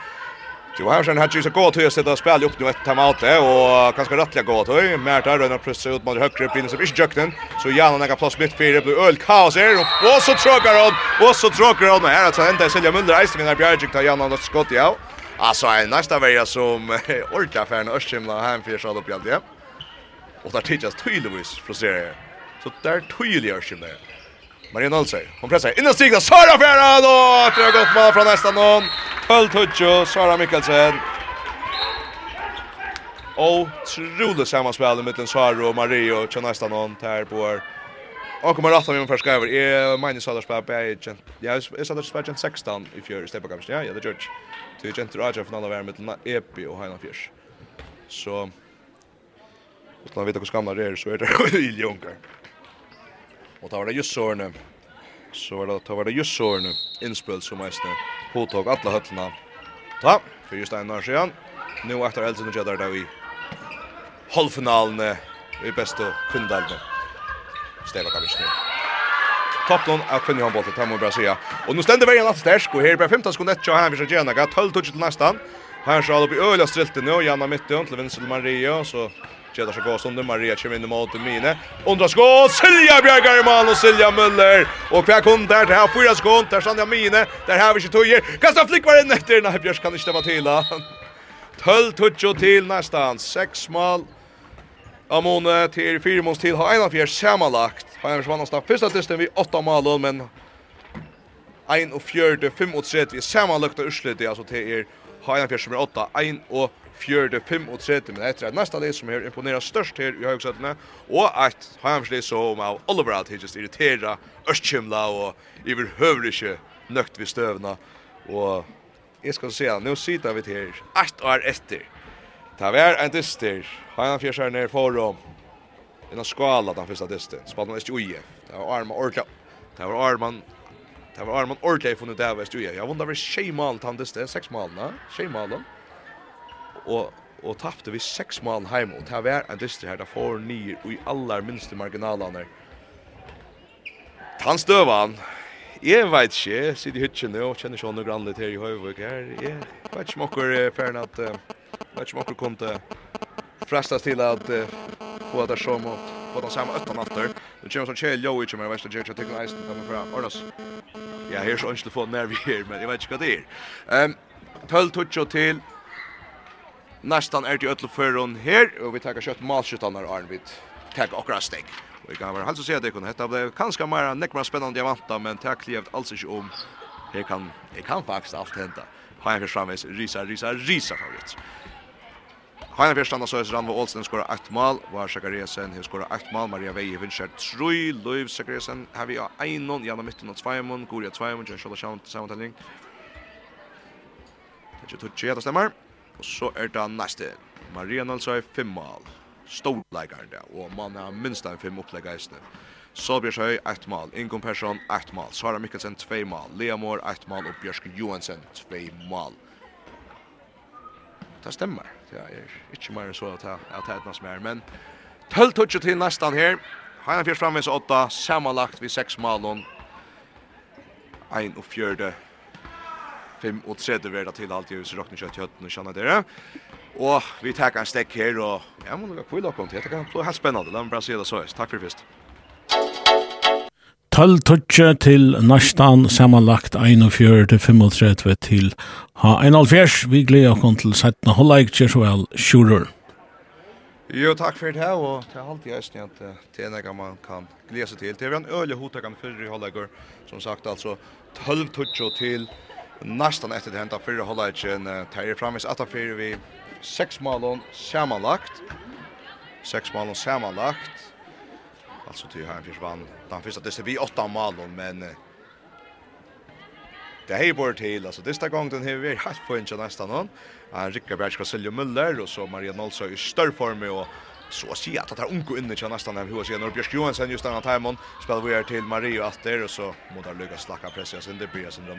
Du 0.78 0.84
har 0.84 1.04
sen 1.04 1.18
hatt 1.18 1.36
ju 1.36 1.44
så 1.44 1.50
gott 1.50 1.78
hur 1.78 1.90
sitter 1.90 2.16
spel 2.16 2.44
upp 2.44 2.60
nu 2.60 2.70
ett 2.70 2.84
timeout 2.86 3.24
och 3.24 3.96
kanske 3.96 4.18
rättliga 4.18 4.44
gott 4.44 4.68
hur 4.70 4.98
där 5.22 5.40
Rönna 5.40 5.58
pressa 5.58 5.90
ut 5.90 6.04
mot 6.04 6.18
högre 6.20 6.50
pinnen 6.50 6.70
som 6.70 6.82
inte 6.82 7.02
jökten 7.02 7.32
så 7.64 7.70
gärna 7.70 7.98
några 7.98 8.16
plats 8.16 8.40
mitt 8.40 8.54
för 8.54 8.74
det 8.74 8.82
blir 8.82 9.00
öl 9.08 9.18
kaos 9.18 9.56
här 9.56 9.76
och 10.16 10.22
så 10.24 10.34
tråkar 10.34 10.74
hon 10.84 10.94
och 11.28 11.36
så 11.36 11.50
tråkar 11.50 11.88
hon 11.94 12.06
här 12.06 12.28
att 12.30 12.38
hända 12.38 12.70
Silja 12.70 12.92
Munder 12.92 13.20
Eisen 13.22 13.46
när 13.46 13.56
Bjärgik 13.56 13.92
tar 13.92 14.02
gärna 14.02 14.28
något 14.28 14.44
skott 14.44 14.72
ja 14.72 14.98
Alltså 15.38 15.68
en 15.68 15.90
nästa 15.90 16.20
vecka 16.20 16.46
som 16.46 16.90
orkar 16.90 17.34
ordentliga 17.36 17.64
affären 17.64 17.88
Östkimla 17.88 18.42
hemfyrs 18.42 18.86
all 18.86 18.98
upp 18.98 19.10
igen. 19.10 19.42
Och 20.44 20.52
där 20.52 20.62
tittas 20.62 20.96
tydligvis 20.96 21.50
frustrerar. 21.50 22.16
Så 22.64 22.72
där 22.82 23.04
tydliga 23.18 23.56
är 23.56 23.62
skimmer. 23.62 23.98
Marian 24.74 25.06
hon 25.42 25.50
pressar 25.50 25.80
in 25.80 25.88
och 25.88 25.96
stiger 25.96 26.20
Sara 26.20 26.58
Ferran 26.60 26.98
och 26.98 27.54
tror 27.54 27.72
gott 27.72 27.96
mål 27.96 28.14
från 28.14 28.26
nästan 28.26 28.56
någon. 28.56 28.84
Pöltutjo, 29.28 30.06
Sara 30.06 30.38
Mikkelsen. 30.38 30.94
Och 33.36 33.68
troligt 33.96 34.48
sammanspel 34.48 35.04
mellan 35.04 35.28
Sara 35.28 35.68
och 35.68 35.76
Marie 35.76 36.14
och 36.14 36.32
tror 36.32 36.42
nästan 36.42 36.70
någon 36.70 36.96
där 37.00 37.26
på 37.26 37.60
Och 38.44 38.56
kommer 38.56 38.72
att 38.72 38.88
ha 38.88 38.94
min 38.94 39.08
första 39.08 39.32
över. 39.32 39.48
Är 39.48 39.98
alla 40.30 40.42
spel 40.42 40.42
på 40.46 40.62
Bayern. 40.62 41.18
Ja, 41.40 41.52
är 41.52 41.84
Sallars 41.84 42.06
spel 42.06 42.24
Bayern 42.24 42.38
16 42.38 42.88
i 42.98 43.02
fjärde 43.02 43.28
steppa 43.28 43.48
kanske. 43.48 43.74
Ja, 43.74 43.84
ja, 43.84 43.94
det 43.94 44.04
George. 44.04 44.22
Till 44.82 44.94
Gent 44.98 45.16
Roger 45.16 45.44
från 45.44 45.56
alla 45.56 45.68
värme 45.68 45.94
mellan 45.98 46.20
Epi 46.24 46.66
och 46.66 46.78
Hainan 46.78 47.00
Fjärs. 47.00 47.30
Så 48.08 48.50
Hvis 50.04 50.16
man 50.16 50.26
vet 50.26 50.36
hur 50.36 50.52
gamla 50.52 50.74
det 50.74 50.86
er, 50.86 50.96
så 50.96 51.10
är 51.10 51.18
det 51.18 51.30
øyelig 51.54 51.86
unger. 51.92 52.16
Og 53.62 53.70
då 53.70 53.78
var 53.78 53.86
det 53.86 53.94
just 53.94 54.14
sårene, 54.14 54.54
så 55.32 55.56
var 55.56 55.68
det, 55.68 55.80
då 55.88 55.96
var 55.96 56.04
det 56.04 56.12
just 56.12 56.36
så 56.36 56.60
nu. 56.60 56.74
Inspel 57.02 57.42
som 57.42 57.62
eisne 57.62 57.94
hodtog 58.34 58.68
alla 58.68 58.92
høttene. 58.92 59.32
Ta, 60.02 60.22
för 60.50 60.56
just 60.56 60.74
en 60.74 60.92
år 60.92 61.02
sedan. 61.02 61.32
Nu 61.86 62.06
efter 62.06 62.22
eldre 62.22 62.46
nå 62.46 62.52
gjør 62.52 62.78
där 62.78 62.90
vi 62.90 63.06
halvfinalene 64.32 65.18
i 65.66 65.72
beste 65.72 66.14
kundalene. 66.32 66.80
Steva 67.86 68.10
Kavisjne. 68.10 68.48
Topplån 69.68 70.02
av 70.10 70.20
kvinnehåndboll 70.26 70.64
til 70.64 70.74
Tammo 70.74 70.98
Brasia. 70.98 71.36
Og 71.68 71.76
nå 71.76 71.84
stender 71.86 72.10
veien 72.10 72.28
at 72.28 72.38
stersk, 72.38 72.74
og 72.76 72.82
her 72.82 72.98
er 72.98 73.08
15 73.08 73.34
sekunder 73.34 73.54
etter, 73.54 73.72
og 73.72 73.80
her 73.80 73.90
vil 73.90 74.08
gjerne, 74.10 74.34
12 74.34 74.74
touch 74.74 74.92
til 74.92 75.02
nesten. 75.02 75.40
Her 75.86 76.02
skal 76.02 76.22
det 76.22 76.30
bli 76.34 76.42
øyla 76.42 76.66
strilt 76.66 76.98
nå, 77.04 77.22
Janna 77.22 77.48
Mittjøn 77.48 77.86
til 77.86 77.98
Vinsel 77.98 78.28
Maria, 78.28 78.84
så 78.84 79.10
Gjødar 79.56 79.74
så 79.74 79.82
gås 79.82 80.06
under, 80.06 80.24
Maria 80.24 80.56
kommer 80.56 80.78
inn 80.78 80.86
i 80.86 80.88
måte 80.88 81.20
mine. 81.20 81.58
Undra 81.86 82.08
skå, 82.08 82.26
Silja 82.56 83.02
Bjergar 83.04 83.42
i 83.42 83.44
mål, 83.44 83.74
og 83.74 83.78
Silja 83.78 84.08
Møller. 84.16 84.64
Og 84.92 85.04
hver 85.04 85.20
kund 85.26 85.50
der, 85.50 85.66
det 85.68 85.76
her 85.76 85.92
fyra 85.92 86.16
skån, 86.16 86.48
der 86.52 86.64
Sanja 86.64 86.86
mine, 86.86 87.26
der 87.48 87.60
her 87.60 87.74
vi 87.74 87.84
ikke 87.84 87.92
tøyer. 87.98 88.32
Kasta 88.40 88.64
flikk 88.70 88.88
var 88.88 89.02
inn 89.02 89.12
etter, 89.12 89.44
nei 89.44 89.58
Bjørs 89.60 89.84
kan 89.84 89.92
ikke 89.92 90.06
stemme 90.06 90.24
til 90.24 90.48
da. 90.48 90.62
Tøll 91.60 91.92
tutsjo 92.00 92.32
til 92.40 92.64
nestan, 92.70 93.20
seks 93.20 93.68
mål. 93.70 94.08
Amone 95.12 95.68
til 95.76 96.00
fire 96.00 96.24
mål 96.24 96.40
til, 96.40 96.56
har 96.56 96.78
en 96.78 96.86
av 96.88 96.96
fjers 96.96 97.12
samanlagt. 97.20 97.90
Har 98.00 98.16
en 98.16 98.24
forsvann 98.24 98.48
av 98.48 98.64
fyrsta 98.70 98.88
testen 98.94 99.20
vi 99.20 99.28
åtta 99.36 99.60
mål, 99.60 99.98
men 100.00 100.24
ein 101.72 101.92
og 101.92 102.02
fjörde, 102.08 102.52
fem 102.56 102.72
og 102.76 102.88
tredje, 102.88 103.20
samanlagt 103.20 103.84
av 103.84 103.92
urslutet, 103.92 104.30
altså 104.30 104.48
til 104.48 104.78
er, 104.80 104.88
har 105.28 105.42
en 105.42 105.44
av 105.44 105.52
fjers 105.52 105.68
som 105.68 105.76
er 105.76 105.84
åtta, 105.84 106.08
ein 106.16 106.40
og 106.50 106.72
fjörde, 107.02 107.40
fem 107.40 107.70
och 107.70 107.80
tredje 107.80 108.14
men 108.14 108.22
efter 108.22 108.48
att 108.48 108.54
nästa 108.54 108.80
led 108.80 108.96
som 108.96 109.10
är 109.10 109.26
imponerar 109.26 109.60
störst 109.60 109.98
här 109.98 110.22
i 110.22 110.26
högsätena 110.26 110.76
och 111.08 111.44
att 111.46 111.78
Hamsley 111.82 112.22
så 112.22 112.52
om 112.52 112.60
av 112.60 112.82
Oliver 112.86 113.12
att 113.12 113.32
just 113.32 113.56
irritera 113.56 114.18
Örskimla 114.50 115.08
och 115.08 115.36
över 115.66 115.92
hövriske 115.98 116.58
nökt 116.88 117.20
vid 117.20 117.28
stövna 117.28 117.78
och 118.30 118.66
jag 119.22 119.36
ska 119.36 119.50
se 119.50 119.80
nu 119.80 119.96
sitter 119.96 120.34
vi 120.34 120.54
här 120.54 120.82
ett 121.04 121.24
år 121.24 121.46
efter 121.46 121.90
ta 122.58 122.72
vär 122.72 122.96
en 122.96 123.12
dyster. 123.12 123.68
Han 123.96 124.20
fjärsar 124.20 124.50
ner 124.50 124.68
forum 124.68 125.16
en 126.12 126.20
av 126.20 126.24
skala 126.24 126.74
den 126.74 126.88
första 126.88 127.06
dysten 127.06 127.40
man 127.58 127.70
är 127.70 128.00
ju 128.00 128.20
det 128.48 128.58
var 128.58 128.78
armen 128.78 128.98
orta 128.98 129.24
det 129.78 129.86
var 129.86 130.10
arman 130.10 130.42
Det 131.16 131.24
var 131.24 131.42
Arman 131.42 131.58
Ortega 131.62 131.96
funnet 131.96 132.18
där 132.18 132.36
väst 132.36 132.54
ju. 132.54 132.62
Jag 132.62 132.90
undrar 132.90 133.06
vad 133.06 133.18
tjej 133.18 133.52
malt 133.52 133.84
han 133.84 133.98
det 133.98 134.28
sex 134.28 134.50
malen, 134.50 134.94
tjej 135.18 135.28
malen 135.28 135.64
og 136.86 137.14
og 137.44 137.58
tapte 137.58 137.92
vi 137.92 138.00
6 138.00 138.44
mål 138.46 138.68
heim 138.70 138.92
og 138.94 139.06
det 139.10 139.24
var 139.26 139.48
en 139.50 139.60
dyster 139.60 139.90
her 139.90 139.98
der 139.98 140.06
får 140.06 140.38
nier 140.46 140.78
og 140.84 140.92
i 140.94 141.00
allar 141.10 141.42
minste 141.42 141.76
marginalene. 141.76 142.44
Tan 144.42 144.58
støvan. 144.62 145.16
Jeg 145.82 146.12
vet 146.12 146.38
ikke, 146.38 146.76
sitter 146.76 147.00
i 147.00 147.04
hytjen 147.08 147.36
og 147.42 147.58
kjenner 147.58 147.82
sånn 147.82 147.98
og 147.98 148.06
grannet 148.06 148.38
her 148.38 148.54
i 148.54 148.60
Høyvøk 148.62 149.02
her. 149.02 149.32
Jeg 149.42 149.56
vet 149.90 150.14
ikke 150.14 150.22
om 150.22 150.30
dere 150.36 150.60
er 150.68 150.76
ferdig 150.78 151.02
at, 151.02 151.18
jeg 151.18 151.98
vet 151.98 152.14
ikke 152.14 152.20
om 152.20 152.28
dere 152.30 152.40
kom 152.44 152.58
til 152.62 152.78
frestas 153.66 154.06
til 154.06 154.22
at 154.22 154.46
få 155.32 155.48
det 155.50 155.58
som 155.58 155.86
og 155.90 155.98
på 156.34 156.42
den 156.42 156.52
samme 156.52 156.74
ötta 156.74 156.94
natter. 156.94 157.34
det 157.64 157.74
kommer 157.74 157.86
som 157.86 157.96
tjej 157.96 158.16
Joey 158.16 158.46
kommer 158.46 158.68
värsta 158.68 158.90
Jerry 158.90 159.12
att 159.12 159.18
ta 159.18 159.42
eisen 159.42 159.58
kommer 159.68 159.84
fra 159.84 160.18
Ornas. 160.18 160.44
Ja, 161.32 161.40
her 161.40 161.54
er 161.54 161.58
så 161.58 161.72
inte 161.72 161.90
få 161.90 162.06
nær 162.06 162.26
vi 162.26 162.36
her 162.46 162.64
men 162.70 162.80
jeg 162.80 162.88
vet 162.88 163.04
ikke 163.04 163.18
hva 163.18 163.26
det 163.26 163.44
er 163.88 164.06
um, 164.06 164.16
12 164.70 164.92
touch 164.92 165.30
til 165.30 165.62
Nästan 167.04 167.46
är 167.46 167.58
det 167.58 167.68
öll 167.68 167.90
för 167.90 168.14
hon 168.14 168.36
här 168.36 168.82
och 168.82 168.96
vi 168.96 169.00
tar 169.00 169.22
kött 169.22 169.40
malskjutan 169.40 169.94
där 169.94 170.16
Arnvid 170.16 170.42
tack 170.94 171.14
och 171.14 171.30
rastig. 171.30 171.66
Vi 172.10 172.16
kan 172.16 172.36
väl 172.36 172.44
alltså 172.44 172.64
säga 172.64 172.78
att 172.78 172.84
det 172.84 172.92
kunde 172.92 173.08
heta 173.08 173.28
blev 173.28 173.52
kanske 173.52 173.86
mer 173.86 174.16
nekmar 174.16 174.44
spännande 174.44 174.80
jag 174.80 174.86
väntar 174.86 175.20
men 175.20 175.38
tack 175.38 175.68
levt 175.68 175.88
alls 175.94 176.12
inte 176.12 176.28
om. 176.28 176.52
Det 177.12 177.24
kan 177.24 177.54
det 177.74 177.82
kan 177.82 178.04
faktiskt 178.04 178.34
allt 178.34 178.56
hända. 178.56 178.86
Har 179.20 179.40
jag 179.40 179.50
framvis 179.50 179.86
risa 179.86 180.26
risa 180.26 180.54
risa 180.54 180.98
favorit. 180.98 181.38
Har 182.70 182.86
jag 182.86 182.96
förstått 182.98 183.30
så 183.30 183.38
är 183.38 183.44
Ranva 183.44 183.74
Olsen 183.74 184.04
skora 184.04 184.26
8 184.26 184.36
mål, 184.50 184.78
var 184.88 185.08
Sakariasen 185.08 185.74
har 185.74 185.84
skora 185.84 186.06
8 186.06 186.18
mål, 186.30 186.50
Maria 186.50 186.74
Veje 186.74 186.98
vinner 186.98 187.28
3, 187.58 187.94
Löv 187.94 188.28
Sakariasen 188.28 188.88
har 188.94 189.06
vi 189.06 189.20
en 189.40 189.68
någon 189.68 189.84
genom 189.84 190.06
mitten 190.06 190.30
och 190.30 190.38
två 190.38 190.64
mål, 190.64 190.86
Goria 190.86 191.12
två 191.12 191.36
mål, 191.36 191.46
Jens 191.50 191.62
Scholla 191.62 191.76
Schaunt 191.76 192.08
sammanställning. 192.08 192.54
Det 194.80 194.86
är 194.86 194.92
ju 194.92 194.98
tjugo 194.98 195.16
tjej, 195.16 195.36
det 195.36 195.42
stämmer. 195.42 195.91
Og 196.22 196.26
så 196.26 196.52
er 196.56 196.68
det 196.70 196.84
neste. 196.94 197.32
Maria 197.74 198.04
Nalsøy, 198.04 198.44
fem 198.54 198.68
mål. 198.70 199.08
Storleikeren 199.50 200.30
der, 200.30 200.44
og 200.54 200.70
man 200.78 200.96
har 200.96 201.12
minst 201.12 201.46
en 201.46 201.58
fem 201.58 201.80
opplegger 201.80 202.14
i 202.14 202.20
stedet. 202.20 202.44
Solbjørshøy, 202.94 203.58
ett 203.72 203.88
mål. 203.88 204.14
Ingun 204.14 204.42
Persson, 204.42 204.80
ett 204.98 205.14
mål. 205.14 205.32
Sara 205.32 205.60
Mikkelsen, 205.60 205.96
2 205.96 206.26
mål. 206.26 206.54
Lea 206.56 206.78
Mår, 206.78 207.02
ett 207.12 207.28
mål. 207.28 207.48
Og 207.48 207.54
Bjørsk 207.62 207.88
Johansen, 207.98 208.40
2 208.54 208.76
mål. 209.10 209.34
Det 211.44 211.54
stemmer. 211.54 211.90
Det 212.12 212.20
er 212.20 212.54
ikke 212.72 212.94
mer 212.94 213.10
enn 213.10 213.18
så 213.18 213.34
at 213.34 213.44
jeg 213.44 213.58
har 213.72 213.86
tatt 213.90 214.06
noe 214.06 214.14
som 214.14 214.28
er. 214.30 214.40
Men 214.40 214.62
12 215.34 215.54
touchet 215.58 215.82
til 215.82 215.98
nesten 215.98 216.38
her. 216.38 216.62
Heina 217.08 217.26
Fjørs 217.26 217.42
framvis 217.42 217.68
åtta, 217.68 218.10
samanlagt 218.14 218.82
vi 218.82 218.90
seks 218.90 219.18
mål. 219.18 219.66
Ein 221.34 221.58
og 221.58 221.66
4 221.66 222.14
5 223.42 223.62
och 223.66 223.78
3 223.78 223.98
det 223.98 224.10
verda 224.10 224.32
till 224.32 224.52
allt 224.52 224.72
ju 224.72 224.84
så 224.84 224.96
rockna 224.96 225.18
kött 225.18 225.36
kött 225.36 225.50
och 225.64 225.72
känna 225.72 225.92
det. 225.92 226.24
Och 226.96 227.24
vi 227.42 227.54
tar 227.54 227.78
en 227.78 227.86
stäck 227.86 228.16
här 228.16 228.40
och 228.40 228.62
ja 228.88 228.98
men 228.98 229.16
det 229.16 229.24
kul 229.30 229.46
att 229.46 229.56
komma 229.56 229.68
till. 229.68 229.82
Det 229.84 229.90
kan 229.90 230.06
bli 230.14 230.24
helt 230.24 230.36
spännande. 230.36 230.72
Låt 230.72 230.82
mig 230.82 230.90
bara 230.90 231.02
se 231.02 231.18
det 231.18 231.26
så. 231.26 231.44
Tack 231.56 231.70
för 231.70 231.80
först. 231.80 231.98
12 234.12 234.40
touche 234.40 234.94
til 234.94 235.38
Nastan, 235.42 236.10
samanlagt 236.10 236.76
41-35 236.76 238.36
til 238.42 238.74
H1.5. 239.24 240.10
Vi 240.12 240.24
gleder 240.24 240.52
oss 240.52 240.82
til 240.82 240.94
17. 240.94 241.32
Hålleik, 241.38 241.72
Kjersvoel, 241.72 242.26
shooter. 242.36 242.90
Jo, 244.14 244.34
takk 244.36 244.58
for 244.60 244.76
det 244.76 244.84
her, 244.84 245.00
og 245.00 245.24
det 245.32 245.40
er 245.40 245.48
alltid 245.48 245.78
eisen 245.78 246.04
at 246.04 246.20
det 246.58 246.66
er 246.66 246.74
noe 246.74 246.94
man 246.94 247.16
kan 247.24 247.48
glede 247.70 247.88
seg 247.88 248.04
til. 248.04 248.18
Det 248.20 248.28
er 248.28 248.36
en 248.36 248.50
øyelig 248.52 248.76
hotak 248.76 249.08
han 249.08 249.16
i 249.24 249.48
Hålleikur, 249.48 249.88
som 250.28 250.44
sagt, 250.44 250.68
altså 250.68 250.98
12 251.46 251.70
touche 251.72 252.12
til 252.20 252.44
Hålleikur 252.44 252.71
nästan 253.04 253.52
efter 253.52 253.72
det 253.72 253.78
hända 253.78 254.00
förra 254.00 254.24
hållet 254.24 254.64
en 254.64 255.08
ju 255.28 255.36
Framis 255.36 255.66
att 255.66 255.78
för 255.78 256.16
vi 256.16 256.38
sex 256.82 257.20
mål 257.20 257.62
sammanlagt. 257.72 258.64
Sex 259.64 259.94
mål 259.94 260.16
sammanlagt. 260.16 261.14
Alltså 262.04 262.28
till 262.28 262.46
här 262.46 262.62
försvann. 262.62 263.10
Den 263.30 263.42
första 263.42 263.62
det 263.62 263.80
vi 263.80 263.98
åtta 263.98 264.28
mål 264.28 264.68
men 264.68 265.00
det 267.26 267.34
här 267.34 267.54
bort 267.54 267.78
till 267.78 268.06
alltså 268.06 268.22
det 268.22 268.50
gång 268.50 268.70
den 268.70 268.84
har 268.88 268.96
vi 268.96 269.16
haft 269.16 269.46
på 269.46 269.58
inte 269.58 269.78
nästan 269.78 270.10
någon. 270.10 270.30
Han 270.70 270.92
Rickard 270.92 271.18
Berg 271.18 271.32
ska 271.32 271.46
sälja 271.46 271.72
Müller 271.72 272.20
och 272.20 272.30
så 272.30 272.48
Maria 272.48 272.74
Nolsa 272.74 273.06
i 273.06 273.18
större 273.18 273.52
form 273.52 273.84
och 273.84 274.14
så 274.50 274.72
att 274.72 274.78
säga 274.78 275.02
att 275.02 275.18
det 275.18 275.24
är 275.24 275.32
unko 275.32 275.58
inne 275.58 275.76
till 275.76 275.88
nästan 275.88 276.16
när 276.16 276.26
hur 276.26 276.44
ser 276.44 276.60
när 276.60 276.70
Björk 276.70 276.94
Johansson 276.94 277.30
just 277.30 277.44
den 277.44 277.54
här 277.54 277.62
timon 277.62 277.98
spelar 278.20 278.42
vi 278.42 278.54
här 278.54 278.64
till 278.64 278.84
Mario 278.84 279.24
Atter 279.24 279.64
och 279.64 279.72
så 279.72 279.96
mot 280.08 280.28
att 280.28 280.38
lyckas 280.38 280.62
slacka 280.62 280.92
pressen 280.92 281.38
det 281.38 281.48
blir 281.48 281.70
sen 281.70 281.86
då 281.86 281.96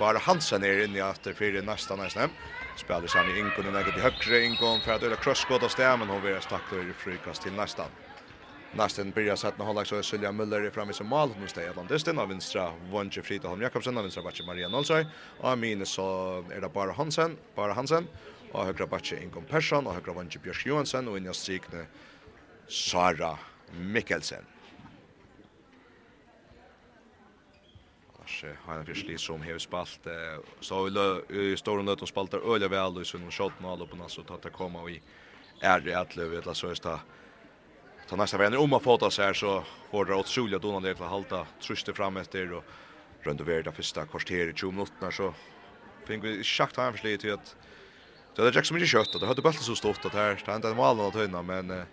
Bara 0.00 0.18
Hansen 0.18 0.64
er 0.64 0.78
inne 0.86 0.96
i 0.96 1.02
etter 1.04 1.34
fyrir 1.36 1.60
nästa 1.62 1.96
nästa. 1.96 2.30
Spelar 2.74 3.08
sig 3.08 3.34
i 3.34 3.40
Inkon 3.40 3.66
i 3.68 3.70
näget 3.70 3.96
i 3.96 4.00
högre 4.00 4.44
Inkon 4.44 4.80
för 4.80 4.92
att 4.92 5.02
öra 5.02 5.16
crossskott 5.16 5.62
av 5.62 5.68
stämmen. 5.68 6.08
Hon 6.08 6.22
vill 6.22 6.40
stakta 6.40 6.80
i 6.80 6.94
frikast 6.94 7.42
till 7.42 7.52
nästa. 7.52 7.90
Nästan 8.72 9.12
börjar 9.12 9.36
sätta 9.36 9.64
hålla 9.64 9.84
så 9.84 10.02
Sylvia 10.02 10.32
Müller 10.32 10.70
framme 10.70 10.92
som 10.92 11.06
mål 11.06 11.36
nu 11.36 11.48
stäjer 11.48 11.74
det 11.74 12.20
av 12.20 12.28
vänstra 12.28 12.70
Vonje 12.70 13.22
Frida 13.22 13.48
Holm 13.48 13.62
Jakobsen 13.62 13.96
av 13.96 14.02
vänstra 14.04 14.22
backen 14.22 14.46
Maria 14.46 14.68
Nolsøy 14.68 15.04
och 15.38 15.58
minus 15.58 15.90
så 15.90 16.38
är 16.52 16.60
det 16.60 16.68
bara 16.68 16.92
Hansen 16.92 17.38
bara 17.54 17.72
Hansen 17.72 18.08
och 18.48 18.64
högra 18.64 18.86
backen 18.86 19.22
Ingon 19.22 19.44
Persson 19.44 19.86
och 19.86 19.94
högra 19.94 20.12
Vonje 20.12 20.38
Björk 20.38 20.66
Johansen 20.66 21.08
och 21.08 21.16
inne 21.18 21.34
strikne 21.34 21.86
Sara 22.68 23.38
Mikkelsen. 23.72 24.44
Lars 28.30 28.44
Hanna 28.66 28.84
Fischli 28.84 29.18
som 29.18 29.42
har 29.42 29.58
spalt 29.58 30.06
så 30.60 30.88
i 31.30 31.56
stora 31.56 31.82
nöten 31.82 32.06
spaltar 32.06 32.54
öliga 32.54 32.68
väl 32.68 33.02
i 33.02 33.04
sin 33.04 33.30
shot 33.30 33.52
och 33.62 33.70
alla 33.70 33.86
på 33.86 33.96
nas 33.96 34.18
och 34.18 34.26
ta 34.26 34.50
komma 34.50 34.80
och 34.80 34.90
i 34.90 35.02
är 35.60 35.80
det 35.80 35.94
att 35.94 36.16
löv 36.16 36.34
eller 36.34 36.54
så 36.54 36.66
är 36.66 36.74
det 36.82 37.00
ta 38.08 38.16
nästa 38.16 38.38
vän 38.38 38.56
om 38.56 38.72
att 38.72 38.82
fota 38.82 39.10
så 39.10 39.22
här 39.22 39.32
så 39.34 39.64
får 39.90 40.04
det 40.04 40.14
åt 40.14 40.26
Solja 40.26 40.58
donan 40.58 40.82
det 40.82 40.90
att 40.90 40.98
hålla 40.98 41.46
truste 41.62 41.94
fram 41.94 42.16
efter 42.16 42.52
och 42.52 42.64
runt 43.22 43.40
över 43.40 43.62
det 43.62 43.72
första 43.72 44.06
kvarteret 44.06 44.58
20 44.58 44.70
minuter 44.70 45.10
så 45.10 45.34
fick 46.06 46.24
vi 46.24 46.44
schakt 46.44 46.76
han 46.76 46.92
Fischli 46.92 47.18
till 47.18 47.32
att 47.32 47.56
det 48.36 48.42
är 48.42 48.52
Jackson 48.54 48.74
mycket 48.74 48.90
kött 48.90 49.14
och 49.14 49.20
det 49.20 49.26
hade 49.26 49.42
bulten 49.42 49.62
så 49.62 49.76
stort 49.76 50.04
att 50.04 50.12
här 50.12 50.42
det 50.46 50.52
är 50.52 50.56
inte 50.56 50.74
mål 50.74 50.96
något 50.96 51.14
höna 51.14 51.42
men 51.42 51.84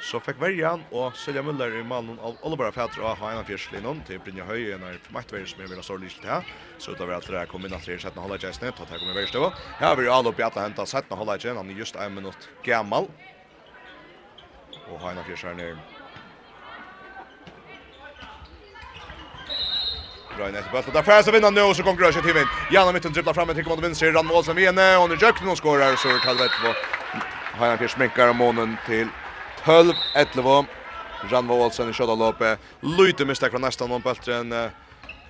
Så 0.00 0.16
fikk 0.24 0.38
verjan 0.40 0.86
og 0.96 1.12
Silja 1.20 1.42
Müller 1.44 1.74
i 1.76 1.82
mannen 1.84 2.16
av 2.24 2.38
Oliver 2.48 2.72
ha 2.72 2.86
en 2.88 3.18
Haina 3.20 3.42
Fjerslinon 3.44 4.00
til 4.08 4.22
Brynja 4.24 4.46
Høy 4.48 4.72
en 4.72 4.86
av 4.88 5.10
maktverjer 5.12 5.50
som 5.52 5.60
jeg 5.60 5.68
vil 5.68 5.82
ha 5.82 5.96
lyst 6.00 6.22
til 6.22 6.32
her. 6.32 6.46
Så 6.80 6.94
utover 6.96 7.20
det 7.20 7.42
kom 7.52 7.66
inn 7.68 7.76
at 7.76 7.84
det 7.84 7.98
er 7.98 8.00
17 8.08 8.16
halvleik 8.16 8.46
i 8.48 8.52
snitt, 8.56 8.80
at 8.80 8.88
det 8.88 8.98
kommer 9.02 9.18
verst 9.18 9.36
over. 9.36 9.52
Her 9.76 9.98
vil 10.00 10.08
Alup 10.08 10.40
i 10.40 10.46
alle 10.46 10.64
hentet 10.64 10.88
17 10.88 11.12
halvleik 11.20 11.44
i, 11.44 11.52
han 11.52 11.68
er 11.68 11.76
just 11.76 12.00
en 12.00 12.16
minutt 12.16 12.48
gammal. 12.64 13.10
Og 14.88 15.04
Haina 15.04 15.20
Fjerslinon 15.28 15.60
er 15.60 15.78
Røyne 20.40 20.62
etter 20.62 20.72
bøtta. 20.72 20.96
Der 20.96 21.04
færre 21.04 21.26
seg 21.26 21.36
vinner 21.36 21.52
nå, 21.52 21.68
så 21.76 21.84
kommer 21.84 22.08
Røyne 22.08 22.24
till 22.24 22.40
vinn. 22.40 22.48
Janna 22.72 22.96
Mitten 22.96 23.12
dribblar 23.12 23.36
fram, 23.36 23.52
etter 23.52 23.68
kommande 23.68 23.90
vinner, 23.90 24.16
Rann 24.16 24.32
Målsen 24.32 24.56
vinner, 24.56 24.96
og 24.96 25.10
nu 25.10 25.20
Jøkken, 25.20 25.48
och 25.48 25.60
skårer, 25.60 25.96
så 25.96 26.16
er 26.16 26.24
Kalvet 26.24 26.56
på. 26.56 26.72
Hajan 27.58 27.78
Fjers 27.78 27.98
sminkar 27.98 28.32
månen 28.32 28.78
til 28.86 29.10
12-11. 29.64 30.66
Ranva 31.30 31.54
Olsen 31.54 31.90
i 31.90 31.96
kjødalåpet. 31.96 32.58
Lyte 32.82 33.24
mistek 33.28 33.52
fra 33.52 33.60
nesten 33.60 33.90
noen 33.90 34.04
bøltren. 34.04 34.54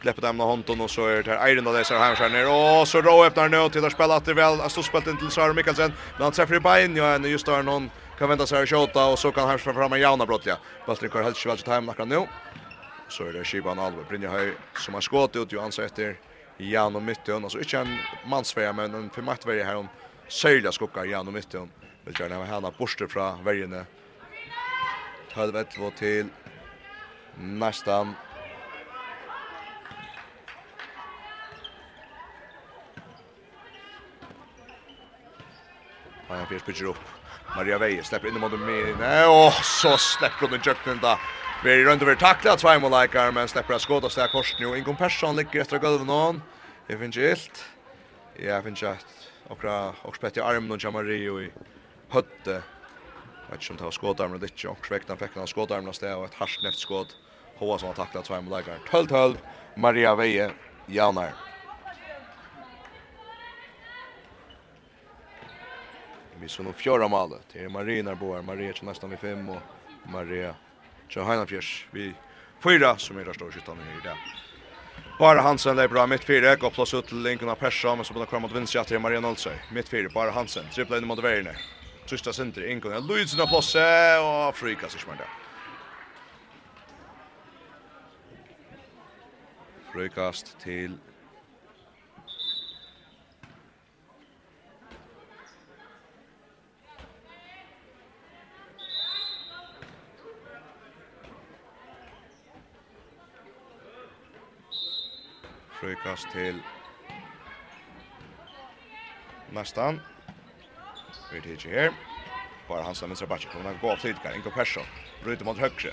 Gleppet 0.01 0.24
dem 0.24 0.41
av 0.41 0.49
hånden, 0.49 0.81
og 0.81 0.89
så 0.89 1.09
er 1.11 1.24
det 1.26 1.35
her 1.35 1.43
Eirin 1.45 1.66
og 1.66 1.74
leser 1.74 1.99
här 1.99 2.28
ned. 2.28 2.47
Og 2.47 2.87
så 2.89 3.03
rå 3.03 3.24
öppnar 3.26 3.51
nå 3.51 3.68
til 3.68 3.85
å 3.85 3.91
spille 3.91 4.16
at 4.16 4.24
det 4.24 4.37
vel. 4.37 4.59
Jeg 4.62 4.70
stod 4.70 4.85
spilt 4.85 5.07
inn 5.07 5.18
til 5.18 5.31
Sara 5.31 5.53
Mikkelsen, 5.53 5.93
men 6.16 6.22
han 6.22 6.33
treffer 6.33 6.57
i 6.57 6.61
bein, 6.61 6.97
ja, 6.97 7.14
enn 7.14 7.24
just 7.24 7.47
der 7.47 7.62
noen 7.62 7.91
kan 8.18 8.28
vänta 8.28 8.47
sig 8.47 8.62
att 8.62 8.68
skjuta 8.68 9.07
och 9.07 9.18
så 9.18 9.33
kan 9.33 9.49
han 9.49 9.59
fram 9.59 9.93
en 9.93 10.01
jauna 10.01 10.26
brottliga. 10.26 10.57
Bøltren 10.87 11.11
kvar 11.11 11.22
helst 11.22 11.47
vel 11.47 11.59
til 11.59 11.72
Heim 11.72 11.89
akkurat 11.89 12.09
nå. 12.09 12.28
Så 13.09 13.24
er 13.28 13.33
det 13.33 13.47
Kiban 13.47 13.78
Alve, 13.78 14.05
Brynja 14.09 14.31
som 14.78 14.95
har 14.95 15.01
skått 15.01 15.37
ut, 15.37 15.53
jo 15.53 15.61
anser 15.61 15.85
etter 15.85 16.16
Jan 16.59 16.97
og 16.97 17.03
Mytton. 17.03 17.45
Alltså 17.45 17.59
inte 17.59 17.78
en 17.78 17.99
mansvärja, 18.26 18.72
men 18.72 18.95
en 18.95 19.11
förmattverja 19.11 19.64
här 19.64 19.76
om 19.76 19.89
Sölja 20.28 20.72
skukkar 20.72 21.05
Jan 21.05 21.26
och 21.26 21.33
Mytton. 21.33 21.70
Vill 22.05 22.20
gärna 22.20 22.37
ha 22.37 22.45
henne 22.45 22.72
borster 22.78 23.07
från 23.07 23.45
värjene. 23.45 23.85
12-11 25.35 25.91
till 25.91 26.28
nästan. 27.35 28.14
Han 36.28 36.47
fyrs 36.47 36.62
pitcher 36.62 36.85
upp. 36.85 36.97
Maria 37.57 37.78
Veje 37.78 38.05
släpper 38.05 38.28
in 38.28 38.41
mot 38.41 38.61
mig. 38.61 38.97
Nej, 38.99 39.26
åh, 39.26 39.62
så 39.62 39.97
släpper 39.99 40.49
hon 40.49 40.61
jöknen 40.64 40.99
där. 41.03 41.18
Vi 41.64 41.72
är 41.72 41.85
runt 41.85 42.03
över 42.03 42.14
tackla 42.14 42.57
två 42.57 42.78
mål 42.78 43.03
likar 43.03 43.33
men 43.33 43.49
släpper 43.49 43.74
att 43.74 43.83
skåda 43.83 44.09
sig 44.09 44.28
kors 44.28 44.57
nu. 44.61 44.78
Ingen 44.78 44.97
person 44.97 45.37
ligger 45.37 45.61
efter 45.61 45.78
golvet 45.78 46.07
någon. 46.07 46.43
Det 46.87 46.99
finns 46.99 47.16
gilt. 47.16 47.64
Ja, 48.35 48.62
finns 48.62 48.83
att 48.83 49.07
och 49.49 49.64
och 50.03 50.16
spett 50.16 50.37
i 50.37 50.41
armen 50.41 50.70
och 50.70 50.85
Jamario 50.85 51.41
i 51.41 51.53
hötte 52.09 52.62
vet 53.51 53.62
ikke 53.62 53.72
om 53.74 53.80
det 53.80 53.84
var 53.88 53.96
skådarmen 53.96 54.38
eller 54.38 54.53
ikke, 54.53 54.70
og 54.70 54.86
svekna 54.86 55.16
fikk 55.20 55.36
han 55.40 55.51
skådarmen 55.51 55.90
av 55.92 55.98
sted, 55.98 56.14
og 56.14 56.28
et 56.28 56.40
harskt 56.40 56.64
neft 56.66 56.80
skåd, 56.80 57.14
Hoa 57.61 57.76
som 57.78 57.90
har 57.90 57.98
taklet 57.98 58.24
tvær 58.24 58.40
med 58.40 58.55
leikaren. 58.55 58.82
12-12, 58.88 59.36
Maria 59.74 60.14
Veie, 60.16 60.46
Janar. 60.88 61.34
Vi 66.40 66.48
så 66.48 66.64
nå 66.64 66.72
fjøra 66.72 67.09
malet, 67.12 67.44
det 67.53 67.66
er 67.66 67.72
Maria 67.72 68.07
Narboar, 68.07 68.40
Maria 68.46 68.72
til 68.72 68.88
nesten 68.88 69.12
vi 69.12 69.20
fem, 69.20 69.44
og 69.53 69.61
Maria 70.09 70.55
til 71.12 71.26
Heinafjers, 71.28 71.72
vi 71.92 72.14
fyra 72.64 72.94
som 72.98 73.18
er 73.20 73.28
der 73.28 73.36
står 73.36 73.53
skyttene 73.53 73.84
her 73.84 73.98
i 73.98 74.05
dag. 74.05 74.30
Bara 75.20 75.40
Hansen 75.40 75.76
där 75.76 75.88
bra 75.88 76.07
mitt 76.07 76.24
fyra 76.24 76.57
går 76.57 76.70
plus 76.70 76.94
ut 76.94 77.07
till 77.09 77.22
Lincoln 77.22 77.57
Persson 77.57 77.98
men 77.98 78.05
så 78.05 78.14
på 78.14 78.26
kommer 78.26 78.40
mot 78.40 78.53
vinst 78.53 78.88
till 78.88 78.98
Maria 78.98 79.20
Nolsøy. 79.20 79.59
Mitt 79.68 79.88
fyra 79.88 80.09
bara 80.09 80.30
Hansen 80.30 80.70
trippla 80.70 80.98
in 80.98 81.07
mot 81.07 81.18
Werner. 81.18 81.57
Trista 82.11 82.32
Sindri, 82.32 82.72
ingår 82.72 82.94
en 82.94 83.06
Luidsen 83.06 83.40
av 83.40 83.46
Plosse, 83.46 84.18
och 84.18 84.56
frikast 84.56 84.96
ikke 84.96 85.11
mer 85.11 85.16
det. 85.16 85.26
Frikast 89.92 90.56
til 90.58 90.98
Frikast 105.80 106.30
til 106.30 106.62
Nastan. 109.52 110.00
Vi 111.30 111.38
är 111.38 111.52
inte 111.52 111.68
här. 111.68 111.92
Bara 112.68 112.82
hans 112.82 113.00
lämnar 113.00 113.26
backe. 113.26 113.46
Kommer 113.46 113.70
att 113.70 113.80
gå 113.80 113.90
av 113.90 113.96
tidigare. 113.96 114.36
Ingo 114.36 114.50
Persson. 114.50 114.86
Bryter 115.24 115.44
mot 115.44 115.58
högre. 115.58 115.92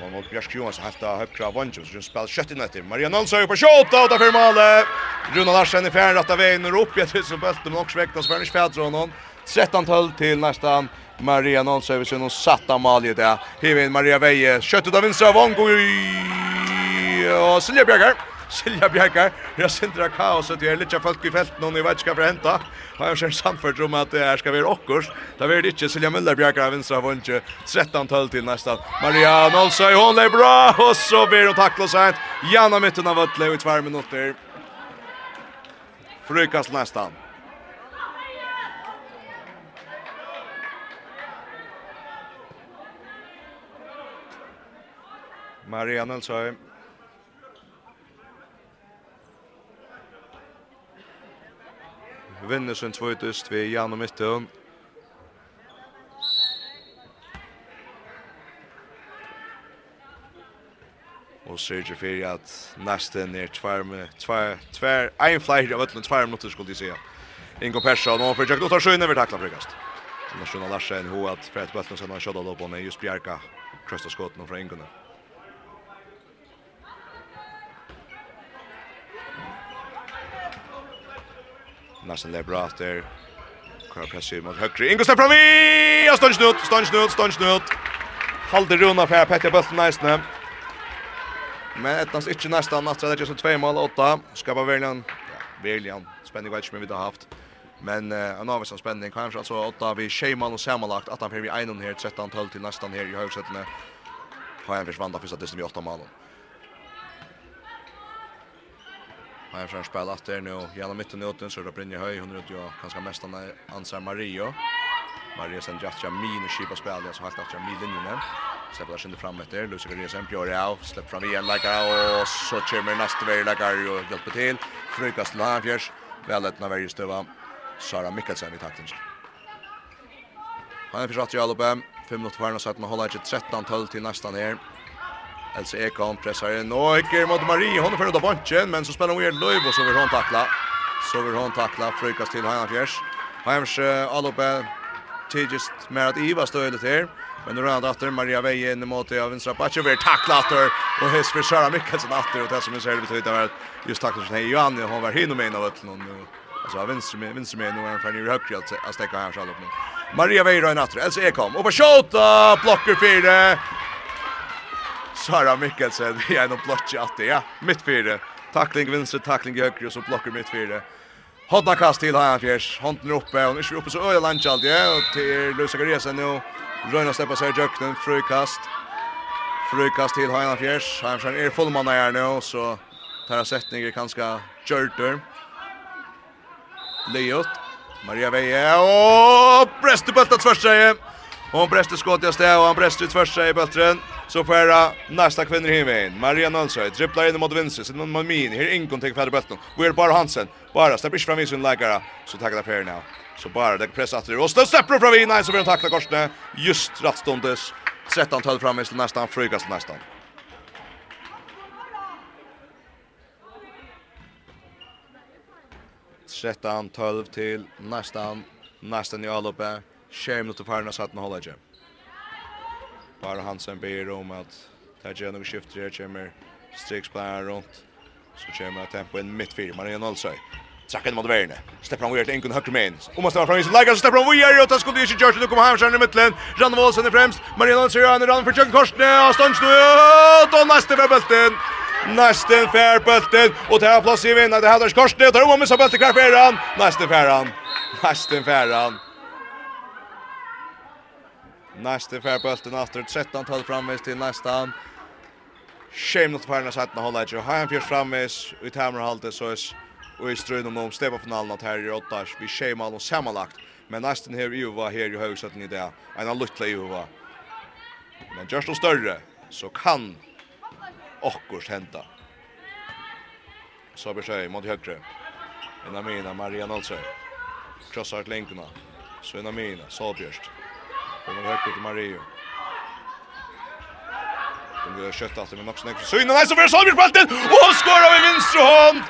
Og 0.00 0.12
mot 0.12 0.30
Bjørsk 0.30 0.54
Jonas 0.54 0.78
har 0.78 0.84
haft 0.84 1.02
av 1.40 1.54
vanchen 1.54 1.84
som 1.84 2.02
spiller 2.02 2.26
kjøtt 2.26 2.50
inn 2.54 2.60
etter. 2.64 2.82
Maria 2.82 3.10
Olsson 3.12 3.46
på 3.46 3.56
kjøtta, 3.60 4.02
og 4.02 4.10
da 4.10 4.16
därför 4.16 4.32
malet. 4.32 4.86
Runa 5.34 5.52
Larsen 5.52 5.86
i 5.86 5.90
fjern 5.90 6.14
rett 6.16 6.30
av 6.30 6.38
veien. 6.38 6.64
Og 6.64 6.80
opp 6.80 6.94
fjärde 6.94 7.12
rätta 7.12 7.12
vägen 7.12 7.22
upp 7.28 7.28
jag 7.28 7.28
tills 7.28 7.30
bulten 7.40 7.76
och 7.76 7.90
sväckta 7.90 8.42
ikke 8.42 8.52
Fädron 8.52 8.94
honom. 8.94 9.12
13-12 9.46 10.16
til 10.16 10.38
nästan 10.38 10.88
Maria 11.20 11.62
Nolsson 11.62 11.96
över 11.96 12.04
sin 12.04 12.22
och 12.22 12.32
satta 12.32 12.78
mål 12.78 13.06
i 13.06 13.14
det. 13.14 13.38
Hivin 13.60 13.92
Maria 13.92 14.18
Veie, 14.18 14.60
kjøtt 14.60 14.86
ut 14.86 14.94
av 14.94 15.02
vinstra 15.02 15.32
vång 15.32 15.52
och 15.52 15.68
Silja 17.62 17.84
Björkar. 17.84 18.31
Silja 18.52 18.88
Bjerkar, 18.92 19.32
jeg 19.56 19.72
sindra 19.72 20.10
kaoset, 20.12 20.60
det 20.60 20.68
er 20.68 20.76
litt 20.76 20.92
folk 21.00 21.22
i 21.24 21.30
felt, 21.32 21.54
noen 21.62 21.78
i 21.80 21.84
vet 21.84 22.02
skal 22.02 22.16
for 22.18 22.26
henta. 22.26 22.58
Og 22.98 23.06
jeg 23.06 23.20
ser 23.22 23.36
samført 23.38 23.80
om 23.80 23.94
at 23.96 24.12
det 24.12 24.20
her 24.20 24.40
skal 24.40 24.52
være 24.52 24.68
okkurs. 24.68 25.08
Da 25.38 25.48
vil 25.48 25.62
det 25.64 25.72
ikke 25.72 25.88
Silja 25.88 26.10
Møller 26.12 26.36
Bjerkar 26.36 26.68
av 26.68 26.76
vinstra 26.76 27.00
vunnet 27.00 27.48
13-12 27.64 28.28
til 28.34 28.44
nesten. 28.44 28.82
Maria 29.00 29.48
Nolsøy, 29.52 29.94
hun 29.96 30.20
er 30.20 30.28
bra, 30.32 30.74
og 30.76 30.92
så 31.00 31.24
blir 31.30 31.48
hun 31.48 31.56
takla 31.56 31.88
sent. 31.88 32.20
Janna 32.44 32.80
mitten 32.82 33.08
av 33.08 33.16
Vøtle 33.22 33.54
i 33.54 33.62
tvær 33.62 33.84
minutter. 33.86 34.34
Frykast 36.28 36.74
nesten. 36.76 37.16
Maria 45.72 46.04
Nolsøy. 46.04 46.71
vinner 52.48 52.74
sin 52.74 52.92
tvåtust 52.92 53.52
vid 53.52 53.72
Jan 53.72 53.92
och 53.92 53.98
Midtøen. 53.98 54.48
Og 61.46 61.60
Sergio 61.60 61.96
Ferri 61.96 62.22
at 62.22 62.76
nesten 62.78 63.34
er 63.36 63.46
tvær 63.52 63.82
med 63.84 64.08
tvær, 64.18 64.56
tvær, 64.72 65.10
ein 65.20 65.40
flyer 65.40 65.74
av 65.74 65.82
ötlen 65.84 66.02
tvær 66.02 66.26
minutter 66.26 66.48
skulle 66.48 66.68
de 66.68 66.74
säga. 66.74 66.96
Ingo 67.62 67.80
Persson 67.80 68.20
og 68.20 68.36
for 68.36 68.46
Jack 68.50 68.62
att 68.62 68.70
ta 68.70 68.80
skön 68.80 69.02
över 69.02 69.14
frikast. 69.14 69.40
frukast. 69.40 69.68
Larsson 70.38 70.70
Larsen, 70.70 71.08
hur 71.08 71.32
att 71.32 71.44
Fred 71.44 71.68
Bötlen 71.72 71.98
sen 71.98 72.10
har 72.10 72.20
skjutit 72.20 72.46
upp 72.46 72.60
og 72.60 72.80
just 72.80 73.00
Bjarka. 73.00 73.40
Krossa 73.86 74.08
skotten 74.08 74.46
fra 74.46 74.58
Ingo. 74.58 75.01
Nästan 82.06 82.32
det 82.32 82.38
Nassan 82.38 82.56
Lebrater. 82.56 83.04
Kvar 83.92 84.06
pressur 84.06 84.42
mot 84.42 84.56
högre. 84.56 84.84
Ingo 84.84 84.92
Ingolstadt 84.92 85.18
från 85.18 85.30
vi! 85.30 86.10
Och 86.12 86.16
stånd 86.16 86.34
snut, 86.34 86.56
stånd 86.64 86.86
snut, 86.86 87.10
stånd 87.10 87.32
snut. 87.32 87.62
Halder 88.52 88.76
runa 88.76 89.06
för 89.06 89.24
Petja 89.24 89.50
Bulten 89.50 89.76
nästan. 89.76 90.20
Men 91.76 91.98
ettans 92.00 92.28
inte 92.28 92.48
nästan 92.48 92.88
att 92.88 92.98
det 93.00 93.06
är 93.06 93.16
just 93.16 93.38
två 93.38 93.58
mål 93.58 93.76
8. 93.76 94.20
Skapar 94.34 94.64
Verlian. 94.64 95.04
Ja, 95.06 95.38
Verlian. 95.62 96.06
Spänning 96.24 96.52
vad 96.52 96.64
vi 96.72 96.86
har 96.86 97.04
haft. 97.04 97.28
Men 97.82 98.12
uh, 98.12 98.40
en 98.40 98.48
avvis 98.48 98.78
spänning 98.78 99.10
kanske 99.10 99.38
alltså 99.38 99.54
åtta 99.54 99.94
vi 99.94 100.08
Sheyman 100.08 100.52
och 100.52 100.60
sammanlagt 100.60 101.08
att 101.08 101.20
han 101.20 101.30
får 101.30 101.36
vi 101.36 101.48
1 101.48 101.54
här 101.54 101.94
13 101.94 102.30
12 102.30 102.48
till 102.48 102.60
nästan 102.60 102.92
här 102.92 103.04
i 103.04 103.16
högsättena. 103.16 103.64
Har 104.66 104.76
han 104.76 104.86
försvann 104.86 105.12
där 105.12 105.18
första 105.18 105.36
testen 105.36 105.56
vi 105.56 105.62
åtta 105.62 105.80
målen. 105.80 106.06
Han 109.52 109.60
har 109.60 109.82
spel 109.82 110.08
att 110.08 110.24
det 110.24 110.40
nu. 110.40 110.68
Genom 110.74 110.96
mitten 110.96 111.22
åt 111.22 111.38
den 111.38 111.50
så 111.50 111.60
är 111.60 111.64
det 111.64 111.72
brinner 111.72 111.98
höj. 111.98 112.18
Hon 112.18 112.30
är 112.30 112.38
ute 112.38 112.54
och 112.54 112.72
kanske 112.80 113.00
mest 113.00 113.22
han 113.22 113.52
ansar 113.66 114.00
Mario. 114.00 114.54
Mario 115.36 115.60
sen 115.60 115.78
just 115.82 116.02
jag 116.02 116.12
min 116.12 116.44
och 116.44 116.50
kipa 116.50 116.76
jag 116.84 117.14
så 117.14 117.22
helt 117.22 117.38
att 117.38 117.52
jag 117.52 117.62
min 117.62 117.78
linjen. 117.78 118.18
Släpper 118.76 118.92
där 118.92 119.06
inte 119.06 119.20
fram 119.20 119.40
efter. 119.40 119.66
Lucy 119.66 119.88
Garcia 119.88 120.08
sen. 120.08 120.26
Gör 120.30 120.46
det 120.46 120.64
av. 120.64 120.76
Släpper 120.76 121.08
fram 121.08 121.24
igen. 121.24 121.46
Lika 121.46 121.82
och 121.82 122.28
så 122.28 122.60
kommer 122.60 122.94
nästa 122.94 123.26
väg 123.26 123.44
lika 123.44 123.66
och 123.68 124.10
hjälper 124.10 124.30
till. 124.30 124.56
Frukas 124.96 125.34
Lafjärs 125.34 125.92
väl 126.26 126.46
att 126.46 126.58
när 126.58 126.68
stöva. 126.88 127.26
Sara 127.78 128.10
Mikkelsen 128.10 128.54
i 128.54 128.58
takten. 128.58 128.86
Han 130.92 131.02
är 131.02 131.08
försökt 131.08 131.34
i 131.34 131.36
loppen. 131.36 131.82
5 132.08 132.20
minutter 132.20 132.38
var 132.40 132.46
han 132.46 132.54
och 132.54 132.62
satt 132.62 132.78
med 132.78 132.88
hålla 132.88 133.06
13-12 133.06 133.86
till 133.86 134.02
nästan 134.02 134.34
här. 134.34 134.71
Else 135.54 135.78
Ekholm 135.78 136.16
pressar 136.16 136.60
in 136.60 136.72
och 136.72 136.98
Eker 136.98 137.26
mot 137.26 137.46
Marie. 137.46 137.80
Hon 137.80 137.92
är 137.92 137.96
förut 137.96 138.14
av 138.14 138.20
bunchen 138.20 138.70
men 138.70 138.84
så 138.84 138.92
spelar 138.92 139.14
hon 139.14 139.22
er 139.22 139.32
löv 139.32 139.66
och 139.68 139.74
så 139.74 139.84
vill 139.84 139.96
hon 139.96 140.08
tackla. 140.08 140.46
Så 141.12 141.22
vill 141.22 141.34
hon 141.34 141.52
tackla. 141.52 141.92
Frökas 141.92 142.28
till 142.28 142.44
Heinafjärs. 142.44 143.02
Heims 143.44 143.78
uh, 143.78 144.16
alloppe 144.16 144.64
tidigast 145.32 145.72
med 145.88 146.08
att 146.08 146.16
Iva 146.16 146.46
stödet 146.46 146.82
här. 146.82 147.08
Men 147.46 147.54
nu 147.54 147.62
rör 147.62 148.04
han 148.04 148.14
Maria 148.14 148.40
Veje 148.40 148.72
in 148.72 148.88
mot 148.88 149.12
av 149.12 149.30
vänstra 149.30 149.54
backen 149.54 149.84
Vi 149.84 149.96
tacklat 149.96 150.48
tacklad. 150.48 150.70
Och 151.02 151.10
hiss 151.10 151.32
för 151.32 151.42
Sara 151.42 151.70
Mikkelsen 151.70 152.12
åter 152.12 152.42
och 152.42 152.48
det 152.48 152.60
som 152.60 152.74
är 152.74 152.80
själv 152.80 153.00
betyder 153.00 153.32
att 153.44 153.52
just 153.84 154.02
tacklas 154.02 154.28
henne 154.30 154.40
Johan 154.40 154.82
hon 154.82 155.02
var 155.02 155.12
hinner 155.12 155.34
med 155.34 155.46
in 155.46 155.54
av 155.54 155.64
ötlen 155.64 156.04
nu. 156.04 156.26
Alltså 156.62 156.78
av 156.78 156.88
vänster 156.88 157.18
med 157.18 157.34
vänster 157.34 157.58
med 157.58 157.74
nu 157.74 157.80
är 157.80 157.90
han 157.90 158.00
för 158.00 158.12
nu 158.12 158.28
högre 158.28 158.58
att 158.58 158.94
stäcka 158.94 159.18
här 159.18 159.32
själv 159.32 159.60
nu. 159.60 159.66
Maria 160.10 160.44
Veje 160.44 160.60
rör 160.60 160.82
åter. 160.82 160.98
Else 160.98 161.20
Ekholm 161.28 161.56
och 161.56 161.64
på 161.64 161.70
skott 161.70 162.10
blockar 162.62 162.96
fyra. 163.00 163.58
Sara 165.22 165.56
Mikkelsen 165.56 166.20
i 166.30 166.36
en 166.36 166.48
blotch 166.48 166.94
att 166.94 167.18
ja. 167.18 167.42
Mitt 167.60 167.82
fyra 167.82 168.18
tackling 168.52 168.90
vänster 168.90 169.18
tackling 169.18 169.60
höger 169.60 169.86
och 169.86 169.92
så 169.92 170.00
blockar 170.00 170.30
mitt 170.30 170.48
fyra 170.48 170.80
Hodna 171.46 171.76
kast 171.76 172.00
till 172.00 172.14
här 172.14 172.38
fjärs 172.38 172.78
handen 172.80 173.10
uppe 173.10 173.46
och 173.46 173.54
nu 173.54 173.76
uppe 173.76 173.90
så 173.90 174.10
öja 174.10 174.20
lunch 174.20 174.46
allt 174.46 174.64
ja. 174.64 174.96
Och 174.96 175.12
till 175.14 175.56
Luisa 175.56 175.78
Gresa 175.78 176.12
nu 176.12 176.40
Röna 176.92 177.12
släppa 177.12 177.36
sig 177.36 177.52
jökten 177.58 177.94
frukast 177.94 178.60
frukast 179.70 180.14
till 180.14 180.30
Hanna 180.30 180.56
fjärs 180.56 181.00
han 181.02 181.18
från 181.18 181.36
är 181.36 181.50
fullman 181.50 181.86
där 181.86 182.12
nu 182.12 182.40
så 182.40 182.78
tar 183.28 183.44
sättningar 183.44 183.90
kanske 183.90 184.38
Jörter 184.66 185.20
Leot. 187.14 187.46
Maria 188.06 188.30
Veje 188.30 188.76
och 188.78 189.68
Brestebulta 189.82 190.36
tvärssäge 190.36 190.94
Och 191.52 191.58
hon 191.58 191.68
bräster 191.68 191.96
skott 191.96 192.24
i 192.24 192.32
stä 192.32 192.58
och 192.58 192.64
han 192.64 192.74
bräster 192.74 193.04
ut 193.04 193.12
första 193.12 193.48
i 193.48 193.54
bultren. 193.54 194.00
Så 194.28 194.44
får 194.44 194.56
jag 194.56 194.92
nästa 195.10 195.44
kvinnor 195.44 195.70
i 195.70 195.78
himmen. 195.78 196.20
Maria 196.20 196.48
Nölsöj 196.48 196.90
dribblar 196.90 197.28
in 197.28 197.40
mot 197.40 197.52
vänster. 197.52 197.84
Sen 197.84 198.10
man 198.10 198.26
min 198.26 198.52
här 198.52 198.74
ingen 198.74 199.00
till 199.00 199.14
fjärde 199.14 199.30
bulten. 199.30 199.58
Vi 199.78 199.86
är 199.86 199.92
bara 199.92 200.12
Hansen. 200.12 200.48
Bara 200.74 200.98
släpper 200.98 201.18
fram 201.18 201.38
i 201.38 201.46
sin 201.46 201.62
läkare. 201.62 202.02
Så 202.26 202.38
tackar 202.38 202.56
det 202.56 202.62
för 202.62 202.84
nu. 202.84 202.96
Så 203.38 203.48
bara 203.48 203.78
det 203.78 203.88
pressar 203.88 204.18
åter. 204.18 204.38
Och 204.38 204.50
så 204.50 204.66
släpper 204.66 204.98
fram 204.98 205.14
in. 205.14 205.28
Nej 205.28 205.44
så 205.44 205.52
blir 205.52 205.64
han 205.64 205.66
tackla 205.66 205.90
korsne. 205.90 206.30
Just 206.56 207.04
rättstundes. 207.04 207.74
13-12 208.16 208.58
fram 208.58 208.78
i 208.78 208.84
nästan. 208.92 209.28
Frykast 209.28 209.68
nästan. 209.70 209.96
Trettan, 216.42 216.88
tolv 216.88 217.24
til, 217.24 217.66
nästan, 217.78 218.44
nästan 218.80 219.24
i 219.24 219.28
alloppe. 219.28 219.91
Tjej 220.12 220.42
minuter 220.42 220.64
för 220.64 220.82
när 220.82 220.92
satt 220.92 221.14
hålla 221.14 221.40
jag. 221.42 221.54
Bara 223.20 223.42
Hansen 223.42 223.80
ber 223.80 224.10
om 224.10 224.30
att 224.30 224.68
ta 225.02 225.12
gärna 225.12 225.38
och 225.38 225.46
skifta 225.46 225.80
det 225.80 225.96
kommer 225.96 226.30
Strix 226.76 227.08
på 227.08 227.18
runt. 227.18 227.82
Så 228.36 228.64
kommer 228.64 228.86
tempo 228.86 229.18
in 229.18 229.36
mitt 229.36 229.52
fyra. 229.52 229.74
Man 229.76 229.86
är 229.86 229.90
en 229.90 230.02
allsöj. 230.02 230.38
Sacken 230.86 231.14
mot 231.14 231.26
värne. 231.26 231.58
Steppar 231.82 232.02
han 232.04 232.12
vidare 232.12 232.24
till 232.24 232.34
Enkun 232.34 232.52
högre 232.52 232.72
med 232.72 232.92
Om 233.16 233.22
man 233.22 233.30
stämmer 233.30 233.46
från 233.46 233.58
isen. 233.58 233.72
Lägger 233.72 233.92
så 233.92 233.98
steppar 233.98 234.18
han 234.18 234.30
vidare. 234.32 234.62
Och 234.62 234.68
där 234.68 234.78
skulle 234.78 235.00
inte 235.00 235.14
George. 235.20 235.40
Nu 235.40 235.46
kommer 235.46 235.62
Hamskjärn 235.62 235.94
i 235.94 235.98
mittlen. 235.98 236.34
Rann 236.60 236.72
Målsen 236.72 237.06
i 237.06 237.10
främst. 237.10 237.40
Marien 237.58 237.78
Olsen 237.78 238.02
gör 238.02 238.14
en 238.14 238.26
rann 238.26 238.44
för 238.44 238.52
Tjöken 238.52 238.72
Korsne. 238.72 239.28
Och 239.28 239.34
stånd 239.34 239.56
snöt. 239.56 240.52
Och 240.58 240.66
nästa 240.72 240.96
för 240.96 241.08
bulten. 241.08 241.52
Nästen 242.16 242.68
fär 242.74 242.98
bulten. 243.08 243.48
Och 243.70 243.80
det 243.80 243.86
här 243.86 244.00
plats 244.00 244.24
i 244.24 244.34
vinna. 244.34 244.60
Det 244.60 244.68
här 244.68 244.84
är 244.84 244.88
Korsne. 244.88 245.26
Och 245.26 245.32
tar 245.32 245.42
om 245.42 245.50
och 245.50 245.58
missar 245.58 245.78
bulten 245.78 245.98
kvar 245.98 246.12
färran. 246.12 246.54
han. 246.78 247.08
färran. 247.08 247.46
Nästen 248.02 248.44
han. 248.72 248.94
Nästa 251.80 252.20
färbulten 252.20 252.74
åter 252.74 253.02
13 253.02 253.44
12 253.44 253.62
framvis 253.62 254.00
till 254.00 254.16
nästa. 254.16 254.68
Shame 255.92 256.28
not 256.28 256.44
farna 256.44 256.72
sätta 256.72 257.00
hålla 257.00 257.26
ju. 257.26 257.38
Har 257.38 257.58
han 257.58 257.68
fjärs 257.68 257.84
framvis 257.84 258.54
ut 258.62 258.76
hammerhalte 258.76 259.32
så 259.32 259.48
är 259.48 259.58
och 260.18 260.30
i 260.30 260.36
striden 260.36 260.76
om 260.76 260.92
stepa 260.92 261.18
finalen 261.18 261.50
att 261.50 261.62
här 261.62 261.78
i 261.78 261.90
åttas 261.90 262.28
vi 262.40 262.48
shame 262.48 262.84
all 262.84 262.94
och 262.94 263.02
sammanlagt. 263.02 263.60
Men 263.88 264.02
nästan 264.02 264.34
här 264.34 264.50
ju 264.50 264.72
var 264.72 264.90
här 264.90 265.14
i 265.14 265.16
huset 265.16 265.56
i 265.56 265.66
där. 265.66 265.90
En 266.18 266.28
av 266.28 266.36
lutla 266.36 266.66
ju 266.66 266.76
var. 266.76 267.06
Men 268.36 268.46
just 268.48 268.68
och 268.68 268.76
större 268.76 269.20
så 269.50 269.68
kan 269.68 270.16
Okkurs 271.22 271.68
hända. 271.68 272.04
Så 273.94 274.14
blir 274.14 274.22
sig 274.22 274.48
mot 274.48 274.64
högre. 274.64 274.98
Enamina 275.88 276.34
Maria 276.34 276.66
Nolsøy. 276.66 276.98
Krossar 277.92 278.22
til 278.22 278.30
lenkene. 278.30 278.66
Så 279.22 279.38
Enamina, 279.38 279.84
Solbjørst. 279.88 280.61
Kommer 281.26 281.42
högt 281.42 281.64
till 281.64 281.82
Mario. 281.82 282.20
De 284.84 285.00
blir 285.00 285.12
kött 285.12 285.38
alltid 285.38 285.58
med 285.58 285.66
Noxen 285.66 285.90
Ekström. 285.90 286.06
Så 286.10 286.18
innan 286.22 286.36
här 286.36 286.46
så 286.46 286.54
får 286.56 286.68
Salmir 286.68 286.92
spalten! 286.92 287.26
Och 287.52 287.60
han 287.66 287.74
skorar 287.74 288.10
med 288.14 288.22
vänster 288.22 288.64
hand! 288.72 289.02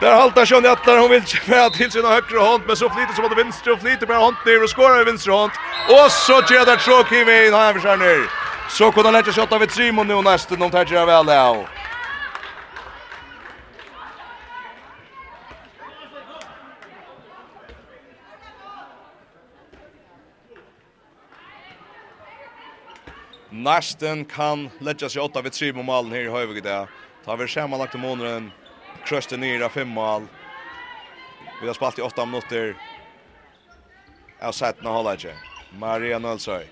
Där 0.00 0.14
haltar 0.14 0.46
Sjön 0.46 0.64
i. 0.64 1.00
Hon 1.00 1.10
vill 1.10 1.22
med 1.46 1.72
till 1.72 1.90
sin 1.90 2.04
högra 2.04 2.44
hand. 2.48 2.62
Men 2.66 2.76
så 2.76 2.90
flyter 2.90 3.14
som 3.14 3.24
att 3.24 3.38
vänster 3.38 3.72
och 3.72 3.80
flyter 3.80 4.06
med 4.06 4.16
hand 4.16 4.36
ner 4.46 4.62
och 4.62 4.70
skorar 4.70 4.96
med 4.96 5.06
vänster 5.06 5.32
hand. 5.32 5.52
Och 5.88 6.10
så 6.12 6.42
tjädar 6.42 6.76
Tråk 6.76 7.12
i 7.12 7.24
vägen. 7.24 7.54
Han 7.54 7.74
försör 7.74 7.96
ner. 7.96 8.30
Så 8.68 8.92
kunde 8.92 9.08
han 9.08 9.12
lägga 9.12 9.32
skott 9.32 9.52
av 9.52 9.60
vid 9.60 9.70
Simon 9.70 10.08
nu 10.08 10.22
nästan. 10.22 10.58
De 10.58 10.70
tar 10.70 10.84
sig 10.84 11.06
väl 11.06 11.26
där. 11.26 11.73
Nasten 23.64 24.24
kan 24.24 24.70
lägga 24.78 25.08
sig 25.08 25.22
åtta 25.22 25.42
vid 25.42 25.52
tre 25.52 25.72
på 25.72 25.82
målen 25.82 26.12
här 26.12 26.20
i 26.20 26.28
Höjvig 26.28 26.62
där. 26.62 26.88
Tar 27.24 27.36
vi 27.36 27.46
schema 27.46 27.76
lagt 27.76 27.94
månaden. 27.94 28.52
Krösten 29.06 29.40
ner 29.40 29.60
av 29.60 29.68
fem 29.68 29.88
mål. 29.88 30.22
Vi 31.60 31.66
har 31.66 31.74
spalt 31.74 31.98
i 31.98 32.02
åtta 32.02 32.26
minuter. 32.26 32.76
Jag 34.38 34.46
har 34.46 34.52
sett 34.52 34.82
när 34.82 34.90
håller 34.90 35.12
inte. 35.12 35.34
Maria 35.78 36.18
Nölsöj. 36.18 36.66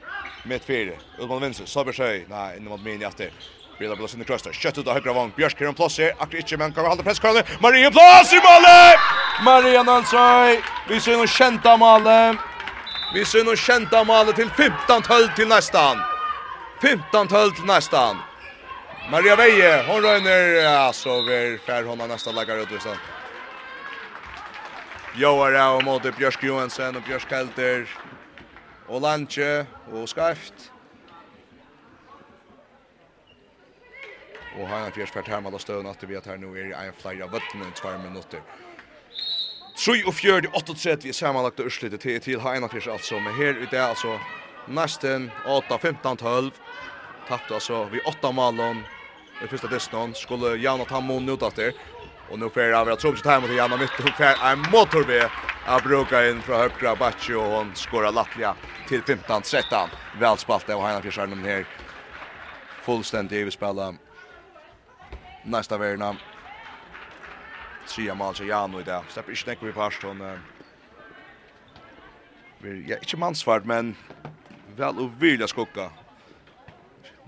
Mitt 0.45 0.65
fyra. 0.65 0.93
Ulman 1.19 1.41
Vinsel. 1.41 1.67
Sobersöj. 1.67 2.27
Nej, 2.29 2.57
inne 2.59 2.69
mot 2.69 2.85
min 2.85 3.01
hjärter. 3.01 3.31
Brilla 3.79 3.97
blås 3.97 4.15
in 4.15 4.23
i 4.23 4.25
kröster. 4.25 4.53
Kött 4.53 4.79
ut 4.79 4.87
av 4.87 4.95
högra 4.95 5.13
vång. 5.13 5.33
Björsk 5.37 5.61
här 5.61 5.67
en 5.67 5.75
plås 5.75 5.99
här. 5.99 6.13
Akkur 6.19 6.39
inte 6.39 6.57
men 6.57 6.73
kan 6.73 6.83
vi 6.83 6.89
hålla 6.89 7.03
presskörande. 7.03 7.45
Maria 7.61 7.91
plås 7.91 8.33
i 8.33 8.37
målet! 8.37 8.99
Maria 9.45 9.83
Nölsöj. 9.83 10.63
Vi 10.89 11.01
ser 11.01 11.17
nog 11.17 11.29
kända 11.29 11.77
målet. 11.77 12.37
Vi 13.15 13.25
ser 13.25 13.45
nog 13.45 13.59
kända 13.59 14.05
målet 14.05 14.37
till 14.37 14.49
15-12 14.49 15.37
till 15.37 15.49
nästan. 15.49 16.12
15-12 16.83 17.55
till 17.55 17.65
nästan. 17.65 18.17
Maria 19.11 19.37
Veje, 19.37 19.85
hon 19.87 20.03
röner 20.03 20.93
så 20.93 21.23
vi 21.23 21.59
fär 21.67 21.83
hon 21.85 21.99
nästa 21.99 22.33
lägger 22.33 22.63
ut 22.63 22.71
just 22.71 22.87
Joar 25.15 25.53
Joara 25.53 25.71
och 25.71 25.85
mot 25.85 26.17
Björsk 26.17 26.45
Johansson 26.45 26.97
och 26.97 27.03
Björsk 27.03 27.31
Helter. 27.31 27.89
Och 28.87 29.01
Lanche 29.01 29.67
och 29.93 30.09
Skaft. 30.09 30.55
Och 34.61 34.69
han 34.69 34.83
har 34.83 34.91
fjärspart 34.91 35.29
här 35.29 35.41
med 35.41 35.61
stöden 35.61 35.87
att 35.87 36.03
vi 36.03 36.17
att 36.17 36.27
här 36.27 36.37
nu 36.37 36.61
är 36.61 36.87
en 36.87 36.93
flyer 36.93 37.23
av 37.23 37.31
vatten 37.31 37.63
i 37.63 37.73
två 37.75 37.99
minuter. 37.99 38.41
3 39.87 40.05
och 40.05 40.15
4, 40.15 40.43
8 40.53 40.75
3, 40.75 40.97
vi 40.97 41.09
är 41.09 41.13
sammanlagt 41.13 41.61
och 41.61 41.67
urslitet 41.67 42.01
till, 42.01 42.21
till 42.21 42.41
Heinafjärs 42.41 42.89
alltså. 42.89 43.15
Men 43.15 43.35
här 43.35 43.55
ute 43.55 43.79
är 43.79 43.83
alltså 43.83 44.21
nästen 44.67 45.31
8, 45.47 45.79
15, 45.79 46.17
12 46.17 46.51
tappte 47.33 47.55
altså 47.55 47.85
vi 47.89 48.01
åtta 48.01 48.33
malen 48.33 48.83
i 49.41 49.49
första 49.49 49.69
distan, 49.69 50.15
skulle 50.15 50.57
Janna 50.57 50.85
ta 50.85 51.01
mål 51.01 51.23
nu 51.23 51.37
där 51.37 51.73
och 52.29 52.39
nu 52.39 52.51
får 52.51 52.63
jag 52.63 52.85
vara 52.85 52.97
trubbigt 52.97 53.27
här 53.27 53.41
mot 53.41 53.51
Janna 53.51 53.77
mitt 53.77 54.01
og 54.01 54.17
får 54.17 54.37
en 54.45 54.59
motorbe 54.59 55.31
Jag 55.65 55.83
brukar 55.83 56.31
in 56.31 56.43
från 56.43 56.61
högra 56.61 56.97
Baccio 56.97 57.37
och 57.37 57.59
han 57.59 57.75
skora 57.75 58.11
Latvia 58.11 58.57
till 58.89 59.03
15-13. 59.03 59.89
Välspalt 60.13 60.69
och 60.69 60.83
Heina 60.83 61.03
Fjörsjärnen 61.03 61.45
här. 61.45 61.67
Fullständigt 62.81 63.39
överspelad. 63.39 63.97
Nästa 65.43 65.79
värna. 65.79 66.17
Tria 67.87 68.15
mål 68.15 68.35
till 68.35 68.49
Jano 68.49 68.81
i 68.81 68.83
dag. 68.83 69.05
Släpper 69.09 69.31
inte 69.31 69.51
näkvar 69.51 69.67
vi 69.67 69.73
parst. 69.73 70.03
Hon 70.03 70.43
Vi 72.59 72.87
ja, 72.89 72.97
inte 72.97 73.17
mansvart 73.17 73.65
men 73.65 73.97
väl 74.77 74.99
och 74.99 75.23
vilja 75.23 75.49
skocka 75.49 75.91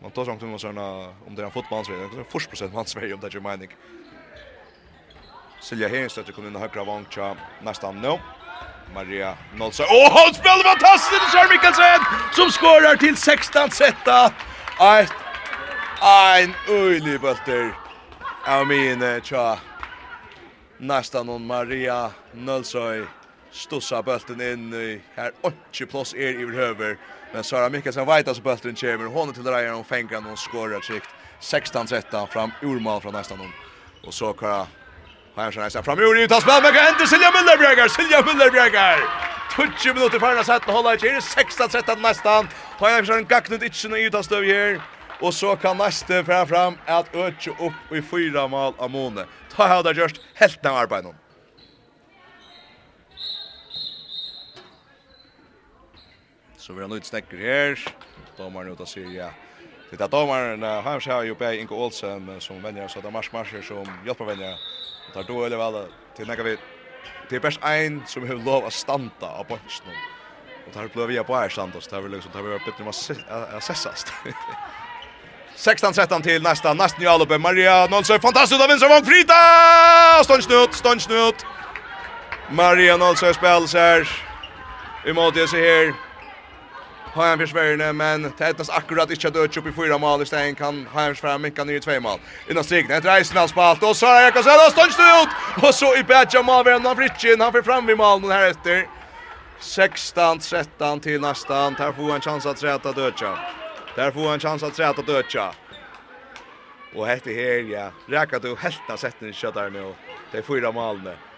man 0.05 0.13
tar 0.13 0.25
sånt 0.25 0.43
om 0.43 0.59
såna 0.59 1.15
om 1.27 1.35
det 1.35 1.43
är 1.43 1.47
en 1.47 1.53
fotbollsmatch 1.53 2.13
så 2.13 2.25
först 2.33 2.49
procent 2.49 2.75
match 2.75 2.97
om 2.97 3.21
det 3.21 3.35
är 3.35 3.41
mening. 3.41 3.71
Silja 5.61 5.89
Henstötter 5.89 6.33
kommer 6.33 6.49
in 6.49 6.57
i 6.57 6.59
högra 6.59 6.85
vanka 6.85 7.37
nästan 7.63 8.01
nu. 8.01 8.19
Maria 8.95 9.37
Nolsa. 9.55 9.85
Åh, 9.91 10.07
oh, 10.07 10.25
hon 10.25 10.35
spelar 10.35 10.63
fantastiskt! 10.63 11.33
Kjell 11.33 11.49
Mikkelsen 11.49 12.01
som 12.33 12.51
skorar 12.51 12.97
till 12.97 13.17
16 13.17 13.71
sätta. 13.71 14.27
Ett, 15.01 15.13
en 16.43 16.55
öjlig 16.69 17.21
bulter. 17.21 17.75
Jag 18.47 18.67
min 18.67 19.21
tja. 19.23 19.59
Nästan 20.79 21.27
någon 21.27 21.47
Maria 21.47 22.11
Nolsa. 22.33 23.07
Stossa 23.51 24.03
bulten 24.03 24.41
in 24.41 24.75
i 24.75 25.01
här 25.15 25.33
8 25.41 25.55
plus 25.91 26.15
er 26.15 26.55
i 26.55 26.59
över 26.59 26.99
Men 27.35 27.45
Sara 27.45 27.69
Mikkelsen 27.69 28.07
vet 28.07 28.29
att 28.29 28.43
bulten 28.43 28.75
kommer. 28.75 29.07
Hon 29.07 29.33
till 29.33 29.45
där 29.45 29.75
och 29.75 29.87
fänger 29.87 30.33
och 30.33 30.39
skorar 30.39 30.81
tryggt. 30.81 31.09
16-13 31.41 32.27
fram 32.27 32.51
urmal 32.63 33.01
från 33.01 33.13
nästan 33.13 33.39
hon. 33.39 33.53
Och 34.07 34.15
så 34.15 34.33
kan 34.33 34.67
Här 35.37 35.51
så 35.51 35.61
nästa 35.61 35.83
fram 35.83 35.99
ur 35.99 36.19
utas 36.19 36.47
men 36.47 36.63
vad 36.63 36.75
händer 36.75 37.07
Silja 37.07 37.31
Müllerbjerger 37.31 37.89
Silja 37.89 38.21
Müllerbjerger 38.23 38.99
20 39.83 39.95
minuter 39.95 40.19
för 40.19 40.37
att 40.37 40.47
sätta 40.47 40.73
hålla 40.73 40.95
i 40.95 41.21
16 41.21 41.69
13 41.69 42.03
nästan 42.03 42.49
tar 42.79 42.89
jag 42.89 42.99
försöker 42.99 43.25
gacknut 43.25 43.63
inte 43.63 43.89
nu 43.89 43.99
utas 43.99 44.29
då 44.29 44.37
här 44.37 44.81
och 45.21 45.35
så 45.35 45.57
kan 45.57 45.77
nästa 45.77 46.25
fram 46.25 46.47
fram 46.47 46.75
att 46.87 47.15
öka 47.15 47.51
upp 47.51 47.93
i 47.93 48.03
fyra 48.03 48.49
mål 48.49 48.75
av 48.79 48.91
Mone. 48.91 49.25
Tar 49.57 49.69
jag 49.69 49.85
där 49.85 49.95
just 49.95 50.17
helt 50.35 50.65
när 50.65 50.71
arbetet 50.71 51.24
Så 56.67 56.73
vi 56.73 56.81
har 56.81 56.89
nu 56.89 56.97
ett 56.97 57.05
stäcker 57.05 57.37
här. 57.37 57.79
Domaren 58.37 58.73
ut 58.73 58.81
och 58.81 58.89
säger. 58.89 59.33
Det 59.91 60.01
är 60.01 60.09
domaren, 60.09 60.63
han 60.63 61.01
ser 61.01 61.23
ju 61.23 61.35
på 61.35 61.53
Inge 61.53 61.69
Olsen 61.71 62.41
som 62.41 62.63
vänjer 62.63 62.89
så 62.89 63.01
där 63.01 63.11
mars 63.11 63.33
marscher 63.33 63.63
som 63.63 63.87
hjälper 64.07 64.25
vänjer. 64.25 64.57
Det 65.13 65.19
är 65.19 65.25
då 65.25 65.45
eller 65.45 65.57
väl 65.57 65.87
till 66.17 66.27
några 66.27 66.43
vi 66.43 66.57
Det 67.29 67.37
är 67.37 67.41
bäst 67.41 67.61
en 67.63 68.03
som 68.07 68.29
har 68.29 68.35
lov 68.35 68.65
att 68.65 68.73
stanta 68.73 69.27
av 69.27 69.47
boxen. 69.47 69.87
Och 70.67 70.73
där 70.75 70.89
blev 70.89 71.07
vi 71.07 71.25
på 71.25 71.37
här 71.37 71.49
Santos. 71.49 71.87
Där 71.89 72.01
vill 72.01 72.13
liksom 72.13 72.33
där 72.33 72.43
vi 72.43 72.59
bättre 72.59 72.85
måste 72.85 73.15
assessas. 73.57 74.07
16-13 75.57 76.23
till 76.23 76.43
nästa, 76.43 76.75
nästa 76.75 76.99
ny 77.01 77.07
alloppe. 77.07 77.39
Maria 77.39 77.87
Nolsson, 77.87 78.21
fantastiskt 78.21 78.63
av 78.63 78.69
Vincent 78.69 78.93
Wong 78.93 79.05
Frida! 79.05 79.35
Ståndsnut, 80.25 80.75
ståndsnut. 80.75 81.47
Maria 82.51 82.97
Nolsson 82.97 83.35
spelar 83.35 83.67
så 83.67 83.79
här. 83.79 84.09
Emot 85.07 85.35
det 85.35 85.49
ser 85.49 85.87
här 85.87 86.14
har 87.15 87.27
han 87.27 87.39
försvärne 87.39 87.93
men 87.93 88.33
tätnas 88.33 88.71
akkurat 88.71 89.11
inte 89.11 89.29
att 89.29 89.37
öka 89.37 89.61
upp 89.61 89.67
i 89.67 89.73
fyra 89.73 89.99
mål 89.99 90.23
i 90.23 90.27
stället 90.27 90.59
kan 90.59 90.87
Hajam 90.93 91.15
för 91.15 91.39
mycket 91.39 91.67
ner 91.67 91.75
i 91.75 91.81
två 91.81 92.01
mål. 92.01 92.19
Innan 92.51 92.65
strikt 92.65 92.91
ett 92.91 93.05
rejsnall 93.05 93.49
spalt 93.49 93.83
och 93.83 93.97
så 93.97 94.07
är 94.07 94.23
Jakobsen 94.23 94.53
och 94.67 94.73
stånd 94.73 94.91
ut 95.23 95.65
och 95.65 95.75
så 95.75 95.97
i 95.97 96.05
bättre 96.05 96.43
mål 96.43 96.65
vem 96.65 96.85
han 96.85 96.97
Fritchen 96.97 97.41
han 97.41 97.53
för 97.53 97.63
fram 97.63 97.91
i 97.91 97.95
mål 97.95 98.31
här 98.31 98.51
efter. 98.51 98.87
16 99.59 100.39
13 100.39 101.01
till 101.01 101.21
nästan. 101.21 101.75
Där 101.75 101.93
får 101.93 102.13
han 102.13 102.21
chans 102.21 102.47
att 102.47 102.63
rätta 102.63 102.93
dödja. 102.93 103.39
Där 103.97 104.11
får 104.11 104.29
han 104.29 104.41
chans 104.41 104.63
att 104.63 104.75
träta 104.75 105.03
dödja. 105.03 105.55
Och 106.95 107.07
hette 107.07 107.31
här 107.31 107.63
ja. 107.63 107.93
Räkar 108.07 108.41
du 108.41 108.57
helt 108.57 108.91
att 108.91 109.01
sätta 109.01 109.27
in 109.27 109.35
skottar 109.35 109.71
nu. 109.71 109.95
Det 110.31 110.39
är 110.39 110.43
fyra 110.43 110.73
mål 110.73 111.03
nu 111.03 111.34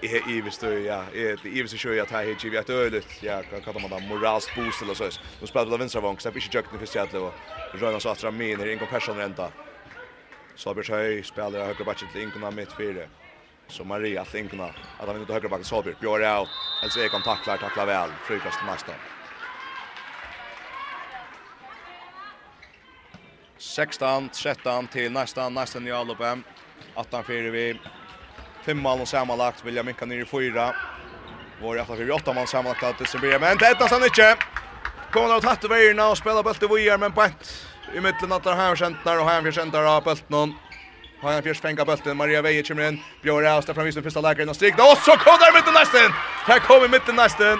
är 0.00 0.28
i 0.28 0.40
visst 0.40 0.62
ja 0.62 1.10
är 1.12 1.46
i 1.46 1.62
visst 1.62 1.78
sjö 1.78 2.02
att 2.02 2.10
här 2.10 2.24
hit 2.24 2.44
vi 2.44 2.56
att 2.58 2.70
ölet 2.70 3.22
ja 3.22 3.42
kan 3.42 3.62
kan 3.62 3.82
man 3.82 3.90
där 3.90 4.00
morals 4.00 4.54
boost 4.54 4.82
eller 4.82 4.94
så 4.94 5.10
då 5.40 5.46
spelar 5.46 5.66
på 5.66 5.76
vänstra 5.76 6.00
vång 6.00 6.18
så 6.18 6.32
blir 6.32 6.56
inte 6.56 6.78
för 6.78 6.86
sig 6.86 7.02
att 7.02 7.10
det 7.10 7.18
var 7.18 7.34
Röna 7.72 8.00
så 8.00 8.08
att 8.08 8.22
han 8.22 8.36
min 8.36 8.60
är 8.60 8.66
ingen 8.66 8.88
person 8.88 9.16
ränta 9.16 9.52
så 10.54 10.74
blir 10.74 10.90
höj 10.90 11.22
spelar 11.24 11.66
högra 11.66 11.84
backen 11.84 12.08
till 12.08 12.20
inkomna 12.20 12.50
mitt 12.50 12.72
fyra 12.72 13.08
så 13.68 13.84
Maria 13.84 14.22
att 14.22 14.34
inkomna 14.34 14.74
att 14.96 15.08
han 15.08 15.20
inte 15.20 15.32
högra 15.32 15.48
backen 15.48 15.64
så 15.64 15.82
blir 15.82 15.94
Björn 15.94 16.38
out. 16.40 16.50
Alltså 16.80 17.00
är 17.00 17.08
kan 17.08 17.22
tacklar 17.22 17.58
tackla 17.58 17.86
väl 17.86 18.10
frukast 18.22 18.62
nästa 18.62 18.92
16 23.58 24.28
13 24.28 24.88
till 24.88 25.12
nästa 25.12 25.48
nästa 25.48 25.78
nyalopem 25.80 26.44
18 26.94 27.24
4 27.24 27.50
vi 27.50 27.74
fem 28.66 28.78
mål 28.78 29.00
och 29.00 29.08
sammanlagt 29.08 29.64
vill 29.64 29.76
jag 29.76 29.86
minka 29.86 30.06
ner 30.06 30.22
i 30.22 30.24
fyra. 30.24 30.74
Vår 31.62 31.80
efter 31.80 31.96
för 31.96 32.10
åtta 32.10 32.32
mål 32.32 32.46
sammanlagt 32.46 32.82
att 32.82 33.12
det 33.12 33.18
blir 33.18 33.38
men 33.38 33.56
det 33.58 33.80
nästan 33.80 34.04
inte. 34.04 34.36
Kommer 35.12 35.36
att 35.36 35.42
tatta 35.42 35.68
vägarna 35.68 36.08
och 36.08 36.18
spela 36.18 36.42
bollen 36.42 36.58
till 36.58 36.68
Vier 36.68 36.98
men 36.98 37.12
bant 37.12 37.66
i 37.96 38.00
mitten 38.00 38.32
att 38.32 38.44
har 38.44 38.54
här 38.54 38.96
när 39.04 39.20
och 39.20 39.28
här 39.28 39.42
för 39.42 39.52
centrar 39.52 39.96
av 39.96 40.02
bollen 40.02 40.18
någon. 40.28 40.54
Har 41.20 41.32
han 41.32 41.42
först 41.42 41.62
fänga 41.62 41.84
bollen 41.84 42.16
Maria 42.16 42.42
Veje 42.42 42.62
kommer 42.62 42.88
in. 42.88 43.02
Björn 43.22 43.42
Raus 43.42 43.64
från 43.64 43.74
framvis 43.74 43.96
första 44.02 44.20
lägren 44.20 44.48
och 44.48 44.56
strikta 44.56 44.82
och 44.92 44.98
så 44.98 45.12
kommer 45.26 45.48
mitten 45.56 45.74
nästan. 45.80 46.10
Här 46.48 46.58
kommer 46.58 46.88
mitten 46.88 47.16
nästan. 47.16 47.58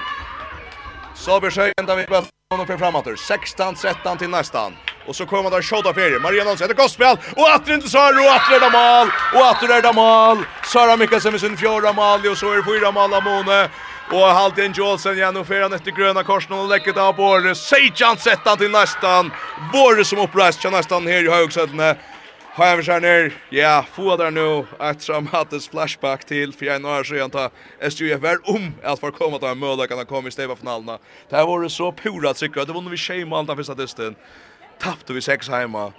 Så 1.14 1.40
blir 1.40 1.50
sig 1.50 1.72
ända 1.80 1.96
vi 1.96 2.04
bollen 2.06 2.72
och 2.72 2.78
framåt. 2.78 3.06
16-13 3.06 4.18
till 4.18 4.30
nästan. 4.30 4.72
Och 5.06 5.16
så 5.16 5.26
kommer 5.26 5.50
där 5.50 5.62
skjuta 5.62 5.94
ferie. 5.94 6.18
Maria 6.18 6.50
Olsson, 6.50 6.68
det 6.68 6.74
gospel. 6.74 7.16
Och 7.36 7.46
åter 7.54 7.74
inte 7.74 7.88
Sara 7.88 8.20
och 8.26 8.34
atter 8.36 8.56
är 8.56 8.60
det 8.60 8.70
mål. 8.78 9.08
Och 9.34 9.48
atter 9.50 9.68
är 9.76 9.82
det 9.82 9.92
mål. 9.92 10.38
Sara 10.72 10.96
Mikkelsen 10.96 11.32
med 11.32 11.40
sin 11.40 11.56
fjärde 11.56 11.92
mål 11.92 12.26
och 12.30 12.38
så 12.38 12.52
är 12.52 12.56
det 12.56 12.64
fyra 12.64 12.90
mål 12.90 13.14
av 13.14 13.22
Mone. 13.24 13.70
Och 14.12 14.20
Haltin 14.20 14.72
Jolsen 14.72 15.14
igen 15.14 15.36
och 15.36 15.46
Ferran 15.46 15.72
efter 15.72 15.90
gröna 15.90 16.22
korsen 16.22 16.52
och 16.52 16.68
det 16.68 17.00
av 17.00 17.16
Borre. 17.16 17.54
Sejan 17.54 18.16
sätta 18.16 18.56
till 18.56 18.70
nästan. 18.70 19.32
Borre 19.72 20.04
som 20.04 20.18
upprest 20.18 20.60
til 20.60 20.70
nästan 20.70 21.06
här 21.06 21.24
i 21.24 21.30
högsättet. 21.30 21.98
Har 22.56 22.66
jag 22.66 22.78
försökt 22.78 23.02
ner. 23.02 23.32
Ja, 23.50 23.84
få 23.92 24.16
där 24.16 24.30
nu 24.30 24.64
ett 24.80 25.06
dramatiskt 25.06 25.70
flashback 25.70 26.24
till 26.24 26.52
för 26.52 26.66
en 26.66 26.84
år 26.84 27.04
sedan 27.04 27.30
ta 27.30 27.50
SJF 27.80 28.24
är 28.24 28.50
om 28.50 28.72
att 28.84 29.00
få 29.00 29.10
komma 29.10 29.38
till 29.38 29.48
en 29.48 29.58
möjlighet 29.58 29.92
att 29.92 30.08
komma 30.08 30.28
i 30.28 30.30
steva 30.30 30.56
finalerna. 30.56 30.98
Det 31.28 31.36
här 31.36 31.46
var 31.46 31.62
det 31.62 31.70
så 31.70 31.92
pura 31.92 32.34
tryck. 32.34 32.54
Det 32.54 32.72
var 32.72 32.82
när 32.82 32.90
vi 32.90 32.96
tjejmalta 32.96 33.56
för 33.56 33.62
statisten 33.62 34.14
tappte 34.78 35.12
vi 35.12 35.20
sex 35.20 35.48
heima. 35.48 35.92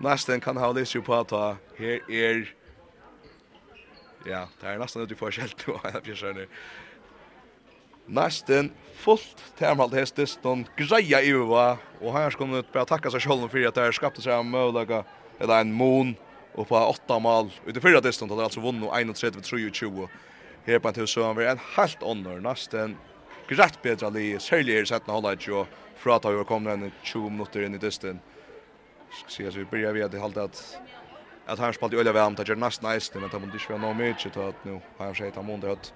Nästan 0.00 0.40
kan 0.40 0.56
ha 0.56 0.72
lyst 0.72 1.04
på 1.04 1.14
att 1.14 1.30
här 1.30 2.10
är 2.10 2.54
Ja, 4.26 4.48
det 4.60 4.66
är 4.66 4.78
nästan 4.78 5.02
ute 5.02 5.14
i 5.14 5.18
forskjell 5.18 5.50
til 5.58 5.74
hva 5.74 5.90
jeg 6.06 6.16
skjønner. 6.16 6.46
Næsten 8.06 8.70
fullt 9.02 9.40
termalt 9.58 9.94
hestis, 9.94 10.36
stund 10.36 10.68
greia 10.78 11.22
i 11.22 11.32
uva, 11.34 11.76
og 12.00 12.14
her 12.14 12.30
skal 12.30 12.50
man 12.50 12.66
bare 12.74 12.86
takka 12.86 13.10
seg 13.10 13.24
sjålen 13.24 13.50
for 13.50 13.66
at 13.66 13.78
det 13.78 13.86
er 13.86 13.96
skapte 13.96 14.22
seg 14.22 14.36
en 14.36 14.50
mølaga, 14.50 15.02
eller 15.40 15.62
en 15.62 15.72
mån, 15.74 16.14
og 16.54 16.68
på 16.68 16.78
åtta 16.78 17.18
mal, 17.22 17.50
ute 17.66 17.82
fyrra 17.82 18.02
distan, 18.04 18.30
det 18.30 18.38
er 18.38 18.46
altså 18.46 18.62
vunnet 18.62 18.90
31-23. 18.90 20.06
Her 20.66 20.78
på 20.78 20.90
en 20.90 20.98
tilsøen, 21.00 21.38
vi 21.38 21.46
er 21.46 21.56
en 21.56 21.66
halvt 21.74 22.04
ånder, 22.06 22.42
næsten 22.42 22.98
greit 23.50 23.78
bedre 23.82 24.10
li, 24.14 24.32
særlig 24.40 24.78
er 24.78 24.88
setten 24.90 25.14
holde 25.14 25.34
ikke, 25.38 25.64
og 25.64 26.00
fra 26.02 26.18
at 26.18 26.26
vi 26.26 26.44
kom 26.48 26.66
en 26.68 26.90
20 27.02 27.30
minutter 27.30 27.66
inn 27.66 27.76
i 27.78 27.82
dysten. 27.82 28.20
Så 29.28 29.50
vi 29.50 29.64
börjar 29.68 29.92
vi 29.92 30.02
at 30.02 30.12
det 30.12 30.22
halte 30.22 30.48
at 30.48 30.62
at 31.46 31.58
han 31.58 31.74
spalt 31.74 31.92
i 31.92 31.96
øyla 31.96 32.12
vel, 32.14 32.30
men 32.30 32.38
det 32.38 32.46
gjør 32.48 32.60
nesten 32.62 32.88
eisen, 32.88 33.20
men 33.20 33.30
det 33.30 33.40
må 33.40 33.48
ikke 33.50 33.74
være 33.74 33.82
noe 33.82 33.96
mye, 33.98 34.14
så 34.18 34.30
at 34.48 34.66
nå 34.66 34.78
har 34.98 35.08
han 35.08 35.16
sett 35.18 35.38
han 35.38 35.46
måneder 35.46 35.74
at 35.74 35.90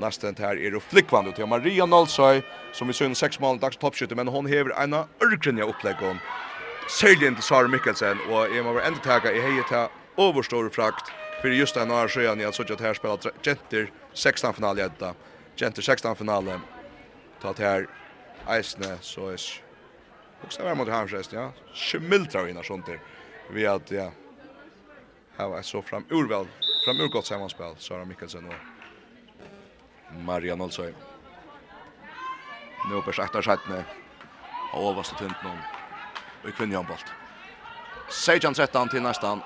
nesten 0.00 0.38
her 0.38 0.58
er 0.58 0.76
jo 0.76 0.82
flikkvann 0.82 1.28
ut. 1.28 1.40
Maria 1.50 1.86
Nolsøy, 1.86 2.42
som 2.74 2.90
vi 2.90 2.96
synes 2.96 3.18
seks 3.22 3.40
mål 3.42 3.60
dags 3.62 3.78
toppskytte, 3.82 4.14
men 4.14 4.30
hon 4.30 4.46
hever 4.50 4.74
en 4.78 4.94
av 5.00 5.22
ørkrenja 5.22 5.66
oppleggen. 5.66 6.20
Særlig 6.90 7.30
inn 7.30 7.38
til 7.38 7.46
Sara 7.46 7.70
Mikkelsen, 7.70 8.22
og 8.30 8.54
jeg 8.54 8.64
må 8.64 8.74
være 8.76 8.90
enda 8.92 9.02
tega 9.02 9.32
i 9.32 9.42
heiet 9.42 9.70
til 9.70 10.20
overståre 10.20 10.70
frakt, 10.74 11.10
for 11.40 11.52
just 11.52 11.76
en 11.76 11.92
av 11.94 12.08
sjøen, 12.12 12.40
at 12.40 12.50
har 12.50 12.56
suttet 12.56 12.84
her 12.84 12.94
spela 12.94 13.18
jenter 13.44 13.90
16-finale 14.14 14.86
i 14.86 15.12
Jenter 15.58 15.82
16-finale, 15.82 16.58
ta 17.44 17.52
til 17.52 17.64
her 17.64 17.86
eisne, 18.56 18.98
så 19.04 19.28
er 19.34 19.42
Hugsa 20.40 20.64
var 20.64 20.74
mot 20.74 20.88
Hamsrest, 20.88 21.32
ja. 21.32 21.50
Schmiltra 21.74 22.48
innan 22.48 22.64
sånt 22.64 22.86
där. 22.86 23.00
Vi 23.50 23.66
att 23.66 23.90
ja. 23.90 24.10
Här 25.38 25.48
var 25.48 25.62
så 25.62 25.82
fram 25.82 26.04
urval, 26.10 26.46
fram 26.84 27.00
ur 27.00 27.08
gott 27.08 27.26
sammanspel 27.26 27.74
Sara 27.78 28.04
Mikkelsen 28.04 28.44
och 28.44 28.54
Marian 30.24 30.60
Olsøy. 30.60 30.94
Nu 32.90 33.02
på 33.02 33.12
sjätte 33.12 33.42
sjätte. 33.42 33.84
Och 34.72 34.94
vad 34.94 35.06
så 35.06 35.14
tunt 35.14 35.42
någon. 35.44 35.58
Och 36.44 36.54
kvinna 36.56 36.76
han. 36.76 36.96
Sejan 38.08 38.54
sätter 38.54 38.78
han 38.78 38.88
till 38.88 39.02
nästan. 39.02 39.40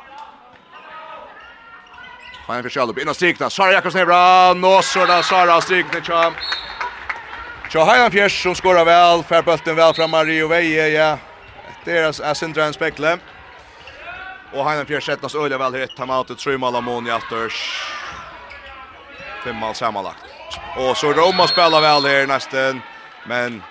Fan 2.47 2.63
för 2.63 2.89
upp 2.91 2.99
innan 2.99 3.15
strikna. 3.15 3.51
Sara 3.51 3.73
Jakobsen 3.73 4.01
är 4.01 4.07
bra. 4.07 4.55
Nå 4.55 4.83
så 4.83 5.07
där 5.07 5.23
Sara 5.23 5.61
strikna. 5.61 6.33
Så 7.69 7.85
Heilan 7.85 8.11
Fjärs 8.11 8.43
som 8.43 8.55
skorar 8.55 8.85
väl, 8.85 9.23
färbulten 9.25 9.77
väl 9.77 9.95
fram 9.95 10.11
Mario 10.11 10.49
Veje, 10.49 10.89
ja. 10.89 11.19
Det 11.85 11.99
är 11.99 12.35
Sindra 12.35 12.65
en 12.65 12.73
spekle. 12.73 13.19
Och 14.53 14.69
Heilan 14.69 14.87
Fjärs 14.87 15.07
sättas 15.07 15.35
öliga 15.35 15.59
väl 15.59 15.75
hit, 15.75 15.97
timeoutet, 15.97 16.39
tre 16.39 16.59
mål 16.59 16.77
av 16.77 16.83
Moni 16.83 17.11
Atters. 17.11 17.83
Fem 19.45 19.57
mål 19.57 19.75
sammanlagt. 19.75 20.25
Och 20.77 20.97
så 20.97 21.13
Roma 21.13 21.47
spelar 21.47 21.81
väl 21.81 22.05
här 22.07 22.27
nästan, 22.27 22.81
men 23.27 23.63